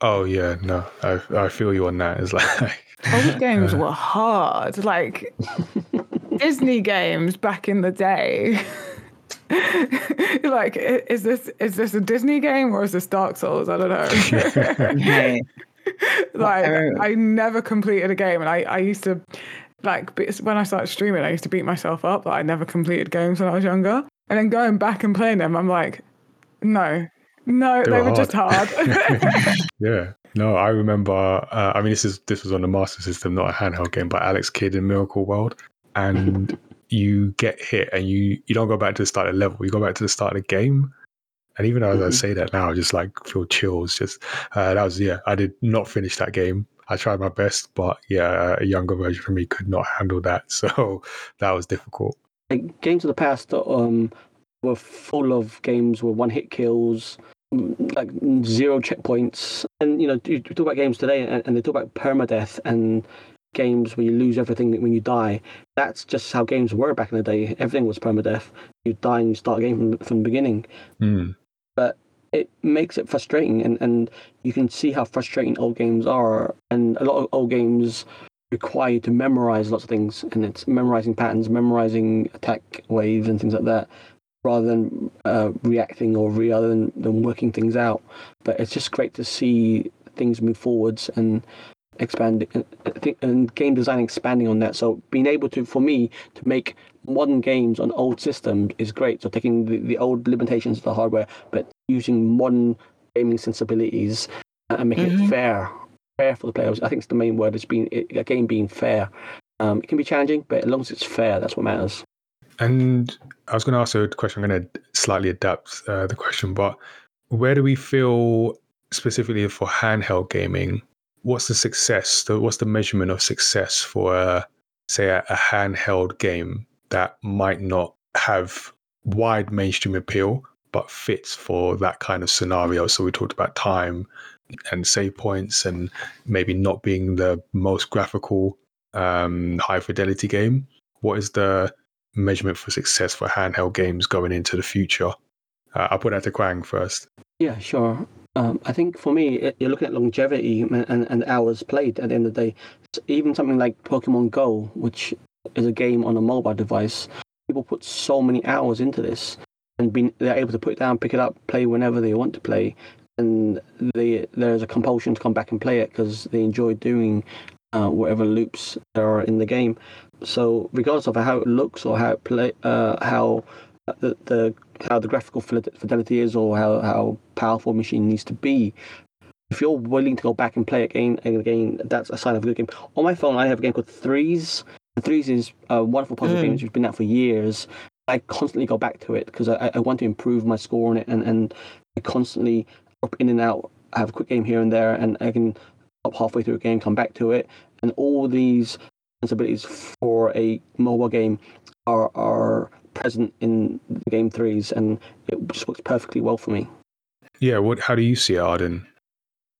Oh 0.00 0.24
yeah, 0.24 0.56
no, 0.62 0.84
I 1.02 1.20
I 1.30 1.48
feel 1.48 1.74
you 1.74 1.86
on 1.86 1.98
that. 1.98 2.20
It's 2.20 2.32
like 2.60 2.84
old 3.12 3.38
games 3.38 3.74
uh, 3.74 3.78
were 3.78 3.92
hard, 3.92 4.84
like 4.84 5.34
Disney 6.36 6.80
games 6.80 7.36
back 7.36 7.68
in 7.68 7.80
the 7.80 7.90
day. 7.90 8.64
like, 10.44 10.76
is 10.76 11.22
this 11.24 11.50
is 11.58 11.76
this 11.76 11.94
a 11.94 12.00
Disney 12.00 12.38
game 12.38 12.72
or 12.72 12.84
is 12.84 12.92
this 12.92 13.06
Dark 13.06 13.36
Souls? 13.36 13.68
I 13.68 13.76
don't 13.76 13.88
know. 13.88 15.38
like, 16.34 16.66
I 17.00 17.14
never 17.14 17.60
completed 17.60 18.10
a 18.10 18.14
game, 18.14 18.40
and 18.40 18.48
I 18.48 18.62
I 18.62 18.78
used 18.78 19.02
to 19.04 19.20
like 19.82 20.16
when 20.42 20.56
I 20.56 20.62
started 20.62 20.86
streaming, 20.86 21.24
I 21.24 21.30
used 21.30 21.42
to 21.42 21.48
beat 21.48 21.64
myself 21.64 22.04
up 22.04 22.24
that 22.24 22.30
I 22.30 22.42
never 22.42 22.64
completed 22.64 23.10
games 23.10 23.40
when 23.40 23.48
I 23.48 23.52
was 23.52 23.64
younger, 23.64 24.04
and 24.28 24.38
then 24.38 24.48
going 24.48 24.78
back 24.78 25.02
and 25.02 25.14
playing 25.14 25.38
them, 25.38 25.56
I'm 25.56 25.68
like, 25.68 26.02
no, 26.62 27.06
no, 27.48 27.82
they, 27.82 27.90
they 27.90 28.00
were, 28.02 28.10
were 28.10 28.16
just 28.16 28.32
hard. 28.32 28.68
yeah. 29.80 30.12
No, 30.34 30.56
I 30.56 30.68
remember. 30.68 31.12
Uh, 31.12 31.72
I 31.74 31.80
mean, 31.80 31.90
this 31.90 32.04
is 32.04 32.18
this 32.20 32.42
was 32.42 32.52
on 32.52 32.60
the 32.60 32.68
Master 32.68 33.02
System, 33.02 33.34
not 33.34 33.50
a 33.50 33.52
handheld 33.52 33.92
game, 33.92 34.08
but 34.08 34.22
Alex 34.22 34.50
Kidd 34.50 34.74
in 34.74 34.86
Miracle 34.86 35.24
World, 35.24 35.60
and 35.96 36.56
you 36.90 37.32
get 37.38 37.60
hit, 37.60 37.88
and 37.92 38.08
you 38.08 38.40
you 38.46 38.54
don't 38.54 38.68
go 38.68 38.76
back 38.76 38.94
to 38.96 39.02
the 39.02 39.06
start 39.06 39.28
of 39.28 39.34
the 39.34 39.38
level. 39.38 39.64
You 39.64 39.70
go 39.70 39.80
back 39.80 39.94
to 39.96 40.04
the 40.04 40.08
start 40.08 40.36
of 40.36 40.42
the 40.42 40.46
game. 40.46 40.92
And 41.56 41.66
even 41.66 41.82
as 41.82 41.96
mm-hmm. 41.96 42.06
I 42.06 42.10
say 42.10 42.34
that 42.34 42.52
now, 42.52 42.70
I 42.70 42.74
just 42.74 42.94
like 42.94 43.10
feel 43.26 43.44
chills. 43.44 43.98
Just 43.98 44.22
uh, 44.52 44.74
that 44.74 44.84
was 44.84 45.00
yeah. 45.00 45.18
I 45.26 45.34
did 45.34 45.54
not 45.60 45.88
finish 45.88 46.16
that 46.16 46.32
game. 46.32 46.66
I 46.88 46.96
tried 46.96 47.20
my 47.20 47.28
best, 47.28 47.74
but 47.74 47.98
yeah, 48.08 48.56
a 48.60 48.64
younger 48.64 48.94
version 48.94 49.24
of 49.26 49.34
me 49.34 49.46
could 49.46 49.68
not 49.68 49.86
handle 49.86 50.20
that. 50.20 50.44
So 50.52 51.02
that 51.38 51.50
was 51.50 51.66
difficult. 51.66 52.16
Like 52.50 52.80
games 52.80 53.04
of 53.04 53.08
the 53.08 53.14
past 53.14 53.52
um, 53.52 54.12
were 54.62 54.76
full 54.76 55.32
of 55.32 55.60
games 55.62 56.02
where 56.02 56.12
one 56.12 56.30
hit 56.30 56.50
kills, 56.50 57.18
like 57.52 58.10
zero 58.44 58.80
checkpoints. 58.80 59.64
And 59.80 60.00
you 60.00 60.08
know, 60.08 60.20
you 60.24 60.40
talk 60.40 60.60
about 60.60 60.76
games 60.76 60.98
today, 60.98 61.26
and, 61.26 61.42
and 61.46 61.56
they 61.56 61.62
talk 61.62 61.74
about 61.74 61.94
permadeath 61.94 62.60
and 62.64 63.06
games 63.54 63.96
where 63.96 64.04
you 64.04 64.12
lose 64.12 64.38
everything 64.38 64.80
when 64.82 64.92
you 64.92 65.00
die. 65.00 65.40
That's 65.76 66.04
just 66.04 66.32
how 66.32 66.44
games 66.44 66.74
were 66.74 66.94
back 66.94 67.10
in 67.12 67.18
the 67.18 67.24
day. 67.24 67.56
Everything 67.58 67.86
was 67.86 67.98
permadeath. 67.98 68.50
You 68.84 68.94
die 68.94 69.20
and 69.20 69.30
you 69.30 69.34
start 69.34 69.58
a 69.58 69.62
game 69.62 69.78
from, 69.78 69.98
from 70.06 70.18
the 70.18 70.24
beginning. 70.24 70.66
Mm. 71.00 71.34
But 71.74 71.96
it 72.32 72.50
makes 72.62 72.98
it 72.98 73.08
frustrating, 73.08 73.62
and, 73.62 73.80
and 73.80 74.10
you 74.42 74.52
can 74.52 74.68
see 74.68 74.92
how 74.92 75.04
frustrating 75.04 75.58
old 75.58 75.76
games 75.76 76.06
are. 76.06 76.54
And 76.70 76.96
a 76.98 77.04
lot 77.04 77.16
of 77.16 77.28
old 77.32 77.50
games 77.50 78.04
require 78.50 78.92
you 78.92 79.00
to 79.00 79.10
memorize 79.10 79.70
lots 79.70 79.84
of 79.84 79.90
things, 79.90 80.24
and 80.32 80.44
it's 80.44 80.68
memorizing 80.68 81.14
patterns, 81.14 81.48
memorizing 81.48 82.30
attack 82.34 82.82
waves, 82.88 83.28
and 83.28 83.40
things 83.40 83.54
like 83.54 83.64
that 83.64 83.88
rather 84.48 84.66
than 84.66 85.10
uh, 85.24 85.50
reacting 85.62 86.16
or 86.16 86.30
rather 86.30 86.68
than, 86.68 86.92
than 86.96 87.22
working 87.22 87.52
things 87.52 87.76
out. 87.76 88.02
But 88.44 88.58
it's 88.60 88.72
just 88.72 88.90
great 88.90 89.12
to 89.14 89.24
see 89.24 89.90
things 90.16 90.40
move 90.40 90.58
forwards 90.58 91.10
and 91.16 91.46
expand 92.00 92.46
and 93.22 93.54
game 93.54 93.74
design 93.74 94.00
expanding 94.00 94.48
on 94.48 94.58
that. 94.60 94.74
So 94.76 95.02
being 95.10 95.26
able 95.26 95.48
to, 95.50 95.64
for 95.64 95.82
me, 95.82 96.10
to 96.34 96.48
make 96.48 96.76
modern 97.06 97.40
games 97.40 97.80
on 97.80 97.92
old 97.92 98.20
systems 98.20 98.72
is 98.78 98.92
great. 98.92 99.22
So 99.22 99.28
taking 99.28 99.66
the, 99.66 99.78
the 99.78 99.98
old 99.98 100.26
limitations 100.26 100.78
of 100.78 100.84
the 100.84 100.94
hardware, 100.94 101.26
but 101.50 101.70
using 101.88 102.36
modern 102.36 102.76
gaming 103.14 103.38
sensibilities 103.38 104.28
and 104.70 104.88
making 104.88 105.10
mm-hmm. 105.10 105.24
it 105.24 105.28
fair, 105.28 105.70
fair 106.18 106.36
for 106.36 106.46
the 106.46 106.52
players. 106.52 106.80
I 106.80 106.88
think 106.88 107.00
it's 107.00 107.08
the 107.08 107.14
main 107.14 107.36
word. 107.36 107.54
It's 107.54 107.64
being 107.64 107.88
a 107.92 108.24
game 108.24 108.46
being 108.46 108.68
fair. 108.68 109.10
Um, 109.60 109.78
it 109.82 109.88
can 109.88 109.98
be 109.98 110.04
challenging, 110.04 110.44
but 110.48 110.64
as 110.64 110.70
long 110.70 110.80
as 110.80 110.90
it's 110.90 111.04
fair, 111.04 111.40
that's 111.40 111.56
what 111.56 111.64
matters. 111.64 112.04
And 112.58 113.16
I 113.46 113.54
was 113.54 113.64
going 113.64 113.74
to 113.74 113.80
ask 113.80 113.94
a 113.94 114.08
question. 114.08 114.42
I'm 114.42 114.50
going 114.50 114.68
to 114.72 114.80
slightly 114.94 115.30
adapt 115.30 115.82
uh, 115.86 116.06
the 116.06 116.16
question, 116.16 116.54
but 116.54 116.76
where 117.28 117.54
do 117.54 117.62
we 117.62 117.74
feel 117.74 118.54
specifically 118.90 119.46
for 119.48 119.68
handheld 119.68 120.30
gaming? 120.30 120.82
What's 121.22 121.48
the 121.48 121.54
success? 121.54 122.24
what's 122.28 122.56
the 122.56 122.66
measurement 122.66 123.10
of 123.10 123.22
success 123.22 123.80
for, 123.80 124.14
uh, 124.14 124.42
say, 124.88 125.08
a, 125.08 125.24
a 125.28 125.34
handheld 125.34 126.18
game 126.18 126.66
that 126.90 127.18
might 127.22 127.60
not 127.60 127.94
have 128.16 128.72
wide 129.04 129.52
mainstream 129.52 129.94
appeal, 129.94 130.42
but 130.72 130.90
fits 130.90 131.34
for 131.34 131.76
that 131.76 132.00
kind 132.00 132.22
of 132.22 132.30
scenario. 132.30 132.86
So 132.86 133.04
we 133.04 133.12
talked 133.12 133.32
about 133.32 133.54
time 133.56 134.06
and 134.72 134.86
save 134.86 135.16
points, 135.16 135.66
and 135.66 135.90
maybe 136.26 136.54
not 136.54 136.82
being 136.82 137.16
the 137.16 137.42
most 137.52 137.90
graphical, 137.90 138.56
um, 138.94 139.58
high 139.58 139.80
fidelity 139.80 140.26
game. 140.26 140.66
What 141.00 141.18
is 141.18 141.30
the 141.30 141.72
measurement 142.18 142.58
for 142.58 142.70
success 142.70 143.14
for 143.14 143.28
handheld 143.28 143.74
games 143.74 144.06
going 144.06 144.32
into 144.32 144.56
the 144.56 144.62
future? 144.62 145.12
Uh, 145.74 145.88
I'll 145.90 145.98
put 145.98 146.10
that 146.10 146.24
to 146.24 146.30
Quang 146.30 146.62
first. 146.62 147.08
Yeah, 147.38 147.58
sure. 147.58 148.06
Um, 148.36 148.60
I 148.64 148.72
think 148.72 148.98
for 148.98 149.12
me, 149.12 149.52
you're 149.58 149.70
looking 149.70 149.88
at 149.88 149.94
longevity 149.94 150.62
and, 150.62 150.84
and, 150.88 151.10
and, 151.10 151.24
hours 151.24 151.62
played 151.62 151.98
at 151.98 152.08
the 152.08 152.14
end 152.14 152.26
of 152.26 152.34
the 152.34 152.40
day. 152.40 152.54
So 152.94 153.02
even 153.08 153.34
something 153.34 153.58
like 153.58 153.82
Pokemon 153.82 154.30
Go, 154.30 154.70
which 154.74 155.14
is 155.54 155.66
a 155.66 155.72
game 155.72 156.04
on 156.04 156.16
a 156.16 156.20
mobile 156.20 156.54
device, 156.54 157.08
people 157.48 157.64
put 157.64 157.82
so 157.82 158.22
many 158.22 158.44
hours 158.44 158.80
into 158.80 159.02
this 159.02 159.38
and 159.78 159.92
being, 159.92 160.12
they're 160.18 160.36
able 160.36 160.52
to 160.52 160.58
put 160.58 160.74
it 160.74 160.78
down, 160.78 160.98
pick 160.98 161.14
it 161.14 161.20
up, 161.20 161.36
play 161.46 161.66
whenever 161.66 162.00
they 162.00 162.14
want 162.14 162.34
to 162.34 162.40
play. 162.40 162.76
And 163.16 163.60
they, 163.94 164.26
there's 164.32 164.62
a 164.62 164.66
compulsion 164.66 165.14
to 165.14 165.20
come 165.20 165.32
back 165.32 165.50
and 165.50 165.60
play 165.60 165.80
it 165.80 165.90
because 165.90 166.24
they 166.24 166.42
enjoy 166.42 166.74
doing 166.74 167.24
uh, 167.72 167.88
whatever 167.88 168.24
loops 168.24 168.78
there 168.94 169.08
are 169.08 169.22
in 169.22 169.38
the 169.38 169.46
game. 169.46 169.76
So 170.22 170.68
regardless 170.72 171.06
of 171.06 171.16
how 171.16 171.38
it 171.38 171.46
looks 171.46 171.86
or 171.86 171.98
how 171.98 172.12
it 172.12 172.24
play, 172.24 172.52
uh, 172.62 173.04
how 173.04 173.44
the, 174.00 174.16
the 174.26 174.54
how 174.88 174.98
the 174.98 175.08
graphical 175.08 175.40
fidelity 175.40 176.20
is 176.20 176.36
or 176.36 176.56
how, 176.56 176.80
how 176.80 177.18
powerful 177.34 177.72
a 177.72 177.74
machine 177.74 178.08
needs 178.08 178.24
to 178.24 178.32
be. 178.32 178.74
If 179.50 179.60
you're 179.60 179.78
willing 179.78 180.14
to 180.16 180.22
go 180.22 180.34
back 180.34 180.56
and 180.56 180.66
play 180.66 180.84
again 180.84 181.18
and 181.24 181.40
again, 181.40 181.80
that's 181.84 182.10
a 182.10 182.18
sign 182.18 182.36
of 182.36 182.42
a 182.42 182.46
good 182.46 182.56
game. 182.56 182.68
On 182.96 183.04
my 183.04 183.14
phone, 183.14 183.36
I 183.36 183.46
have 183.46 183.60
a 183.60 183.62
game 183.62 183.72
called 183.72 183.88
Threes. 183.88 184.64
Threes 185.00 185.28
is 185.28 185.52
a 185.70 185.82
wonderful 185.82 186.16
puzzle 186.16 186.36
mm. 186.36 186.42
game 186.42 186.52
which 186.52 186.60
has 186.60 186.70
been 186.70 186.84
out 186.84 186.96
for 186.96 187.04
years. 187.04 187.66
I 188.08 188.18
constantly 188.18 188.66
go 188.66 188.78
back 188.78 189.00
to 189.00 189.14
it 189.14 189.26
because 189.26 189.48
I, 189.48 189.70
I 189.74 189.78
want 189.78 190.00
to 190.00 190.04
improve 190.04 190.44
my 190.44 190.56
score 190.56 190.90
on 190.90 190.96
it, 190.96 191.06
and, 191.08 191.22
and 191.22 191.54
I 191.96 192.00
constantly 192.00 192.66
drop 193.02 193.16
in 193.18 193.28
and 193.28 193.40
out. 193.40 193.70
I 193.92 194.00
have 194.00 194.10
a 194.10 194.12
quick 194.12 194.28
game 194.28 194.44
here 194.44 194.60
and 194.60 194.72
there, 194.72 194.94
and 194.94 195.16
I 195.20 195.30
can 195.30 195.56
stop 196.00 196.14
halfway 196.16 196.42
through 196.42 196.54
a 196.54 196.58
game, 196.58 196.80
come 196.80 196.94
back 196.94 197.14
to 197.14 197.32
it, 197.32 197.48
and 197.82 197.92
all 197.96 198.26
these 198.26 198.78
responsibilities 199.22 199.64
for 200.00 200.36
a 200.36 200.60
mobile 200.76 201.08
game 201.08 201.38
are 201.86 202.10
are 202.14 202.70
present 202.94 203.32
in 203.40 203.80
the 203.88 204.10
game 204.10 204.30
threes, 204.30 204.72
and 204.72 204.98
it 205.28 205.38
just 205.52 205.68
works 205.68 205.80
perfectly 205.84 206.20
well 206.20 206.36
for 206.36 206.50
me. 206.50 206.68
Yeah, 207.40 207.58
what? 207.58 207.78
How 207.78 207.94
do 207.94 208.02
you 208.02 208.16
see 208.16 208.34
it, 208.34 208.40
Arden? 208.40 208.86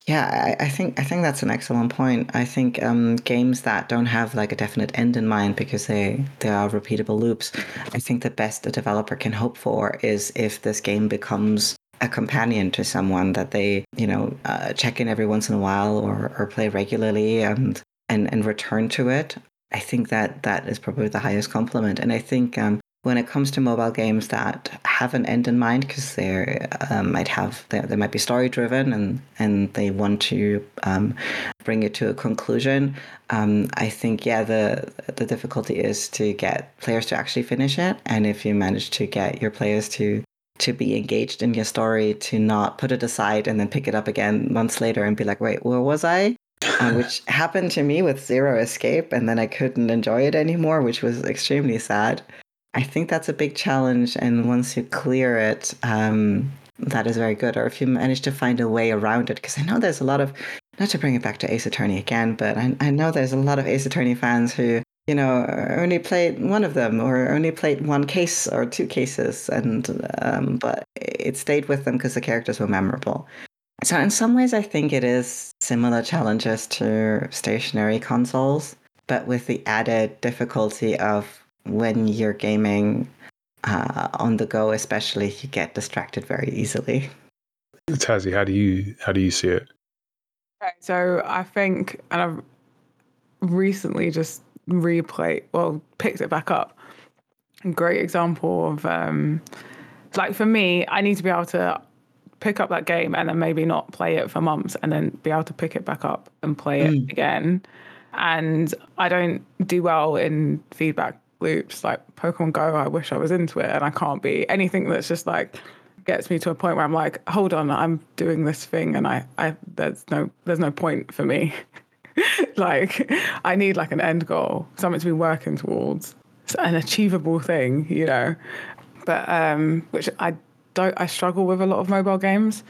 Yeah, 0.07 0.57
I, 0.59 0.65
I, 0.65 0.69
think 0.71 0.99
I 0.99 1.05
think 1.05 1.21
that's 1.21 1.43
an 1.43 1.51
excellent 1.51 1.93
point. 1.93 2.31
I 2.35 2.47
think 2.47 2.83
um, 2.83 3.17
games 3.17 3.63
that 3.63 3.91
don't 3.91 4.07
have 4.07 4.35
like 4.35 4.53
a 4.53 4.57
definite 4.57 4.99
end 4.99 5.19
in 5.19 5.27
mind 5.29 5.57
because 5.57 5.87
they 5.87 6.25
they 6.41 6.49
are 6.49 6.71
repeatable 6.71 7.21
loops. 7.21 7.53
I 7.93 7.99
think 7.99 8.23
the 8.23 8.31
best 8.31 8.67
a 8.67 8.71
developer 8.71 9.17
can 9.17 9.33
hope 9.33 9.59
for 9.59 9.99
is 10.03 10.33
if 10.35 10.63
this 10.63 10.81
game 10.81 11.09
becomes 11.09 11.77
a 12.01 12.09
companion 12.09 12.71
to 12.71 12.85
someone 12.85 13.33
that 13.35 13.51
they 13.51 13.85
you 13.97 14.07
know 14.07 14.35
uh, 14.45 14.73
check 14.73 15.01
in 15.01 15.09
every 15.09 15.27
once 15.27 15.49
in 15.51 15.55
a 15.55 15.59
while 15.59 15.99
or 15.99 16.33
or 16.39 16.47
play 16.47 16.69
regularly 16.69 17.43
and 17.43 17.83
and 18.09 18.33
and 18.33 18.45
return 18.45 18.89
to 18.91 19.09
it. 19.09 19.37
I 19.73 19.81
think 19.81 20.09
that 20.09 20.43
that 20.45 20.67
is 20.67 20.79
probably 20.79 21.09
the 21.09 21.19
highest 21.19 21.51
compliment. 21.51 21.99
And 21.99 22.13
I 22.13 22.19
think 22.19 22.57
um, 22.57 22.81
when 23.03 23.17
it 23.17 23.27
comes 23.27 23.51
to 23.53 23.61
mobile 23.61 23.91
games 23.91 24.29
that 24.29 24.81
have 24.85 25.15
an 25.15 25.25
end 25.27 25.47
in 25.47 25.59
mind 25.59 25.87
because 25.87 26.15
they 26.17 26.59
um, 26.91 27.13
might 27.13 27.29
have 27.29 27.65
they, 27.69 27.81
they, 27.81 27.97
might 27.97 28.11
be 28.11 28.19
story 28.19 28.49
driven 28.49 28.93
and 28.93 29.21
and 29.39 29.73
they 29.75 29.91
want 29.91 30.21
to 30.21 30.65
um, 30.83 31.15
bring 31.65 31.83
it 31.85 31.95
to 31.95 32.09
a 32.09 32.15
conclusion 32.15 32.95
um, 33.31 33.69
i 33.75 33.89
think 33.89 34.27
yeah 34.27 34.43
the 34.43 34.93
the 35.17 35.25
difficulty 35.25 35.79
is 35.79 36.09
to 36.09 36.33
get 36.33 36.77
players 36.81 37.07
to 37.07 37.17
actually 37.17 37.43
finish 37.43 37.79
it 37.79 37.97
and 38.05 38.27
if 38.27 38.45
you 38.45 38.55
manage 38.55 38.91
to 38.91 39.07
get 39.07 39.41
your 39.41 39.51
players 39.51 39.89
to 39.89 40.23
to 40.59 40.73
be 40.73 40.97
engaged 40.97 41.41
in 41.41 41.55
your 41.55 41.65
story 41.65 42.15
to 42.15 42.39
not 42.39 42.79
put 42.79 42.91
it 42.91 43.03
aside 43.03 43.47
and 43.47 43.61
then 43.61 43.69
pick 43.69 43.87
it 43.87 43.95
up 43.95 44.09
again 44.09 44.53
months 44.53 44.81
later 44.81 45.05
and 45.05 45.17
be 45.17 45.25
like 45.25 45.41
wait 45.41 45.65
where 45.65 45.81
was 45.81 46.05
i 46.05 46.35
uh, 46.79 46.93
which 46.95 47.23
happened 47.27 47.71
to 47.73 47.83
me 47.83 48.03
with 48.03 48.25
Zero 48.25 48.59
Escape, 48.59 49.13
and 49.13 49.29
then 49.29 49.39
I 49.39 49.47
couldn't 49.47 49.91
enjoy 49.91 50.23
it 50.23 50.35
anymore, 50.35 50.83
which 50.83 51.03
was 51.03 51.25
extremely 51.25 51.79
sad. 51.79 52.23
I 52.75 52.83
think 52.83 53.09
that's 53.09 53.29
a 53.29 53.33
big 53.33 53.55
challenge, 53.55 54.17
and 54.19 54.49
once 54.49 54.77
you 54.77 54.85
clear 54.85 55.39
it, 55.39 55.75
um, 55.83 56.53
that 56.79 57.07
is 57.07 57.17
very 57.17 57.35
good. 57.35 57.57
Or 57.57 57.67
if 57.67 57.81
you 57.81 57.87
manage 57.87 58.21
to 58.23 58.33
find 58.33 58.61
a 58.61 58.69
way 58.69 58.91
around 58.91 59.31
it, 59.31 59.37
because 59.37 59.59
I 59.59 59.63
know 59.63 59.79
there's 59.79 60.01
a 60.01 60.05
lot 60.05 60.21
of, 60.21 60.33
not 60.79 60.91
to 60.91 60.99
bring 60.99 61.15
it 61.15 61.23
back 61.23 61.39
to 61.39 61.53
Ace 61.53 61.67
Attorney 61.67 61.99
again, 61.99 62.35
but 62.35 62.57
I, 62.57 62.77
I 62.81 62.91
know 62.91 63.11
there's 63.11 63.33
a 63.33 63.37
lot 63.37 63.59
of 63.59 63.67
Ace 63.67 63.87
Attorney 63.87 64.15
fans 64.15 64.53
who, 64.53 64.83
you 65.07 65.15
know, 65.15 65.47
only 65.79 65.99
played 65.99 66.41
one 66.41 66.63
of 66.63 66.75
them 66.75 67.01
or 67.01 67.31
only 67.31 67.51
played 67.51 67.87
one 67.87 68.05
case 68.05 68.47
or 68.47 68.67
two 68.67 68.87
cases, 68.87 69.49
and 69.49 70.07
um, 70.21 70.57
but 70.59 70.85
it 70.95 71.37
stayed 71.37 71.67
with 71.67 71.85
them 71.85 71.97
because 71.97 72.15
the 72.15 72.21
characters 72.21 72.61
were 72.61 72.69
memorable. 72.69 73.27
So 73.85 73.99
in 73.99 74.11
some 74.11 74.35
ways, 74.35 74.53
I 74.53 74.63
think 74.63 74.93
it 74.93 75.05
is 75.05 75.55
similar 75.61 76.03
challenges 76.03 76.67
to 76.69 77.29
stationary 77.31 78.01
consoles, 78.01 78.75
but 79.07 79.27
with 79.27 79.47
the 79.47 79.63
added 79.67 80.21
difficulty 80.21 80.99
of 80.99 81.43
when 81.65 82.09
you're 82.09 82.33
gaming 82.33 83.09
uh, 83.65 84.09
on 84.15 84.37
the 84.37 84.47
go, 84.47 84.73
especially, 84.73 85.31
you 85.41 85.49
get 85.49 85.75
distracted 85.75 86.25
very 86.25 86.51
easily. 86.51 87.09
Tazzy, 87.89 88.33
how 88.33 88.45
do 88.45 88.53
you 88.53 88.95
how 89.01 89.13
do 89.13 89.21
you 89.21 89.31
see 89.31 89.49
it? 89.49 89.69
Okay, 90.63 90.73
so 90.81 91.23
I 91.25 91.45
think, 91.45 92.01
and 92.11 92.21
I've 92.21 92.43
recently 93.41 94.11
just 94.11 94.43
replayed, 94.69 95.45
well, 95.53 95.81
picked 95.99 96.21
it 96.21 96.29
back 96.29 96.51
up. 96.51 96.77
A 97.65 97.71
great 97.71 98.01
example 98.01 98.73
of, 98.73 98.85
um, 98.85 99.41
like 100.17 100.35
for 100.35 100.47
me, 100.47 100.85
I 100.89 101.01
need 101.01 101.17
to 101.17 101.23
be 101.23 101.31
able 101.31 101.47
to 101.47 101.81
pick 102.41 102.61
up 102.61 102.71
that 102.71 102.85
game 102.85 103.15
and 103.15 103.29
then 103.29 103.39
maybe 103.39 103.65
not 103.65 103.93
play 103.93 104.17
it 104.17 104.31
for 104.31 104.41
months 104.41 104.77
and 104.83 104.93
then 104.93 105.11
be 105.23 105.31
able 105.31 105.45
to 105.45 105.53
pick 105.53 105.77
it 105.77 105.85
back 105.85 106.05
up 106.05 106.31
and 106.43 106.57
play 106.57 106.81
mm. 106.81 107.05
it 107.05 107.13
again. 107.13 107.63
And 108.15 108.75
I 108.97 109.09
don't 109.09 109.43
do 109.67 109.83
well 109.83 110.17
in 110.17 110.63
feedback 110.71 111.21
loops 111.41 111.85
like 111.85 112.01
Pokemon 112.17 112.53
Go. 112.53 112.75
I 112.75 112.89
wish 112.89 113.13
I 113.13 113.17
was 113.17 113.31
into 113.31 113.61
it, 113.61 113.71
and 113.71 113.85
I 113.85 113.91
can't 113.91 114.23
be. 114.23 114.49
Anything 114.49 114.89
that's 114.89 115.09
just 115.09 115.27
like 115.27 115.57
gets 116.05 116.31
me 116.31 116.39
to 116.41 116.51
a 116.51 116.55
point 116.55 116.77
where 116.77 116.85
I'm 116.85 116.93
like, 116.93 117.27
hold 117.29 117.53
on, 117.53 117.71
I'm 117.71 118.01
doing 118.17 118.45
this 118.45 118.65
thing, 118.65 118.97
and 118.97 119.07
I, 119.07 119.27
I 119.37 119.55
there's 119.77 120.05
no, 120.11 120.31
there's 120.47 120.59
no 120.59 120.71
point 120.71 121.13
for 121.13 121.25
me. 121.25 121.55
like, 122.57 123.13
I 123.45 123.55
need 123.55 123.77
like 123.77 123.93
an 123.93 124.01
end 124.01 124.27
goal, 124.27 124.67
something 124.77 125.01
to 125.01 125.07
be 125.07 125.13
working 125.13 125.57
towards, 125.57 126.17
it's 126.45 126.55
an 126.55 126.75
achievable 126.75 127.41
thing, 127.41 127.87
you 127.91 128.07
know. 128.07 128.35
But 129.05 129.29
um, 129.29 129.87
which 129.91 130.09
I 130.19 130.35
don't, 130.79 130.95
I 130.97 131.07
struggle 131.07 131.45
with 131.45 131.61
a 131.61 131.67
lot 131.67 131.81
of 131.81 131.89
mobile 131.89 132.19
games. 132.19 132.63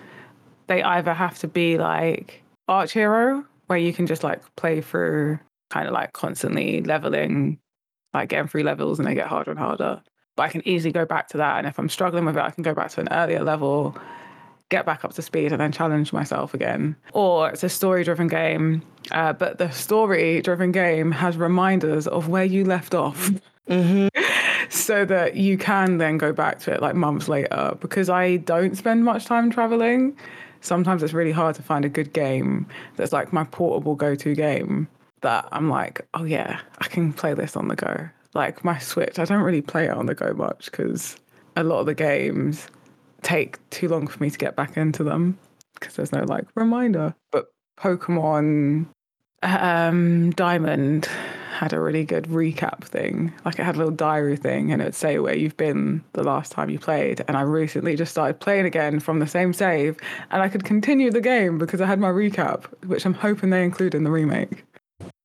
They 0.66 0.82
either 0.82 1.12
have 1.12 1.39
to 1.40 1.48
be 1.48 1.76
like 1.76 2.43
Archero, 2.66 3.44
where 3.66 3.78
you 3.78 3.93
can 3.93 4.06
just 4.06 4.24
like 4.24 4.40
play 4.56 4.80
through 4.80 5.39
kind 5.68 5.86
of 5.86 5.93
like 5.93 6.14
constantly 6.14 6.80
leveling 6.82 7.59
like 8.14 8.30
getting 8.30 8.48
through 8.48 8.62
levels 8.62 8.98
and 8.98 9.06
they 9.06 9.14
get 9.14 9.26
harder 9.26 9.51
and 9.51 9.60
harder. 9.60 10.02
But 10.36 10.44
I 10.44 10.48
can 10.48 10.66
easily 10.66 10.90
go 10.90 11.05
back 11.05 11.28
to 11.28 11.36
that. 11.36 11.59
And 11.59 11.66
if 11.66 11.78
I'm 11.78 11.90
struggling 11.90 12.24
with 12.24 12.39
it, 12.39 12.43
I 12.43 12.51
can 12.51 12.62
go 12.62 12.72
back 12.72 12.90
to 12.93 13.02
an 13.02 13.09
earlier 13.12 13.44
level, 13.44 13.94
get 14.70 14.86
back 14.86 15.05
up 15.05 15.12
to 15.12 15.20
speed, 15.20 15.52
and 15.52 15.60
then 15.60 15.70
challenge 15.70 16.10
myself 16.14 16.55
again. 16.55 16.97
Or 17.12 17.51
it's 17.51 17.62
a 17.62 17.68
story 17.68 18.05
driven 18.05 18.28
game, 18.28 18.80
uh, 19.10 19.35
but 19.35 19.59
the 19.59 19.70
story 19.70 20.40
driven 20.40 20.72
game 20.72 21.12
has 21.12 21.36
reminders 21.36 22.06
of 22.06 22.28
where 22.28 22.44
you 22.44 22.64
left 22.64 22.94
off. 22.94 23.30
Mm-hmm. 23.69 24.09
so 24.70 25.05
that 25.05 25.36
you 25.36 25.59
can 25.59 25.99
then 25.99 26.19
go 26.19 26.32
back 26.32 26.59
to 26.61 26.73
it 26.73 26.82
like 26.82 26.95
months 26.95 27.28
later. 27.28 27.77
Because 27.81 28.09
I 28.09 28.39
don't 28.39 28.77
spend 28.77 29.05
much 29.05 29.27
time 29.27 29.51
traveling, 29.51 30.16
sometimes 30.61 31.03
it's 31.03 31.12
really 31.12 31.32
hard 31.32 31.55
to 31.57 31.62
find 31.62 31.85
a 31.85 31.89
good 31.89 32.12
game 32.12 32.66
that's 32.97 33.12
like 33.12 33.32
my 33.32 33.45
portable 33.45 33.95
go 33.95 34.15
to 34.15 34.35
game 34.35 34.89
that 35.20 35.49
I'm 35.53 35.69
like, 35.69 36.07
oh 36.15 36.24
yeah, 36.24 36.61
I 36.78 36.89
can 36.89 37.12
play 37.12 37.35
this 37.35 37.57
on 37.57 37.69
the 37.69 37.77
go. 37.77 38.09
Like 38.35 38.65
my 38.65 38.78
Switch, 38.78 39.19
I 39.19 39.24
don't 39.24 39.43
really 39.43 39.62
play 39.62 39.86
it 39.86 39.90
on 39.90 40.07
the 40.07 40.15
go 40.15 40.32
much 40.32 40.66
because 40.66 41.16
a 41.57 41.65
lot 41.65 41.81
of 41.81 41.86
the 41.86 41.95
games 41.95 42.69
take 43.23 43.59
too 43.70 43.89
long 43.89 44.07
for 44.07 44.23
me 44.23 44.31
to 44.31 44.39
get 44.39 44.55
back 44.55 44.77
into 44.77 45.03
them 45.03 45.39
because 45.74 45.97
there's 45.97 46.12
no 46.12 46.23
like 46.24 46.47
reminder. 46.55 47.15
But 47.32 47.53
Pokemon 47.78 48.86
um, 49.43 50.31
Diamond 50.31 51.09
had 51.59 51.72
a 51.72 51.80
really 51.80 52.05
good 52.05 52.24
recap 52.26 52.85
thing. 52.85 53.32
Like 53.44 53.59
it 53.59 53.64
had 53.64 53.74
a 53.74 53.78
little 53.78 53.93
diary 53.93 54.36
thing 54.36 54.70
and 54.70 54.80
it 54.80 54.85
would 54.85 54.94
say 54.94 55.18
where 55.18 55.36
you've 55.36 55.56
been 55.56 56.05
the 56.12 56.22
last 56.22 56.52
time 56.52 56.70
you 56.70 56.78
played. 56.78 57.24
And 57.26 57.36
I 57.36 57.40
recently 57.40 57.97
just 57.97 58.12
started 58.12 58.39
playing 58.39 58.64
again 58.64 59.01
from 59.01 59.18
the 59.18 59.26
same 59.26 59.52
save 59.52 59.97
and 60.30 60.40
I 60.40 60.48
could 60.48 60.62
continue 60.62 61.10
the 61.10 61.20
game 61.20 61.59
because 61.59 61.80
I 61.80 61.86
had 61.86 61.98
my 61.98 62.10
recap, 62.10 62.66
which 62.86 63.05
I'm 63.05 63.14
hoping 63.14 63.51
they 63.51 63.64
include 63.64 63.97
in 63.97 64.05
the 64.05 64.10
remake 64.10 64.64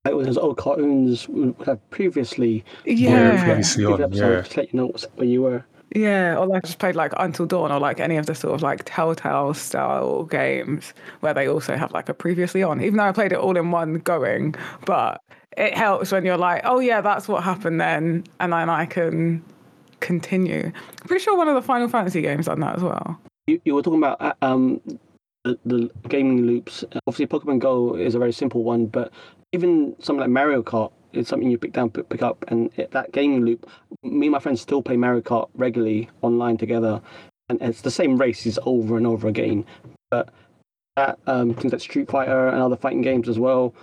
like 0.05 0.25
those 0.25 0.37
old 0.37 0.57
cartoons 0.57 1.29
would 1.29 1.55
have 1.65 1.89
previously 1.89 2.65
yeah, 2.83 3.41
previously 3.41 3.85
on, 3.85 3.99
yeah. 4.11 4.41
to 4.41 4.57
let 4.57 4.73
you 4.73 4.77
know 4.77 4.91
where 5.15 5.27
you 5.27 5.43
were. 5.43 5.63
Yeah, 5.95 6.37
or 6.37 6.47
like 6.47 6.63
I 6.63 6.67
just 6.67 6.79
played 6.79 6.95
like 6.95 7.13
Until 7.17 7.45
Dawn 7.45 7.71
or 7.71 7.79
like 7.79 7.99
any 7.99 8.17
of 8.17 8.25
the 8.25 8.35
sort 8.35 8.55
of 8.55 8.61
like 8.61 8.81
Telltale 8.85 9.53
style 9.53 10.23
games 10.23 10.93
where 11.19 11.33
they 11.33 11.47
also 11.47 11.77
have 11.77 11.91
like 11.91 12.09
a 12.09 12.13
previously 12.13 12.63
on. 12.63 12.81
Even 12.81 12.97
though 12.97 13.05
I 13.05 13.11
played 13.11 13.31
it 13.31 13.37
all 13.37 13.55
in 13.55 13.71
one 13.71 13.95
going, 13.99 14.55
but 14.85 15.21
it 15.57 15.75
helps 15.75 16.11
when 16.11 16.25
you're 16.25 16.37
like, 16.37 16.61
oh 16.65 16.79
yeah, 16.79 17.01
that's 17.01 17.27
what 17.27 17.43
happened 17.43 17.79
then, 17.79 18.23
and 18.39 18.53
then 18.53 18.69
I 18.69 18.85
can 18.85 19.43
continue. 19.99 20.71
I'm 20.73 21.07
pretty 21.07 21.23
sure 21.23 21.37
one 21.37 21.47
of 21.47 21.55
the 21.55 21.61
Final 21.61 21.87
Fantasy 21.87 22.21
games 22.21 22.45
done 22.45 22.59
that 22.59 22.75
as 22.75 22.83
well. 22.83 23.19
You, 23.47 23.61
you 23.65 23.75
were 23.75 23.81
talking 23.81 23.99
about 23.99 24.21
uh, 24.21 24.33
um, 24.41 24.81
the, 25.43 25.57
the 25.65 25.89
gaming 26.07 26.45
loops. 26.45 26.83
Obviously, 27.07 27.27
Pokemon 27.27 27.59
Go 27.59 27.95
is 27.95 28.15
a 28.15 28.19
very 28.19 28.33
simple 28.33 28.63
one, 28.63 28.85
but 28.85 29.11
even 29.51 29.95
something 29.99 30.21
like 30.21 30.29
Mario 30.29 30.61
Kart 30.61 30.91
is 31.13 31.27
something 31.27 31.49
you 31.49 31.57
pick 31.57 31.73
down, 31.73 31.89
pick, 31.89 32.09
pick 32.09 32.21
up, 32.21 32.43
and 32.47 32.71
it, 32.77 32.91
that 32.91 33.11
gaming 33.11 33.45
loop. 33.45 33.69
Me 34.03 34.27
and 34.27 34.31
my 34.31 34.39
friends 34.39 34.61
still 34.61 34.81
play 34.81 34.97
Mario 34.97 35.21
Kart 35.21 35.49
regularly 35.55 36.09
online 36.21 36.57
together, 36.57 37.01
and 37.49 37.61
it's 37.61 37.81
the 37.81 37.91
same 37.91 38.17
races 38.17 38.57
over 38.65 38.97
and 38.97 39.05
over 39.05 39.27
again. 39.27 39.65
But 40.09 40.29
that 40.95 41.19
um, 41.27 41.53
things 41.53 41.73
like 41.73 41.81
Street 41.81 42.09
Fighter 42.09 42.47
and 42.47 42.61
other 42.61 42.75
fighting 42.75 43.01
games 43.01 43.27
as 43.29 43.39
well, 43.39 43.73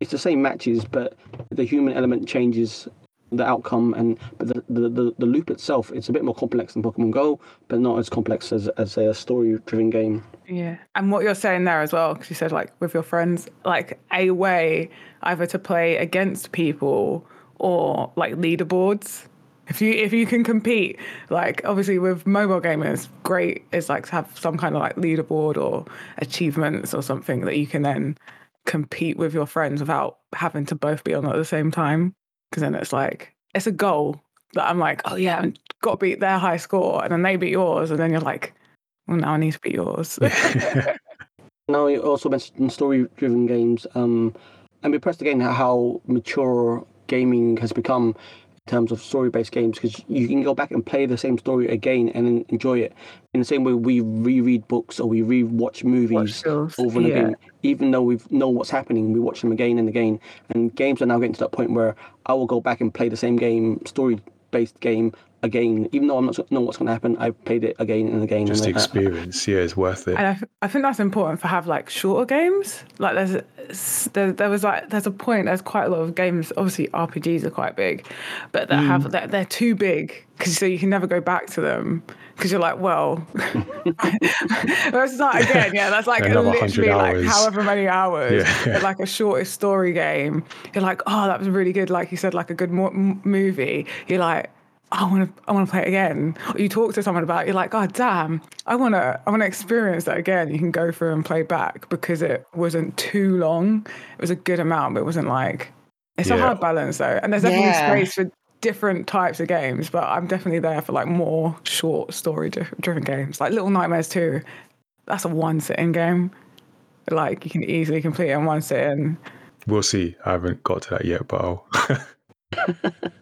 it's 0.00 0.10
the 0.10 0.18
same 0.18 0.42
matches, 0.42 0.84
but 0.84 1.16
the 1.50 1.64
human 1.64 1.94
element 1.94 2.28
changes 2.28 2.88
the 3.30 3.44
outcome 3.44 3.92
and 3.94 4.18
but 4.38 4.48
the, 4.48 4.64
the, 4.70 4.88
the, 4.88 5.14
the 5.18 5.26
loop 5.26 5.50
itself 5.50 5.92
it's 5.92 6.08
a 6.08 6.12
bit 6.12 6.24
more 6.24 6.34
complex 6.34 6.72
than 6.72 6.82
pokemon 6.82 7.10
go 7.10 7.38
but 7.68 7.78
not 7.78 7.98
as 7.98 8.08
complex 8.08 8.52
as, 8.52 8.68
as 8.78 8.96
a 8.96 9.12
story 9.12 9.58
driven 9.66 9.90
game 9.90 10.24
Yeah. 10.48 10.78
And 10.94 11.12
what 11.12 11.22
you're 11.22 11.34
saying 11.34 11.64
there 11.64 11.82
as 11.82 11.92
well, 11.92 12.14
because 12.14 12.30
you 12.30 12.36
said 12.36 12.52
like 12.52 12.72
with 12.80 12.94
your 12.94 13.02
friends, 13.02 13.48
like 13.64 14.00
a 14.12 14.30
way 14.30 14.90
either 15.22 15.46
to 15.46 15.58
play 15.58 15.96
against 15.96 16.52
people 16.52 17.26
or 17.58 18.10
like 18.16 18.34
leaderboards. 18.34 19.26
If 19.68 19.82
you 19.82 19.92
if 19.92 20.14
you 20.14 20.24
can 20.24 20.44
compete, 20.44 20.98
like 21.28 21.60
obviously 21.66 21.98
with 21.98 22.26
mobile 22.26 22.60
gamers, 22.60 23.08
great 23.22 23.64
is 23.72 23.90
like 23.90 24.06
to 24.06 24.12
have 24.12 24.38
some 24.38 24.56
kind 24.56 24.74
of 24.74 24.80
like 24.80 24.96
leaderboard 24.96 25.58
or 25.58 25.84
achievements 26.16 26.94
or 26.94 27.02
something 27.02 27.42
that 27.42 27.58
you 27.58 27.66
can 27.66 27.82
then 27.82 28.16
compete 28.68 29.16
with 29.16 29.34
your 29.34 29.46
friends 29.46 29.80
without 29.80 30.18
having 30.32 30.64
to 30.66 30.76
both 30.76 31.02
be 31.02 31.14
on 31.14 31.26
at 31.26 31.34
the 31.34 31.44
same 31.44 31.72
time. 31.72 32.14
Because 32.50 32.60
then 32.60 32.74
it's 32.74 32.92
like 32.92 33.34
it's 33.54 33.66
a 33.66 33.72
goal 33.72 34.20
that 34.54 34.68
I'm 34.68 34.78
like, 34.78 35.02
oh 35.04 35.16
yeah, 35.16 35.40
I've 35.40 35.54
got 35.82 35.92
to 35.92 35.96
beat 35.96 36.20
their 36.20 36.38
high 36.38 36.56
score, 36.56 37.02
and 37.02 37.12
then 37.12 37.22
they 37.22 37.36
beat 37.36 37.50
yours, 37.50 37.90
and 37.90 37.98
then 37.98 38.12
you're 38.12 38.20
like, 38.20 38.54
well, 39.06 39.16
now 39.16 39.32
I 39.32 39.36
need 39.38 39.54
to 39.54 39.60
beat 39.60 39.74
yours. 39.74 40.18
now 41.68 41.86
you 41.86 42.00
also 42.00 42.28
mentioned 42.28 42.72
story 42.72 43.06
driven 43.16 43.46
games 43.46 43.86
um 43.94 44.34
i'm 44.82 44.94
impressed 44.94 45.20
again 45.20 45.38
how 45.38 46.00
mature 46.06 46.84
gaming 47.06 47.56
has 47.58 47.72
become 47.72 48.08
in 48.08 48.47
terms 48.68 48.92
of 48.92 49.00
story 49.00 49.30
based 49.30 49.50
games 49.50 49.78
because 49.78 50.00
you 50.08 50.28
can 50.28 50.42
go 50.42 50.54
back 50.54 50.70
and 50.70 50.86
play 50.86 51.06
the 51.06 51.18
same 51.18 51.36
story 51.38 51.66
again 51.68 52.08
and 52.10 52.44
enjoy 52.50 52.78
it 52.78 52.92
in 53.34 53.40
the 53.40 53.44
same 53.44 53.64
way 53.64 53.72
we 53.72 54.00
reread 54.00 54.66
books 54.68 55.00
or 55.00 55.08
we 55.08 55.22
re-watch 55.22 55.82
movies 55.82 56.44
over 56.46 56.70
and 56.78 57.06
yeah. 57.08 57.14
again 57.14 57.36
even 57.62 57.90
though 57.90 58.02
we 58.02 58.20
know 58.30 58.48
what's 58.48 58.70
happening 58.70 59.12
we 59.12 59.18
watch 59.18 59.40
them 59.40 59.50
again 59.50 59.78
and 59.78 59.88
again 59.88 60.20
and 60.50 60.74
games 60.76 61.02
are 61.02 61.06
now 61.06 61.18
getting 61.18 61.32
to 61.32 61.40
that 61.40 61.52
point 61.52 61.72
where 61.72 61.96
i 62.26 62.32
will 62.32 62.46
go 62.46 62.60
back 62.60 62.80
and 62.80 62.94
play 62.94 63.08
the 63.08 63.16
same 63.16 63.36
game 63.36 63.84
story 63.84 64.20
based 64.50 64.78
game 64.80 65.12
again 65.42 65.88
even 65.92 66.08
though 66.08 66.18
i'm 66.18 66.26
not 66.26 66.50
know 66.50 66.60
what's 66.60 66.78
going 66.78 66.86
to 66.86 66.92
happen 66.92 67.16
i've 67.18 67.44
played 67.44 67.62
it 67.62 67.76
again 67.78 68.08
and 68.08 68.22
again 68.22 68.46
Just 68.46 68.62
the 68.62 68.70
and 68.70 68.76
I- 68.76 68.80
I- 68.80 68.82
experience, 68.82 69.46
yeah, 69.46 69.58
is 69.58 69.76
worth 69.76 70.08
it. 70.08 70.16
And 70.16 70.26
I, 70.26 70.34
th- 70.34 70.50
I 70.62 70.68
think 70.68 70.84
that's 70.84 70.98
important 70.98 71.40
for 71.40 71.48
have 71.48 71.66
like 71.66 71.88
shorter 71.90 72.26
games. 72.26 72.82
Like 72.98 73.14
there's 73.14 74.08
there, 74.12 74.32
there 74.32 74.50
was 74.50 74.64
like 74.64 74.90
there's 74.90 75.06
a 75.06 75.10
point. 75.10 75.46
There's 75.46 75.62
quite 75.62 75.84
a 75.84 75.88
lot 75.88 76.00
of 76.00 76.14
games. 76.14 76.52
Obviously 76.56 76.88
RPGs 76.88 77.44
are 77.44 77.50
quite 77.50 77.76
big, 77.76 78.06
but 78.52 78.68
they 78.68 78.76
hmm. 78.76 78.86
have 78.86 79.10
they're, 79.12 79.26
they're 79.26 79.44
too 79.44 79.74
big 79.74 80.24
because 80.36 80.56
so 80.56 80.66
you 80.66 80.78
can 80.78 80.90
never 80.90 81.06
go 81.06 81.20
back 81.20 81.46
to 81.48 81.60
them 81.60 82.02
because 82.38 82.52
you're 82.52 82.60
like, 82.60 82.78
well, 82.78 83.26
let's 84.02 85.14
start 85.14 85.42
again. 85.42 85.72
Yeah, 85.74 85.90
that's 85.90 86.06
like 86.06 86.22
literally 86.22 86.88
like 86.88 87.24
however 87.24 87.62
many 87.64 87.88
hours. 87.88 88.44
Yeah. 88.44 88.74
But 88.74 88.82
like 88.90 89.00
a 89.00 89.06
shortest 89.06 89.52
story 89.52 89.92
game, 89.92 90.44
you're 90.72 90.82
like, 90.82 91.02
oh, 91.06 91.26
that 91.26 91.38
was 91.38 91.48
really 91.48 91.72
good. 91.72 91.90
Like 91.90 92.10
you 92.10 92.16
said, 92.16 92.34
like 92.34 92.50
a 92.50 92.54
good 92.54 92.70
mo- 92.70 92.90
movie. 93.24 93.86
You're 94.06 94.20
like. 94.20 94.50
I 94.90 95.04
want 95.04 95.36
to. 95.36 95.42
I 95.46 95.52
want 95.52 95.68
to 95.68 95.70
play 95.70 95.82
it 95.82 95.88
again. 95.88 96.34
Or 96.54 96.58
you 96.58 96.70
talk 96.70 96.94
to 96.94 97.02
someone 97.02 97.22
about. 97.22 97.42
it, 97.42 97.48
You're 97.48 97.54
like, 97.54 97.72
God 97.72 97.92
damn! 97.92 98.40
I 98.64 98.74
want 98.74 98.94
to. 98.94 99.20
I 99.26 99.28
want 99.30 99.42
to 99.42 99.46
experience 99.46 100.04
that 100.04 100.16
again. 100.16 100.50
You 100.50 100.58
can 100.58 100.70
go 100.70 100.90
through 100.90 101.12
and 101.12 101.22
play 101.22 101.42
back 101.42 101.86
because 101.90 102.22
it 102.22 102.46
wasn't 102.54 102.96
too 102.96 103.36
long. 103.36 103.86
It 104.16 104.20
was 104.22 104.30
a 104.30 104.34
good 104.34 104.58
amount, 104.58 104.94
but 104.94 105.00
it 105.00 105.04
wasn't 105.04 105.28
like. 105.28 105.72
It's 106.16 106.30
a 106.30 106.38
hard 106.38 106.58
balance 106.58 106.96
though, 106.96 107.20
and 107.22 107.30
there's 107.30 107.42
definitely 107.42 107.66
Yeah. 107.66 107.90
space 107.90 108.14
for 108.14 108.30
different 108.60 109.06
types 109.06 109.40
of 109.40 109.48
games. 109.48 109.90
But 109.90 110.04
I'm 110.04 110.26
definitely 110.26 110.60
there 110.60 110.82
for 110.82 110.92
like 110.92 111.06
more 111.06 111.56
short 111.64 112.12
story 112.14 112.50
driven 112.80 113.02
games, 113.02 113.40
like 113.40 113.52
Little 113.52 113.70
Nightmares 113.70 114.08
2. 114.08 114.40
That's 115.06 115.24
a 115.24 115.28
one 115.28 115.60
sitting 115.60 115.92
game. 115.92 116.30
Like 117.10 117.44
you 117.44 117.50
can 117.50 117.64
easily 117.64 118.02
complete 118.02 118.30
it 118.30 118.34
in 118.34 118.44
one 118.44 118.60
sitting. 118.60 119.16
We'll 119.66 119.82
see. 119.82 120.16
I 120.24 120.32
haven't 120.32 120.62
got 120.62 120.82
to 120.82 120.90
that 120.90 121.04
yet, 121.04 121.26
but 121.28 121.40
I'll. 121.40 121.66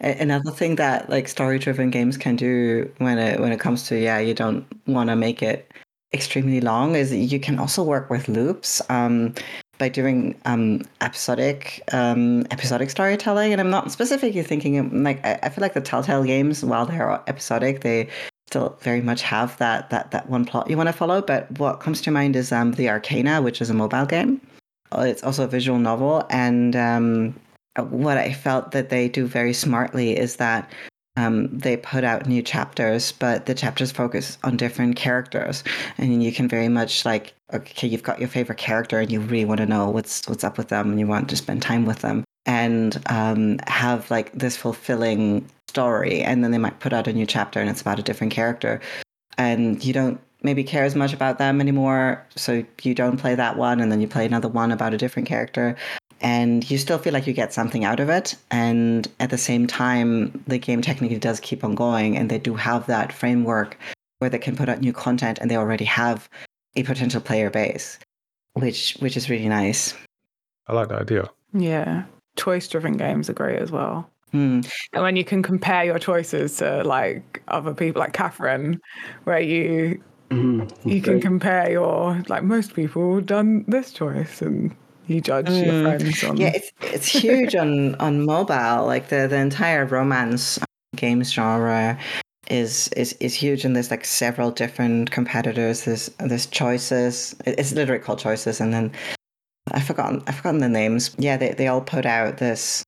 Another 0.00 0.50
thing 0.50 0.76
that 0.76 1.10
like 1.10 1.28
story-driven 1.28 1.90
games 1.90 2.16
can 2.16 2.34
do 2.34 2.90
when 2.98 3.18
it 3.18 3.38
when 3.38 3.52
it 3.52 3.60
comes 3.60 3.86
to 3.88 3.98
yeah, 3.98 4.18
you 4.18 4.32
don't 4.32 4.66
want 4.86 5.10
to 5.10 5.16
make 5.16 5.42
it 5.42 5.70
extremely 6.12 6.60
long 6.60 6.96
is 6.96 7.12
you 7.12 7.38
can 7.38 7.58
also 7.58 7.82
work 7.82 8.10
with 8.10 8.28
loops 8.28 8.82
um, 8.90 9.34
by 9.80 9.88
doing 9.88 10.40
um, 10.44 10.82
episodic 11.00 11.82
um, 11.92 12.46
episodic 12.52 12.90
storytelling. 12.90 13.50
And 13.50 13.60
I'm 13.60 13.70
not 13.70 13.90
specifically 13.90 14.44
thinking 14.44 15.02
like 15.02 15.18
I, 15.26 15.40
I 15.42 15.48
feel 15.48 15.62
like 15.62 15.74
the 15.74 15.80
Telltale 15.80 16.22
games, 16.22 16.64
while 16.64 16.86
they're 16.86 17.20
episodic, 17.26 17.80
they 17.80 18.08
still 18.46 18.78
very 18.80 19.00
much 19.00 19.22
have 19.22 19.58
that 19.58 19.90
that 19.90 20.12
that 20.12 20.30
one 20.30 20.44
plot 20.44 20.70
you 20.70 20.76
want 20.76 20.88
to 20.88 20.92
follow. 20.92 21.20
But 21.20 21.58
what 21.58 21.80
comes 21.80 22.00
to 22.02 22.12
mind 22.12 22.36
is 22.36 22.52
um, 22.52 22.72
the 22.72 22.88
Arcana, 22.88 23.42
which 23.42 23.60
is 23.60 23.70
a 23.70 23.74
mobile 23.74 24.06
game. 24.06 24.40
Uh, 24.92 25.02
It's 25.02 25.24
also 25.24 25.44
a 25.44 25.48
visual 25.48 25.78
novel, 25.78 26.24
and 26.30 26.76
um, 26.76 27.34
what 27.78 28.18
I 28.18 28.32
felt 28.32 28.72
that 28.72 28.90
they 28.90 29.08
do 29.08 29.26
very 29.26 29.52
smartly 29.52 30.16
is 30.16 30.36
that 30.36 30.70
um, 31.20 31.58
they 31.58 31.76
put 31.76 32.04
out 32.04 32.26
new 32.26 32.42
chapters, 32.42 33.12
but 33.12 33.46
the 33.46 33.54
chapters 33.54 33.92
focus 33.92 34.38
on 34.42 34.56
different 34.56 34.96
characters, 34.96 35.62
and 35.98 36.22
you 36.22 36.32
can 36.32 36.48
very 36.48 36.68
much 36.68 37.04
like 37.04 37.34
okay, 37.52 37.88
you've 37.88 38.02
got 38.02 38.20
your 38.20 38.28
favorite 38.28 38.58
character, 38.58 39.00
and 39.00 39.10
you 39.10 39.20
really 39.20 39.44
want 39.44 39.58
to 39.58 39.66
know 39.66 39.90
what's 39.90 40.26
what's 40.28 40.44
up 40.44 40.56
with 40.56 40.68
them, 40.68 40.90
and 40.90 41.00
you 41.00 41.06
want 41.06 41.28
to 41.28 41.36
spend 41.36 41.62
time 41.62 41.84
with 41.84 42.00
them, 42.00 42.24
and 42.46 43.02
um, 43.06 43.58
have 43.66 44.10
like 44.10 44.32
this 44.32 44.56
fulfilling 44.56 45.44
story, 45.68 46.22
and 46.22 46.42
then 46.42 46.50
they 46.50 46.58
might 46.58 46.80
put 46.80 46.92
out 46.92 47.06
a 47.06 47.12
new 47.12 47.26
chapter, 47.26 47.60
and 47.60 47.68
it's 47.68 47.82
about 47.82 47.98
a 47.98 48.02
different 48.02 48.32
character, 48.32 48.80
and 49.36 49.84
you 49.84 49.92
don't 49.92 50.20
maybe 50.42 50.64
care 50.64 50.84
as 50.84 50.94
much 50.94 51.12
about 51.12 51.38
them 51.38 51.60
anymore, 51.60 52.24
so 52.34 52.64
you 52.82 52.94
don't 52.94 53.18
play 53.18 53.34
that 53.34 53.58
one, 53.58 53.80
and 53.80 53.92
then 53.92 54.00
you 54.00 54.08
play 54.08 54.24
another 54.24 54.48
one 54.48 54.72
about 54.72 54.94
a 54.94 54.96
different 54.96 55.28
character, 55.28 55.76
and 56.20 56.68
you 56.70 56.78
still 56.78 56.98
feel 56.98 57.12
like 57.12 57.26
you 57.26 57.32
get 57.32 57.52
something 57.52 57.84
out 57.84 58.00
of 58.00 58.08
it. 58.08 58.36
And 58.50 59.08
at 59.20 59.30
the 59.30 59.38
same 59.38 59.66
time, 59.66 60.42
the 60.46 60.58
game 60.58 60.82
technically 60.82 61.18
does 61.18 61.40
keep 61.40 61.64
on 61.64 61.74
going, 61.74 62.16
and 62.16 62.30
they 62.30 62.38
do 62.38 62.54
have 62.54 62.86
that 62.86 63.12
framework 63.12 63.76
where 64.18 64.30
they 64.30 64.38
can 64.38 64.56
put 64.56 64.68
out 64.68 64.80
new 64.80 64.92
content, 64.92 65.38
and 65.38 65.50
they 65.50 65.56
already 65.56 65.86
have 65.86 66.28
a 66.76 66.82
potential 66.82 67.20
player 67.20 67.50
base, 67.50 67.98
which 68.54 68.96
which 69.00 69.16
is 69.16 69.30
really 69.30 69.48
nice. 69.48 69.94
I 70.66 70.74
like 70.74 70.88
that 70.88 71.02
idea. 71.02 71.30
Yeah, 71.52 72.04
choice 72.36 72.68
driven 72.68 72.96
games 72.96 73.28
are 73.28 73.32
great 73.34 73.58
as 73.58 73.70
well. 73.70 74.08
Hmm. 74.30 74.60
And 74.92 75.02
when 75.02 75.16
you 75.16 75.24
can 75.24 75.42
compare 75.42 75.84
your 75.84 75.98
choices 75.98 76.56
to 76.58 76.84
like 76.84 77.42
other 77.48 77.74
people, 77.74 78.00
like 78.00 78.12
Catherine, 78.12 78.80
where 79.24 79.40
you 79.40 80.00
Mhm. 80.30 80.70
you 80.84 81.02
can 81.02 81.20
compare 81.20 81.68
your 81.68 82.22
like 82.28 82.44
most 82.44 82.74
people 82.74 83.20
done 83.20 83.64
this 83.66 83.92
choice 83.92 84.40
and 84.40 84.76
you 85.10 85.20
judge 85.20 85.48
your 85.48 85.72
Mm. 85.74 85.82
friends 85.82 86.24
on 86.24 86.36
Yeah, 86.36 86.52
it's 86.54 86.70
it's 86.82 87.06
huge 87.22 87.54
on 87.54 87.94
on 87.96 88.24
mobile. 88.24 88.86
Like 88.86 89.08
the 89.08 89.26
the 89.28 89.36
entire 89.36 89.84
romance 89.84 90.58
games 90.96 91.32
genre 91.32 91.98
is 92.48 92.88
is 92.96 93.12
is 93.14 93.34
huge, 93.34 93.64
and 93.64 93.74
there's 93.74 93.90
like 93.90 94.04
several 94.04 94.50
different 94.50 95.10
competitors. 95.10 95.84
There's 95.84 96.08
there's 96.18 96.46
choices. 96.46 97.34
It's 97.46 97.72
literally 97.72 98.02
called 98.02 98.18
choices, 98.20 98.60
and 98.60 98.72
then 98.72 98.92
i've 99.72 99.84
forgotten 99.84 100.22
I've 100.26 100.36
forgotten 100.36 100.60
the 100.60 100.68
names. 100.68 101.14
Yeah, 101.18 101.36
they 101.36 101.52
they 101.52 101.66
all 101.68 101.80
put 101.82 102.06
out 102.06 102.38
this. 102.38 102.82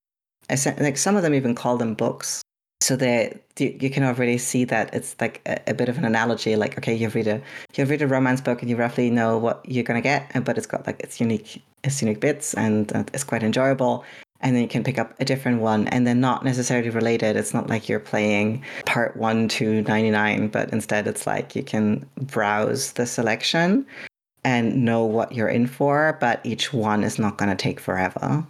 Like 0.50 0.98
some 0.98 1.16
of 1.16 1.22
them 1.22 1.34
even 1.34 1.54
call 1.54 1.76
them 1.76 1.94
books. 1.94 2.42
So 2.82 2.96
they 2.96 3.38
you, 3.58 3.90
can 3.90 4.02
already 4.02 4.38
see 4.38 4.64
that 4.64 4.92
it's 4.92 5.14
like 5.20 5.40
a, 5.46 5.60
a 5.68 5.74
bit 5.74 5.88
of 5.88 5.98
an 5.98 6.04
analogy. 6.04 6.56
Like 6.56 6.76
okay, 6.78 6.94
you 6.94 7.08
read 7.10 7.28
a 7.28 7.40
you 7.74 7.84
read 7.84 8.02
a 8.02 8.08
romance 8.08 8.40
book 8.40 8.60
and 8.60 8.68
you 8.68 8.76
roughly 8.76 9.08
know 9.10 9.38
what 9.38 9.64
you're 9.68 9.84
gonna 9.84 10.00
get, 10.00 10.44
but 10.44 10.58
it's 10.58 10.66
got 10.66 10.86
like 10.86 11.00
its 11.00 11.20
unique 11.20 11.62
its 11.84 12.02
unique 12.02 12.20
bits 12.20 12.54
and 12.54 12.90
it's 13.14 13.24
quite 13.24 13.42
enjoyable. 13.42 14.04
And 14.40 14.56
then 14.56 14.62
you 14.62 14.68
can 14.68 14.82
pick 14.82 14.98
up 14.98 15.14
a 15.20 15.24
different 15.24 15.60
one, 15.60 15.86
and 15.88 16.04
they're 16.04 16.16
not 16.16 16.44
necessarily 16.44 16.90
related. 16.90 17.36
It's 17.36 17.54
not 17.54 17.68
like 17.68 17.88
you're 17.88 18.00
playing 18.00 18.64
part 18.86 19.16
one 19.16 19.46
to 19.50 19.82
ninety 19.82 20.10
nine, 20.10 20.48
but 20.48 20.72
instead 20.72 21.06
it's 21.06 21.26
like 21.28 21.54
you 21.54 21.62
can 21.62 22.04
browse 22.16 22.92
the 22.92 23.06
selection 23.06 23.86
and 24.42 24.84
know 24.84 25.04
what 25.04 25.30
you're 25.30 25.46
in 25.48 25.68
for. 25.68 26.18
But 26.20 26.40
each 26.42 26.72
one 26.72 27.04
is 27.04 27.20
not 27.20 27.38
going 27.38 27.50
to 27.50 27.56
take 27.56 27.78
forever. 27.78 28.44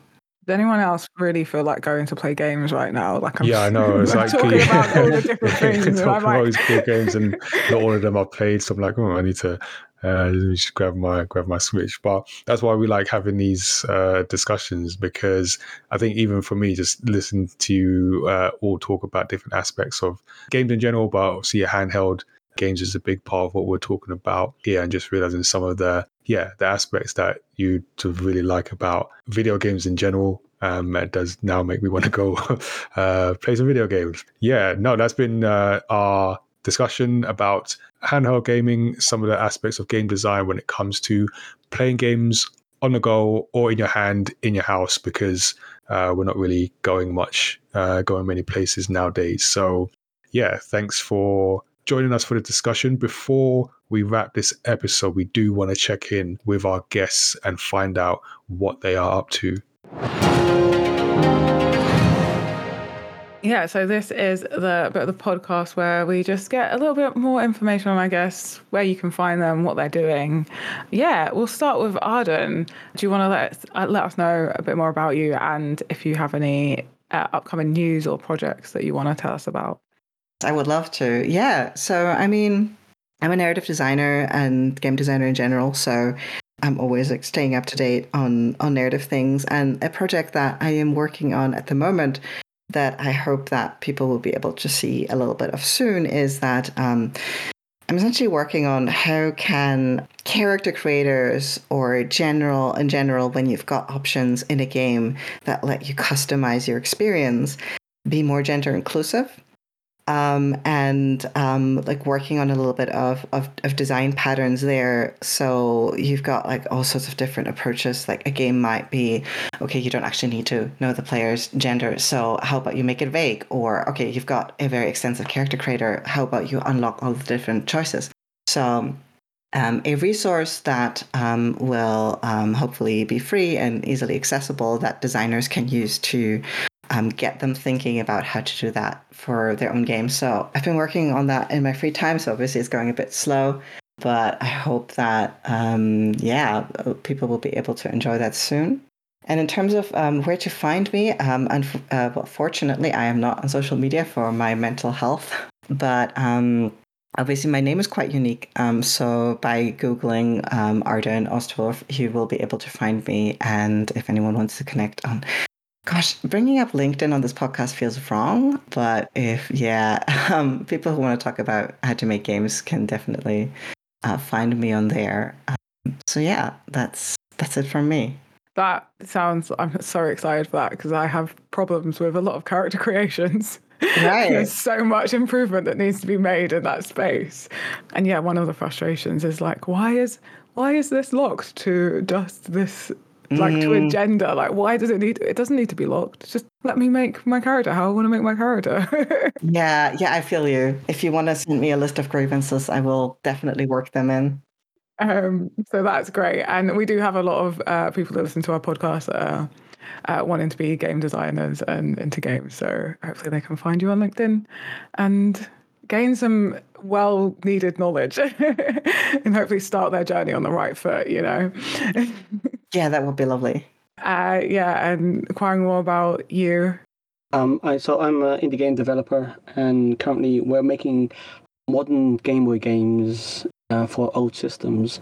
Does 0.45 0.55
anyone 0.55 0.81
else 0.81 1.09
really 1.19 1.45
feel 1.45 1.63
like 1.63 1.83
going 1.83 2.05
to 2.07 2.17
play 2.17 2.35
games 2.35 2.73
right 2.73 2.93
now? 2.93 3.19
Like 3.19 3.41
I'm 3.41 3.47
Yeah, 3.47 3.63
I 3.63 3.69
know. 3.71 4.01
It's 4.01 4.15
like 4.15 4.31
talking 4.31 4.61
about 4.63 4.97
all 4.97 5.11
the 5.11 5.23
different 5.27 5.55
things, 5.55 5.85
talking 5.85 6.03
about 6.03 6.25
all 6.25 6.45
like, 6.45 6.67
these 6.67 6.83
games, 6.83 7.15
and 7.15 7.37
not 7.71 7.83
all 7.83 7.93
of 7.93 8.03
them 8.03 8.17
are 8.17 8.27
played. 8.27 8.63
So 8.63 8.75
I'm 8.75 8.81
like, 8.81 8.99
oh, 8.99 9.13
I 9.13 9.23
need 9.23 9.37
to 9.37 9.59
uh, 10.05 10.31
let 10.31 10.57
just 10.57 10.75
grab 10.75 10.97
my 10.97 11.25
grab 11.25 11.47
my 11.47 11.59
Switch. 11.59 12.01
But 12.03 12.29
that's 12.47 12.61
why 12.61 12.75
we 12.75 12.89
like 12.89 13.07
having 13.07 13.37
these 13.37 13.85
uh, 13.89 14.25
discussions 14.29 14.97
because 14.97 15.59
I 15.93 15.99
think 15.99 16.17
even 16.17 16.43
for 16.43 16.57
me, 16.57 16.75
just 16.75 17.05
listen 17.09 17.49
to 17.59 18.27
uh, 18.29 18.51
all 18.61 18.79
talk 18.81 19.05
about 19.05 19.29
different 19.29 19.55
aspects 19.55 20.03
of 20.03 20.21
games 20.51 20.73
in 20.73 20.81
general, 20.81 21.09
but 21.09 21.19
obviously 21.19 21.63
a 21.63 21.69
handheld 21.69 22.25
games 22.57 22.81
is 22.81 22.95
a 22.95 23.01
big 23.01 23.25
part 23.25 23.47
of 23.47 23.55
what 23.55 23.67
we're 23.67 23.79
talking 23.79 24.13
about 24.13 24.55
here, 24.65 24.83
and 24.83 24.93
just 24.93 25.13
realizing 25.13 25.43
some 25.43 25.63
of 25.63 25.77
the 25.79 26.07
yeah 26.25 26.51
the 26.59 26.67
aspects 26.67 27.15
that 27.15 27.39
you 27.57 27.83
sort 27.97 28.21
really 28.21 28.43
like 28.43 28.73
about 28.73 29.11
video 29.29 29.59
games 29.59 29.87
in 29.87 29.97
general. 29.97 30.43
Um, 30.61 30.95
it 30.95 31.11
does 31.11 31.39
now 31.43 31.65
make 31.65 31.83
me 31.83 31.89
want 31.89 32.05
to 32.05 32.11
go 32.11 32.37
uh, 32.97 33.35
play 33.41 33.57
some 33.57 33.67
video 33.67 33.89
games. 33.89 34.25
Yeah, 34.41 34.75
no, 34.79 34.97
that's 34.97 35.13
been 35.13 35.43
uh, 35.43 35.81
our 35.91 36.39
discussion 36.63 37.25
about 37.25 37.77
handheld 38.05 38.45
gaming, 38.45 38.99
some 39.01 39.23
of 39.23 39.29
the 39.29 39.41
aspects 39.41 39.79
of 39.79 39.89
game 39.89 40.07
design 40.07 40.47
when 40.47 40.59
it 40.59 40.69
comes 40.69 41.01
to 41.01 41.29
playing 41.71 41.97
games 41.97 42.49
on 42.81 42.93
the 42.93 43.01
go 43.01 43.49
or 43.53 43.71
in 43.73 43.79
your 43.79 43.89
hand 43.89 44.35
in 44.43 44.55
your 44.55 44.65
house 44.65 44.99
because 44.99 45.55
uh, 45.89 46.13
we're 46.17 46.25
not 46.25 46.37
really 46.37 46.73
going 46.83 47.15
much, 47.15 47.61
uh, 47.75 48.03
going 48.03 48.27
many 48.27 48.43
places 48.43 48.89
nowadays. 48.89 49.45
So, 49.45 49.91
yeah, 50.33 50.59
thanks 50.59 50.99
for 50.99 51.63
joining 51.85 52.13
us 52.13 52.25
for 52.25 52.35
the 52.35 52.41
discussion. 52.41 52.97
Before 52.97 53.71
we 53.89 54.03
wrap 54.03 54.35
this 54.35 54.53
episode, 54.65 55.15
we 55.15 55.25
do 55.25 55.53
want 55.53 55.71
to 55.71 55.77
check 55.77 56.13
in 56.13 56.39
with 56.45 56.65
our 56.65 56.85
guests 56.91 57.37
and 57.45 57.61
find 57.61 57.99
out 57.99 58.21
what 58.49 58.81
they 58.81 58.97
are 58.97 59.19
up 59.19 59.31
to. 59.31 59.57
Yeah, 63.43 63.67
so 63.67 63.89
this 63.89 64.13
is 64.13 64.43
the 64.43 64.91
bit 64.93 65.03
of 65.03 65.07
the 65.09 65.13
podcast 65.13 65.75
where 65.75 66.07
we 66.07 66.23
just 66.23 66.49
get 66.49 66.73
a 66.73 66.77
little 66.77 66.95
bit 66.95 67.17
more 67.17 67.43
information 67.43 67.91
on, 67.91 67.99
I 67.99 68.07
guess, 68.07 68.61
where 68.71 68.85
you 68.85 68.95
can 68.95 69.11
find 69.11 69.43
them, 69.43 69.65
what 69.65 69.75
they're 69.75 69.89
doing. 69.89 70.47
Yeah, 70.93 71.33
we'll 71.33 71.49
start 71.49 71.81
with 71.81 71.99
Arden. 72.03 72.67
Do 72.97 73.05
you 73.05 73.11
want 73.11 73.23
to 73.23 73.29
let 73.29 73.65
uh, 73.75 73.91
let 73.91 74.05
us 74.05 74.17
know 74.17 74.53
a 74.55 74.63
bit 74.63 74.77
more 74.77 74.91
about 74.91 75.17
you 75.17 75.35
and 75.35 75.83
if 75.89 76.07
you 76.07 76.15
have 76.15 76.35
any 76.35 76.87
uh, 77.11 77.27
upcoming 77.33 77.73
news 77.73 78.07
or 78.07 78.17
projects 78.17 78.73
that 78.73 78.85
you 78.85 78.95
want 78.95 79.09
to 79.09 79.21
tell 79.21 79.33
us 79.33 79.49
about? 79.49 79.81
I 80.45 80.53
would 80.53 80.67
love 80.67 80.91
to. 80.93 81.29
Yeah. 81.29 81.75
So, 81.75 82.07
I 82.07 82.27
mean, 82.27 82.77
I'm 83.21 83.33
a 83.33 83.37
narrative 83.37 83.67
designer 83.67 84.29
and 84.31 84.81
game 84.81 84.97
designer 84.97 85.27
in 85.27 85.35
general. 85.35 85.75
So, 85.75 86.15
I'm 86.63 86.79
always 86.79 87.11
like 87.11 87.25
staying 87.25 87.55
up 87.55 87.67
to 87.67 87.77
date 87.77 88.09
on 88.15 88.57
on 88.61 88.75
narrative 88.75 89.03
things. 89.03 89.45
And 89.47 89.83
a 89.83 89.91
project 89.91 90.33
that 90.35 90.59
I 90.61 90.71
am 90.71 90.95
working 90.95 91.35
on 91.35 91.55
at 91.55 91.67
the 91.67 91.75
moment 91.75 92.21
that 92.71 92.99
I 93.01 93.13
hope 93.13 93.51
that 93.51 93.81
people 93.81 94.09
will 94.09 94.19
be 94.19 94.31
able 94.31 94.53
to 94.55 94.69
see 94.69 95.07
a 95.09 95.17
little 95.17 95.35
bit 95.35 95.51
of 95.51 95.65
soon 95.65 96.07
is 96.07 96.41
that 96.41 96.77
um, 96.79 97.13
I'm 97.89 97.97
essentially 97.97 98.29
working 98.29 98.65
on 98.65 98.87
how 98.87 99.33
can 99.33 100.07
character 100.25 100.73
creators 100.73 101.61
or 101.69 102.05
general 102.05 102.73
in 102.75 102.89
general 102.89 103.29
when 103.29 103.47
you've 103.47 103.67
got 103.67 103.91
options 103.91 104.43
in 104.45 104.61
a 104.61 104.67
game 104.67 105.17
that 105.45 105.65
let 105.65 105.89
you 105.89 105.95
customize 105.95 106.67
your 106.67 106.79
experience 106.79 107.59
be 108.09 108.23
more 108.23 108.43
gender 108.43 108.75
inclusive 108.75 109.39
um, 110.09 110.61
and 110.65 111.25
um, 111.35 111.77
like 111.83 112.07
working 112.07 112.39
on 112.39 112.51
a 112.51 112.55
little 112.55 112.73
bit 112.73 112.89
of, 112.91 113.25
of, 113.33 113.49
of 113.65 113.77
design 113.77 114.13
patterns 114.13 114.61
there. 114.61 115.15
So 115.23 115.95
you've 115.97 116.23
got 116.23 116.47
like 116.47 116.67
all 116.71 116.85
sorts 116.85 117.09
of 117.09 117.17
different 117.17 117.49
approaches. 117.49 118.09
Like 118.09 118.27
a 118.27 118.31
game 118.31 118.61
might 118.61 118.91
be, 118.91 119.25
okay, 119.61 119.79
you 119.79 119.91
don't 119.91 120.05
actually 120.05 120.33
need 120.33 120.47
to 120.47 120.71
know 120.81 120.93
the 120.93 121.03
player's 121.03 121.49
gender. 121.49 121.99
So 121.99 122.39
how 122.43 122.59
about 122.59 122.77
you 122.77 122.85
make 122.85 123.03
it 123.03 123.09
vague? 123.09 123.47
Or 123.51 123.89
okay, 123.91 124.11
you've 124.11 124.27
got 124.27 124.55
a 124.59 124.69
very 124.69 124.89
extensive 124.89 125.29
character 125.29 125.57
creator. 125.57 126.03
How 126.07 126.25
about 126.25 126.51
you 126.51 126.61
unlock 126.61 127.03
all 127.03 127.13
the 127.13 127.25
different 127.25 127.67
choices? 127.67 128.11
So 128.47 128.95
um, 129.55 129.83
a 129.85 129.97
resource 129.97 130.61
that 130.61 131.05
um, 131.15 131.57
will 131.61 132.19
um, 132.23 132.55
hopefully 132.55 133.05
be 133.05 133.19
free 133.19 133.57
and 133.57 133.87
easily 133.87 134.17
accessible 134.17 134.79
that 134.79 135.01
designers 135.01 135.47
can 135.47 135.69
use 135.69 135.99
to 135.99 136.43
um, 136.93 137.09
get 137.09 137.41
them 137.41 137.55
thinking 137.55 137.99
about 137.99 138.23
how 138.23 138.43
to 138.43 138.59
do 138.59 138.71
that 138.71 139.05
for 139.11 139.57
their 139.57 139.73
own 139.73 139.85
game. 139.85 140.09
So 140.09 140.49
I've 140.55 140.63
been 140.63 140.77
working 140.77 141.13
on 141.13 141.27
that 141.27 141.51
in 141.51 141.63
my 141.63 141.73
free 141.73 141.91
time. 141.91 142.19
So 142.19 142.33
obviously 142.33 142.61
it's 142.61 142.69
going 142.69 142.91
a 142.91 142.95
bit 142.95 143.13
slow, 143.15 143.63
but 143.99 144.41
I 144.43 144.47
hope 144.47 144.93
that, 144.93 145.41
um, 145.47 146.13
yeah, 146.19 146.67
people 147.03 147.29
will 147.29 147.39
be 147.39 147.57
able 147.57 147.75
to 147.77 147.91
enjoy 147.91 148.19
that 148.19 148.35
soon. 148.35 148.83
And 149.25 149.41
in 149.41 149.47
terms 149.47 149.73
of 149.73 149.93
um, 149.95 150.23
where 150.23 150.37
to 150.37 150.51
find 150.51 150.93
me, 150.93 151.13
um, 151.13 151.49
unf- 151.49 151.81
uh, 151.91 152.11
well, 152.15 152.27
fortunately, 152.27 152.93
I 152.93 153.05
am 153.05 153.21
not 153.21 153.43
on 153.43 153.49
social 153.49 153.79
media 153.79 154.05
for 154.05 154.31
my 154.31 154.55
mental 154.55 154.93
health, 154.93 155.33
but 155.71 156.13
um, 156.19 156.73
obviously 157.17 157.51
my 157.51 157.61
name 157.61 157.81
is 157.81 157.87
quite 157.87 158.11
unique. 158.11 158.51
Um, 158.57 158.83
so 158.83 159.39
by 159.41 159.73
Googling 159.79 160.53
um, 160.53 160.83
Arden 160.85 161.27
Ostwolf, 161.29 161.85
you 161.89 162.11
will 162.11 162.27
be 162.27 162.37
able 162.43 162.59
to 162.59 162.69
find 162.69 163.07
me. 163.07 163.39
And 163.41 163.91
if 163.93 164.11
anyone 164.11 164.35
wants 164.35 164.59
to 164.59 164.65
connect 164.65 165.07
on 165.07 165.25
Gosh, 165.85 166.15
bringing 166.23 166.61
up 166.61 166.73
LinkedIn 166.73 167.13
on 167.13 167.23
this 167.23 167.33
podcast 167.33 167.75
feels 167.75 167.99
wrong, 168.11 168.61
but 168.71 169.11
if 169.17 169.51
yeah, 169.51 169.99
um, 170.33 170.65
people 170.67 170.95
who 170.95 171.01
want 171.01 171.19
to 171.19 171.23
talk 171.23 171.41
about 171.41 171.75
how 171.83 171.95
to 171.95 172.07
make 172.07 172.23
games 172.23 172.63
can 172.63 172.87
definitely 172.87 173.51
uh, 174.05 174.17
find 174.17 174.59
me 174.61 174.73
on 174.73 174.89
there. 174.89 175.35
Um, 175.49 175.97
so 176.07 176.21
yeah, 176.21 176.55
that's 176.69 177.17
that's 177.37 177.57
it 177.57 177.67
from 177.67 177.89
me. 177.89 178.17
That 178.55 178.89
sounds. 179.03 179.51
I'm 179.59 179.81
so 179.81 180.05
excited 180.05 180.47
for 180.47 180.57
that 180.59 180.71
because 180.71 180.93
I 180.93 181.07
have 181.07 181.35
problems 181.51 181.99
with 181.99 182.15
a 182.15 182.21
lot 182.21 182.37
of 182.37 182.45
character 182.45 182.79
creations. 182.87 183.59
Right. 183.83 184.31
There's 184.31 184.53
so 184.53 184.85
much 184.85 185.13
improvement 185.13 185.65
that 185.65 185.79
needs 185.79 186.01
to 186.03 186.07
be 186.07 186.17
made 186.17 186.53
in 186.53 186.63
that 186.63 186.85
space. 186.85 187.49
And 187.95 188.07
yeah, 188.07 188.21
one 188.21 188.39
of 188.39 188.47
the 188.47 188.55
frustrations 188.55 189.25
is 189.25 189.41
like, 189.41 189.67
why 189.67 189.95
is 189.95 190.21
why 190.55 190.75
is 190.77 190.91
this 190.91 191.13
locked 191.13 191.57
to 191.57 192.03
just 192.03 192.53
this 192.53 192.93
like 193.39 193.61
to 193.61 193.73
a 193.75 193.81
Mm. 193.81 193.91
gender. 193.91 194.35
Like, 194.35 194.53
why 194.53 194.77
does 194.77 194.91
it 194.91 194.99
need? 194.99 195.19
It 195.21 195.37
doesn't 195.37 195.57
need 195.57 195.69
to 195.71 195.75
be 195.77 195.87
locked. 195.87 196.31
Just 196.31 196.47
let 196.65 196.77
me 196.79 196.89
make 196.89 197.27
my 197.27 197.41
character 197.41 197.73
how 197.73 197.87
I 197.89 197.93
want 197.93 198.05
to 198.05 198.09
make 198.11 198.23
my 198.23 198.35
character. 198.35 198.87
Yeah, 199.43 199.97
yeah, 199.99 200.15
I 200.15 200.21
feel 200.21 200.47
you. 200.49 200.79
If 200.89 201.03
you 201.03 201.11
want 201.13 201.27
to 201.27 201.35
send 201.35 201.61
me 201.61 201.73
a 201.73 201.77
list 201.77 201.99
of 201.99 202.09
grievances, 202.09 202.69
I 202.69 202.81
will 202.81 203.19
definitely 203.25 203.67
work 203.67 203.91
them 203.91 204.09
in. 204.11 204.41
um, 205.01 205.51
so 205.71 205.83
that's 205.83 206.11
great. 206.11 206.43
And 206.45 206.77
we 206.77 206.87
do 206.87 206.99
have 206.99 207.17
a 207.17 207.23
lot 207.23 207.45
of 207.47 207.61
uh, 207.67 207.91
people 207.91 208.15
that 208.15 208.23
listen 208.23 208.43
to 208.43 208.53
our 208.53 208.61
podcast 208.61 209.07
that 209.07 209.17
are 209.21 209.51
uh, 210.07 210.25
wanting 210.25 210.49
to 210.49 210.57
be 210.57 210.77
game 210.77 211.01
designers 211.01 211.61
and 211.63 211.99
into 211.99 212.21
games. 212.21 212.55
So 212.55 212.95
hopefully 213.05 213.31
they 213.31 213.41
can 213.41 213.57
find 213.57 213.83
you 213.83 213.91
on 213.91 213.99
LinkedIn 213.99 214.45
and 214.95 215.49
gain 215.89 216.15
some 216.15 216.57
well 216.83 217.37
needed 217.45 217.79
knowledge 217.81 218.19
and 219.25 219.35
hopefully 219.35 219.59
start 219.61 219.91
their 219.91 220.05
journey 220.05 220.33
on 220.33 220.45
the 220.45 220.53
right 220.53 220.77
foot. 220.77 221.09
You 221.09 221.23
know. 221.23 221.53
Yeah, 222.75 222.89
that 222.89 223.05
would 223.05 223.17
be 223.17 223.25
lovely. 223.25 223.67
Uh, 224.03 224.41
yeah, 224.45 224.91
and 224.91 225.27
acquiring 225.31 225.65
more 225.65 225.79
about 225.79 226.31
you. 226.31 226.79
Um, 227.33 227.61
I, 227.63 227.77
so 227.77 228.01
I'm 228.01 228.23
an 228.23 228.41
indie 228.41 228.59
game 228.59 228.75
developer, 228.75 229.35
and 229.57 229.99
currently 229.99 230.41
we're 230.41 230.63
making 230.63 231.13
modern 231.69 232.17
Game 232.19 232.45
Boy 232.45 232.59
games 232.59 233.47
uh, 233.71 233.87
for 233.87 234.11
old 234.15 234.35
systems. 234.35 235.01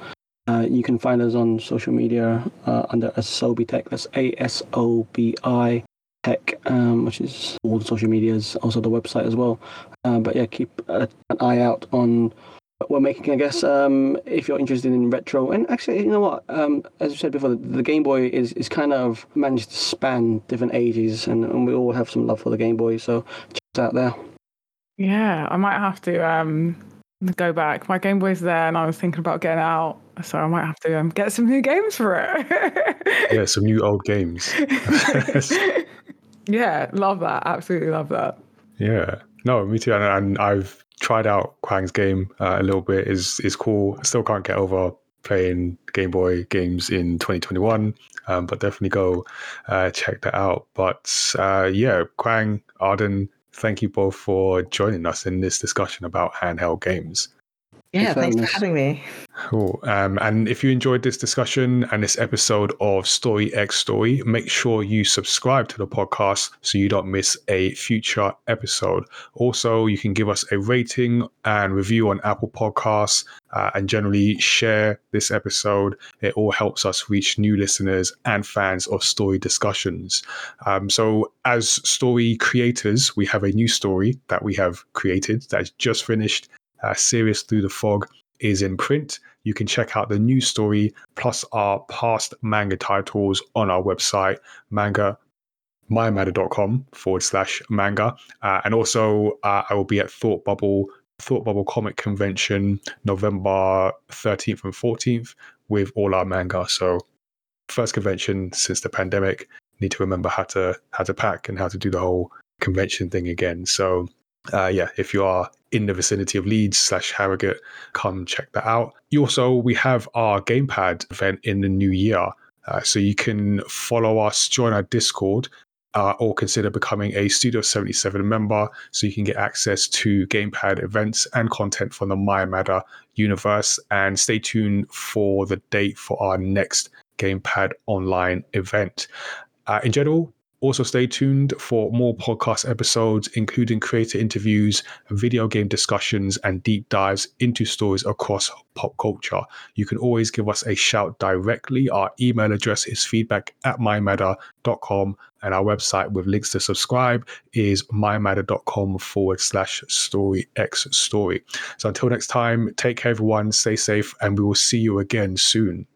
Uh, 0.49 0.67
you 0.69 0.83
can 0.83 0.99
find 0.99 1.23
us 1.23 1.35
on 1.35 1.61
social 1.61 1.93
media 1.93 2.43
uh, 2.67 2.87
under 2.91 3.11
Asobi 3.11 3.67
Tech. 3.67 3.89
That's 3.89 4.07
A 4.15 4.35
S 4.39 4.63
O 4.73 5.07
B 5.13 5.35
I 5.45 5.85
Tech, 6.23 6.61
um, 6.67 7.05
which 7.05 7.21
is 7.21 7.57
all 7.63 7.79
the 7.79 7.85
social 7.85 8.09
medias, 8.09 8.57
also 8.57 8.81
the 8.81 8.91
website 8.91 9.27
as 9.27 9.37
well. 9.37 9.59
Uh, 10.05 10.19
but 10.19 10.37
yeah, 10.37 10.47
keep 10.47 10.71
uh, 10.89 11.07
an 11.31 11.37
eye 11.41 11.61
out 11.61 11.87
on 11.93 12.29
what 12.29 12.35
we're 12.89 13.01
making. 13.01 13.33
I 13.33 13.37
guess 13.37 13.63
um, 13.63 14.17
if 14.27 14.49
you're 14.49 14.59
interested 14.59 14.93
in 14.93 15.11
retro, 15.11 15.51
and 15.51 15.69
actually, 15.71 15.99
you 15.99 16.11
know 16.11 16.21
what? 16.21 16.45
Um, 16.49 16.85
as 17.01 17.13
I 17.13 17.17
said 17.17 17.33
before, 17.33 17.51
the, 17.51 17.57
the 17.57 17.83
Game 17.83 18.03
Boy 18.03 18.29
is, 18.29 18.53
is 18.55 18.69
kind 18.69 18.93
of 18.93 19.27
managed 19.35 19.71
to 19.71 19.77
span 19.77 20.43
different 20.49 20.75
ages, 20.75 21.27
and, 21.27 21.45
and 21.45 21.67
we 21.67 21.75
all 21.75 21.93
have 21.93 22.11
some 22.11 22.27
love 22.27 22.41
for 22.41 22.51
the 22.51 22.57
Game 22.57 22.77
Boy. 22.77 22.97
So 22.97 23.25
check 23.53 23.63
it 23.75 23.81
out 23.81 23.95
there. 23.95 24.15
Yeah, 24.97 25.49
I 25.51 25.57
might 25.57 25.79
have 25.79 26.01
to 26.03 26.27
um 26.27 26.77
go 27.37 27.53
back. 27.53 27.89
My 27.89 27.99
Game 27.99 28.19
Boy's 28.19 28.41
there, 28.41 28.69
and 28.69 28.77
I 28.77 28.87
was 28.87 28.97
thinking 28.99 29.21
about 29.21 29.41
getting 29.41 29.63
out, 29.63 29.99
so 30.23 30.39
I 30.39 30.47
might 30.47 30.65
have 30.65 30.81
to 30.81 30.99
um, 30.99 31.11
get 31.11 31.33
some 31.33 31.49
new 31.49 31.61
games 31.61 31.97
for 31.97 32.17
it. 32.17 32.87
Yeah, 33.33 33.45
some 33.45 33.65
new 33.65 33.81
old 33.81 34.03
games. 34.05 34.53
yeah, 36.47 36.91
love 36.93 37.21
that. 37.21 37.43
Absolutely 37.47 37.91
love 37.91 38.09
that. 38.09 38.39
Yeah, 38.79 39.23
no, 39.45 39.65
me 39.65 39.79
too. 39.79 39.93
And, 39.93 40.03
and 40.03 40.39
I've 40.39 40.85
tried 41.01 41.27
out 41.27 41.57
Quang's 41.63 41.91
game 41.91 42.31
uh, 42.41 42.59
a 42.61 42.63
little 42.63 42.81
bit. 42.81 43.09
is 43.09 43.41
is 43.41 43.57
cool. 43.57 43.99
Still 44.05 44.23
can't 44.23 44.45
get 44.45 44.57
over 44.57 44.93
playing 45.23 45.77
Game 45.93 46.11
Boy 46.11 46.45
games 46.45 46.89
in 46.91 47.19
2021, 47.19 47.95
um, 48.29 48.47
but 48.47 48.61
definitely 48.61 48.89
go 48.89 49.25
uh, 49.69 49.91
check 49.91 50.23
that 50.23 50.35
out. 50.35 50.67
But 50.75 51.35
uh, 51.39 51.71
yeah, 51.73 52.05
Quang, 52.17 52.63
Arden, 52.81 53.29
thank 53.53 53.83
you 53.83 53.89
both 53.89 54.15
for 54.15 54.63
joining 54.63 55.07
us 55.07 55.27
in 55.27 55.41
this 55.41 55.59
discussion 55.59 56.05
about 56.05 56.33
handheld 56.35 56.83
games. 56.83 57.29
Yeah, 57.93 58.15
thanks 58.15 58.37
having 58.37 58.47
for 58.47 58.53
having 58.53 58.75
me. 58.75 59.03
Cool. 59.35 59.81
Um, 59.83 60.17
and 60.21 60.49
if 60.49 60.63
you 60.63 60.71
enjoyed 60.71 61.03
this 61.03 61.17
discussion 61.17 61.85
and 61.91 62.05
this 62.05 62.17
episode 62.19 62.73
of 62.81 63.09
Story 63.09 63.53
X 63.53 63.77
Story, 63.77 64.23
make 64.25 64.49
sure 64.49 64.85
you 64.85 65.03
subscribe 65.03 65.67
to 65.69 65.79
the 65.79 65.89
podcast 65.89 66.51
so 66.61 66.79
you 66.79 66.89
don't 66.89 67.11
miss 67.11 67.37
a 67.49 67.75
future 67.75 68.33
episode. 68.47 69.05
Also, 69.35 69.87
you 69.87 69.99
can 69.99 70.13
give 70.13 70.29
us 70.29 70.45
a 70.53 70.59
rating 70.59 71.27
and 71.45 71.75
review 71.75 72.11
on 72.11 72.21
Apple 72.23 72.51
Podcasts 72.51 73.25
uh, 73.53 73.71
and 73.75 73.89
generally 73.89 74.39
share 74.39 75.01
this 75.11 75.33
episode. 75.33 75.97
It 76.21 76.35
all 76.35 76.53
helps 76.53 76.85
us 76.85 77.11
reach 77.11 77.39
new 77.39 77.57
listeners 77.57 78.13
and 78.25 78.47
fans 78.47 78.87
of 78.87 79.03
story 79.03 79.39
discussions. 79.41 80.23
Um, 80.65 80.91
so, 80.91 81.33
as 81.45 81.71
story 81.89 82.37
creators, 82.37 83.17
we 83.17 83.27
have 83.27 83.43
a 83.43 83.51
new 83.51 83.67
story 83.67 84.19
that 84.29 84.45
we 84.45 84.55
have 84.55 84.85
created 84.93 85.45
that's 85.51 85.71
just 85.71 86.05
finished. 86.05 86.49
Uh, 86.83 86.95
Serious 86.95 87.43
Through 87.43 87.63
the 87.63 87.69
Fog 87.69 88.09
is 88.41 88.63
in 88.63 88.77
print. 88.77 89.21
You 89.45 89.55
can 89.55 89.67
check 89.67 89.97
out 89.97 90.09
the 90.09 90.19
new 90.19 90.41
story 90.41 90.93
plus 91.15 91.45
our 91.53 91.81
past 91.91 92.35
manga 92.43 92.77
titles 92.77 93.43
on 93.55 93.71
our 93.71 93.83
website, 93.83 94.39
manga 94.71 95.19
mymatter.com 95.91 96.87
forward 96.93 97.23
slash 97.23 97.63
manga. 97.69 98.15
Uh, 98.43 98.61
and 98.65 98.75
also, 98.75 99.39
uh, 99.43 99.63
I 99.69 99.75
will 99.75 99.85
be 99.85 100.01
at 100.01 100.11
Thought 100.11 100.45
Bubble, 100.45 100.87
Thought 101.19 101.45
Bubble 101.45 101.65
Comic 101.65 101.97
Convention, 101.97 102.81
November 103.05 103.93
13th 104.11 104.65
and 104.65 104.73
14th 104.73 105.35
with 105.69 105.91
all 105.97 106.15
our 106.15 106.25
manga. 106.25 106.67
So, 106.69 107.01
first 107.69 107.95
convention 107.95 108.53
since 108.53 108.81
the 108.81 108.89
pandemic. 108.89 109.49
Need 109.81 109.93
to 109.93 110.03
remember 110.03 110.29
how 110.29 110.43
to 110.45 110.77
how 110.91 111.05
to 111.05 111.15
pack 111.15 111.49
and 111.49 111.59
how 111.59 111.69
to 111.69 111.79
do 111.79 111.91
the 111.91 112.01
whole 112.01 112.31
convention 112.61 113.09
thing 113.09 113.29
again. 113.29 113.65
So, 113.65 114.09
uh, 114.53 114.67
yeah, 114.67 114.89
if 114.97 115.13
you 115.13 115.25
are 115.25 115.51
in 115.73 115.87
the 115.87 115.95
vicinity 115.95 116.39
of 116.39 116.47
Leeds 116.47 116.79
slash 116.79 117.13
Harrogate, 117.13 117.61
come 117.93 118.25
check 118.25 118.51
that 118.53 118.67
out. 118.67 118.95
You 119.11 119.21
also, 119.21 119.53
we 119.55 119.75
have 119.75 120.09
our 120.15 120.41
gamepad 120.41 121.11
event 121.11 121.41
in 121.45 121.61
the 121.61 121.69
new 121.69 121.91
year. 121.91 122.29
Uh, 122.67 122.81
so 122.81 122.99
you 122.99 123.15
can 123.15 123.61
follow 123.69 124.19
us, 124.19 124.49
join 124.49 124.73
our 124.73 124.83
Discord, 124.83 125.49
uh, 125.95 126.13
or 126.19 126.35
consider 126.35 126.71
becoming 126.71 127.15
a 127.17 127.29
Studio 127.29 127.61
77 127.61 128.27
member 128.29 128.69
so 128.93 129.07
you 129.07 129.13
can 129.13 129.25
get 129.25 129.37
access 129.37 129.89
to 129.89 130.27
gamepad 130.29 130.83
events 130.83 131.27
and 131.35 131.51
content 131.51 131.93
from 131.93 132.11
the 132.11 132.17
My 132.17 132.45
Matter 132.45 132.83
universe. 133.15 133.79
And 133.91 134.19
stay 134.19 134.39
tuned 134.39 134.91
for 134.91 135.47
the 135.47 135.57
date 135.71 135.99
for 135.99 136.21
our 136.23 136.39
next 136.39 136.91
gamepad 137.19 137.73
online 137.87 138.45
event. 138.53 139.09
Uh, 139.67 139.81
in 139.85 139.93
general, 139.93 140.33
also, 140.63 140.83
stay 140.83 141.07
tuned 141.07 141.55
for 141.59 141.91
more 141.91 142.15
podcast 142.15 142.69
episodes, 142.69 143.29
including 143.29 143.81
creator 143.81 144.19
interviews, 144.19 144.83
video 145.09 145.49
game 145.49 145.69
discussions, 145.69 146.37
and 146.39 146.63
deep 146.63 146.87
dives 146.91 147.29
into 147.39 147.65
stories 147.65 148.05
across 148.05 148.51
pop 148.75 148.95
culture. 148.99 149.41
You 149.75 149.87
can 149.87 149.97
always 149.97 150.31
give 150.31 150.51
us 150.51 150.67
a 150.67 150.75
shout 150.75 151.19
directly. 151.19 151.89
Our 151.89 152.11
email 152.21 152.53
address 152.53 152.87
is 152.87 153.07
feedback 153.07 153.55
at 153.65 153.79
mymatter.com, 153.79 155.17
and 155.43 155.55
our 155.55 155.65
website 155.65 156.11
with 156.13 156.27
links 156.27 156.51
to 156.51 156.61
subscribe 156.61 157.27
is 157.55 157.83
mymatter.com 157.85 158.99
forward 158.99 159.41
slash 159.41 159.83
story 159.89 160.47
x 160.57 160.87
story. 160.91 161.43
So 161.79 161.89
until 161.89 162.11
next 162.11 162.27
time, 162.27 162.75
take 162.77 162.99
care, 162.99 163.13
everyone, 163.13 163.53
stay 163.53 163.77
safe, 163.77 164.15
and 164.21 164.39
we 164.39 164.45
will 164.45 164.55
see 164.55 164.79
you 164.79 164.99
again 164.99 165.39
soon. 165.39 165.87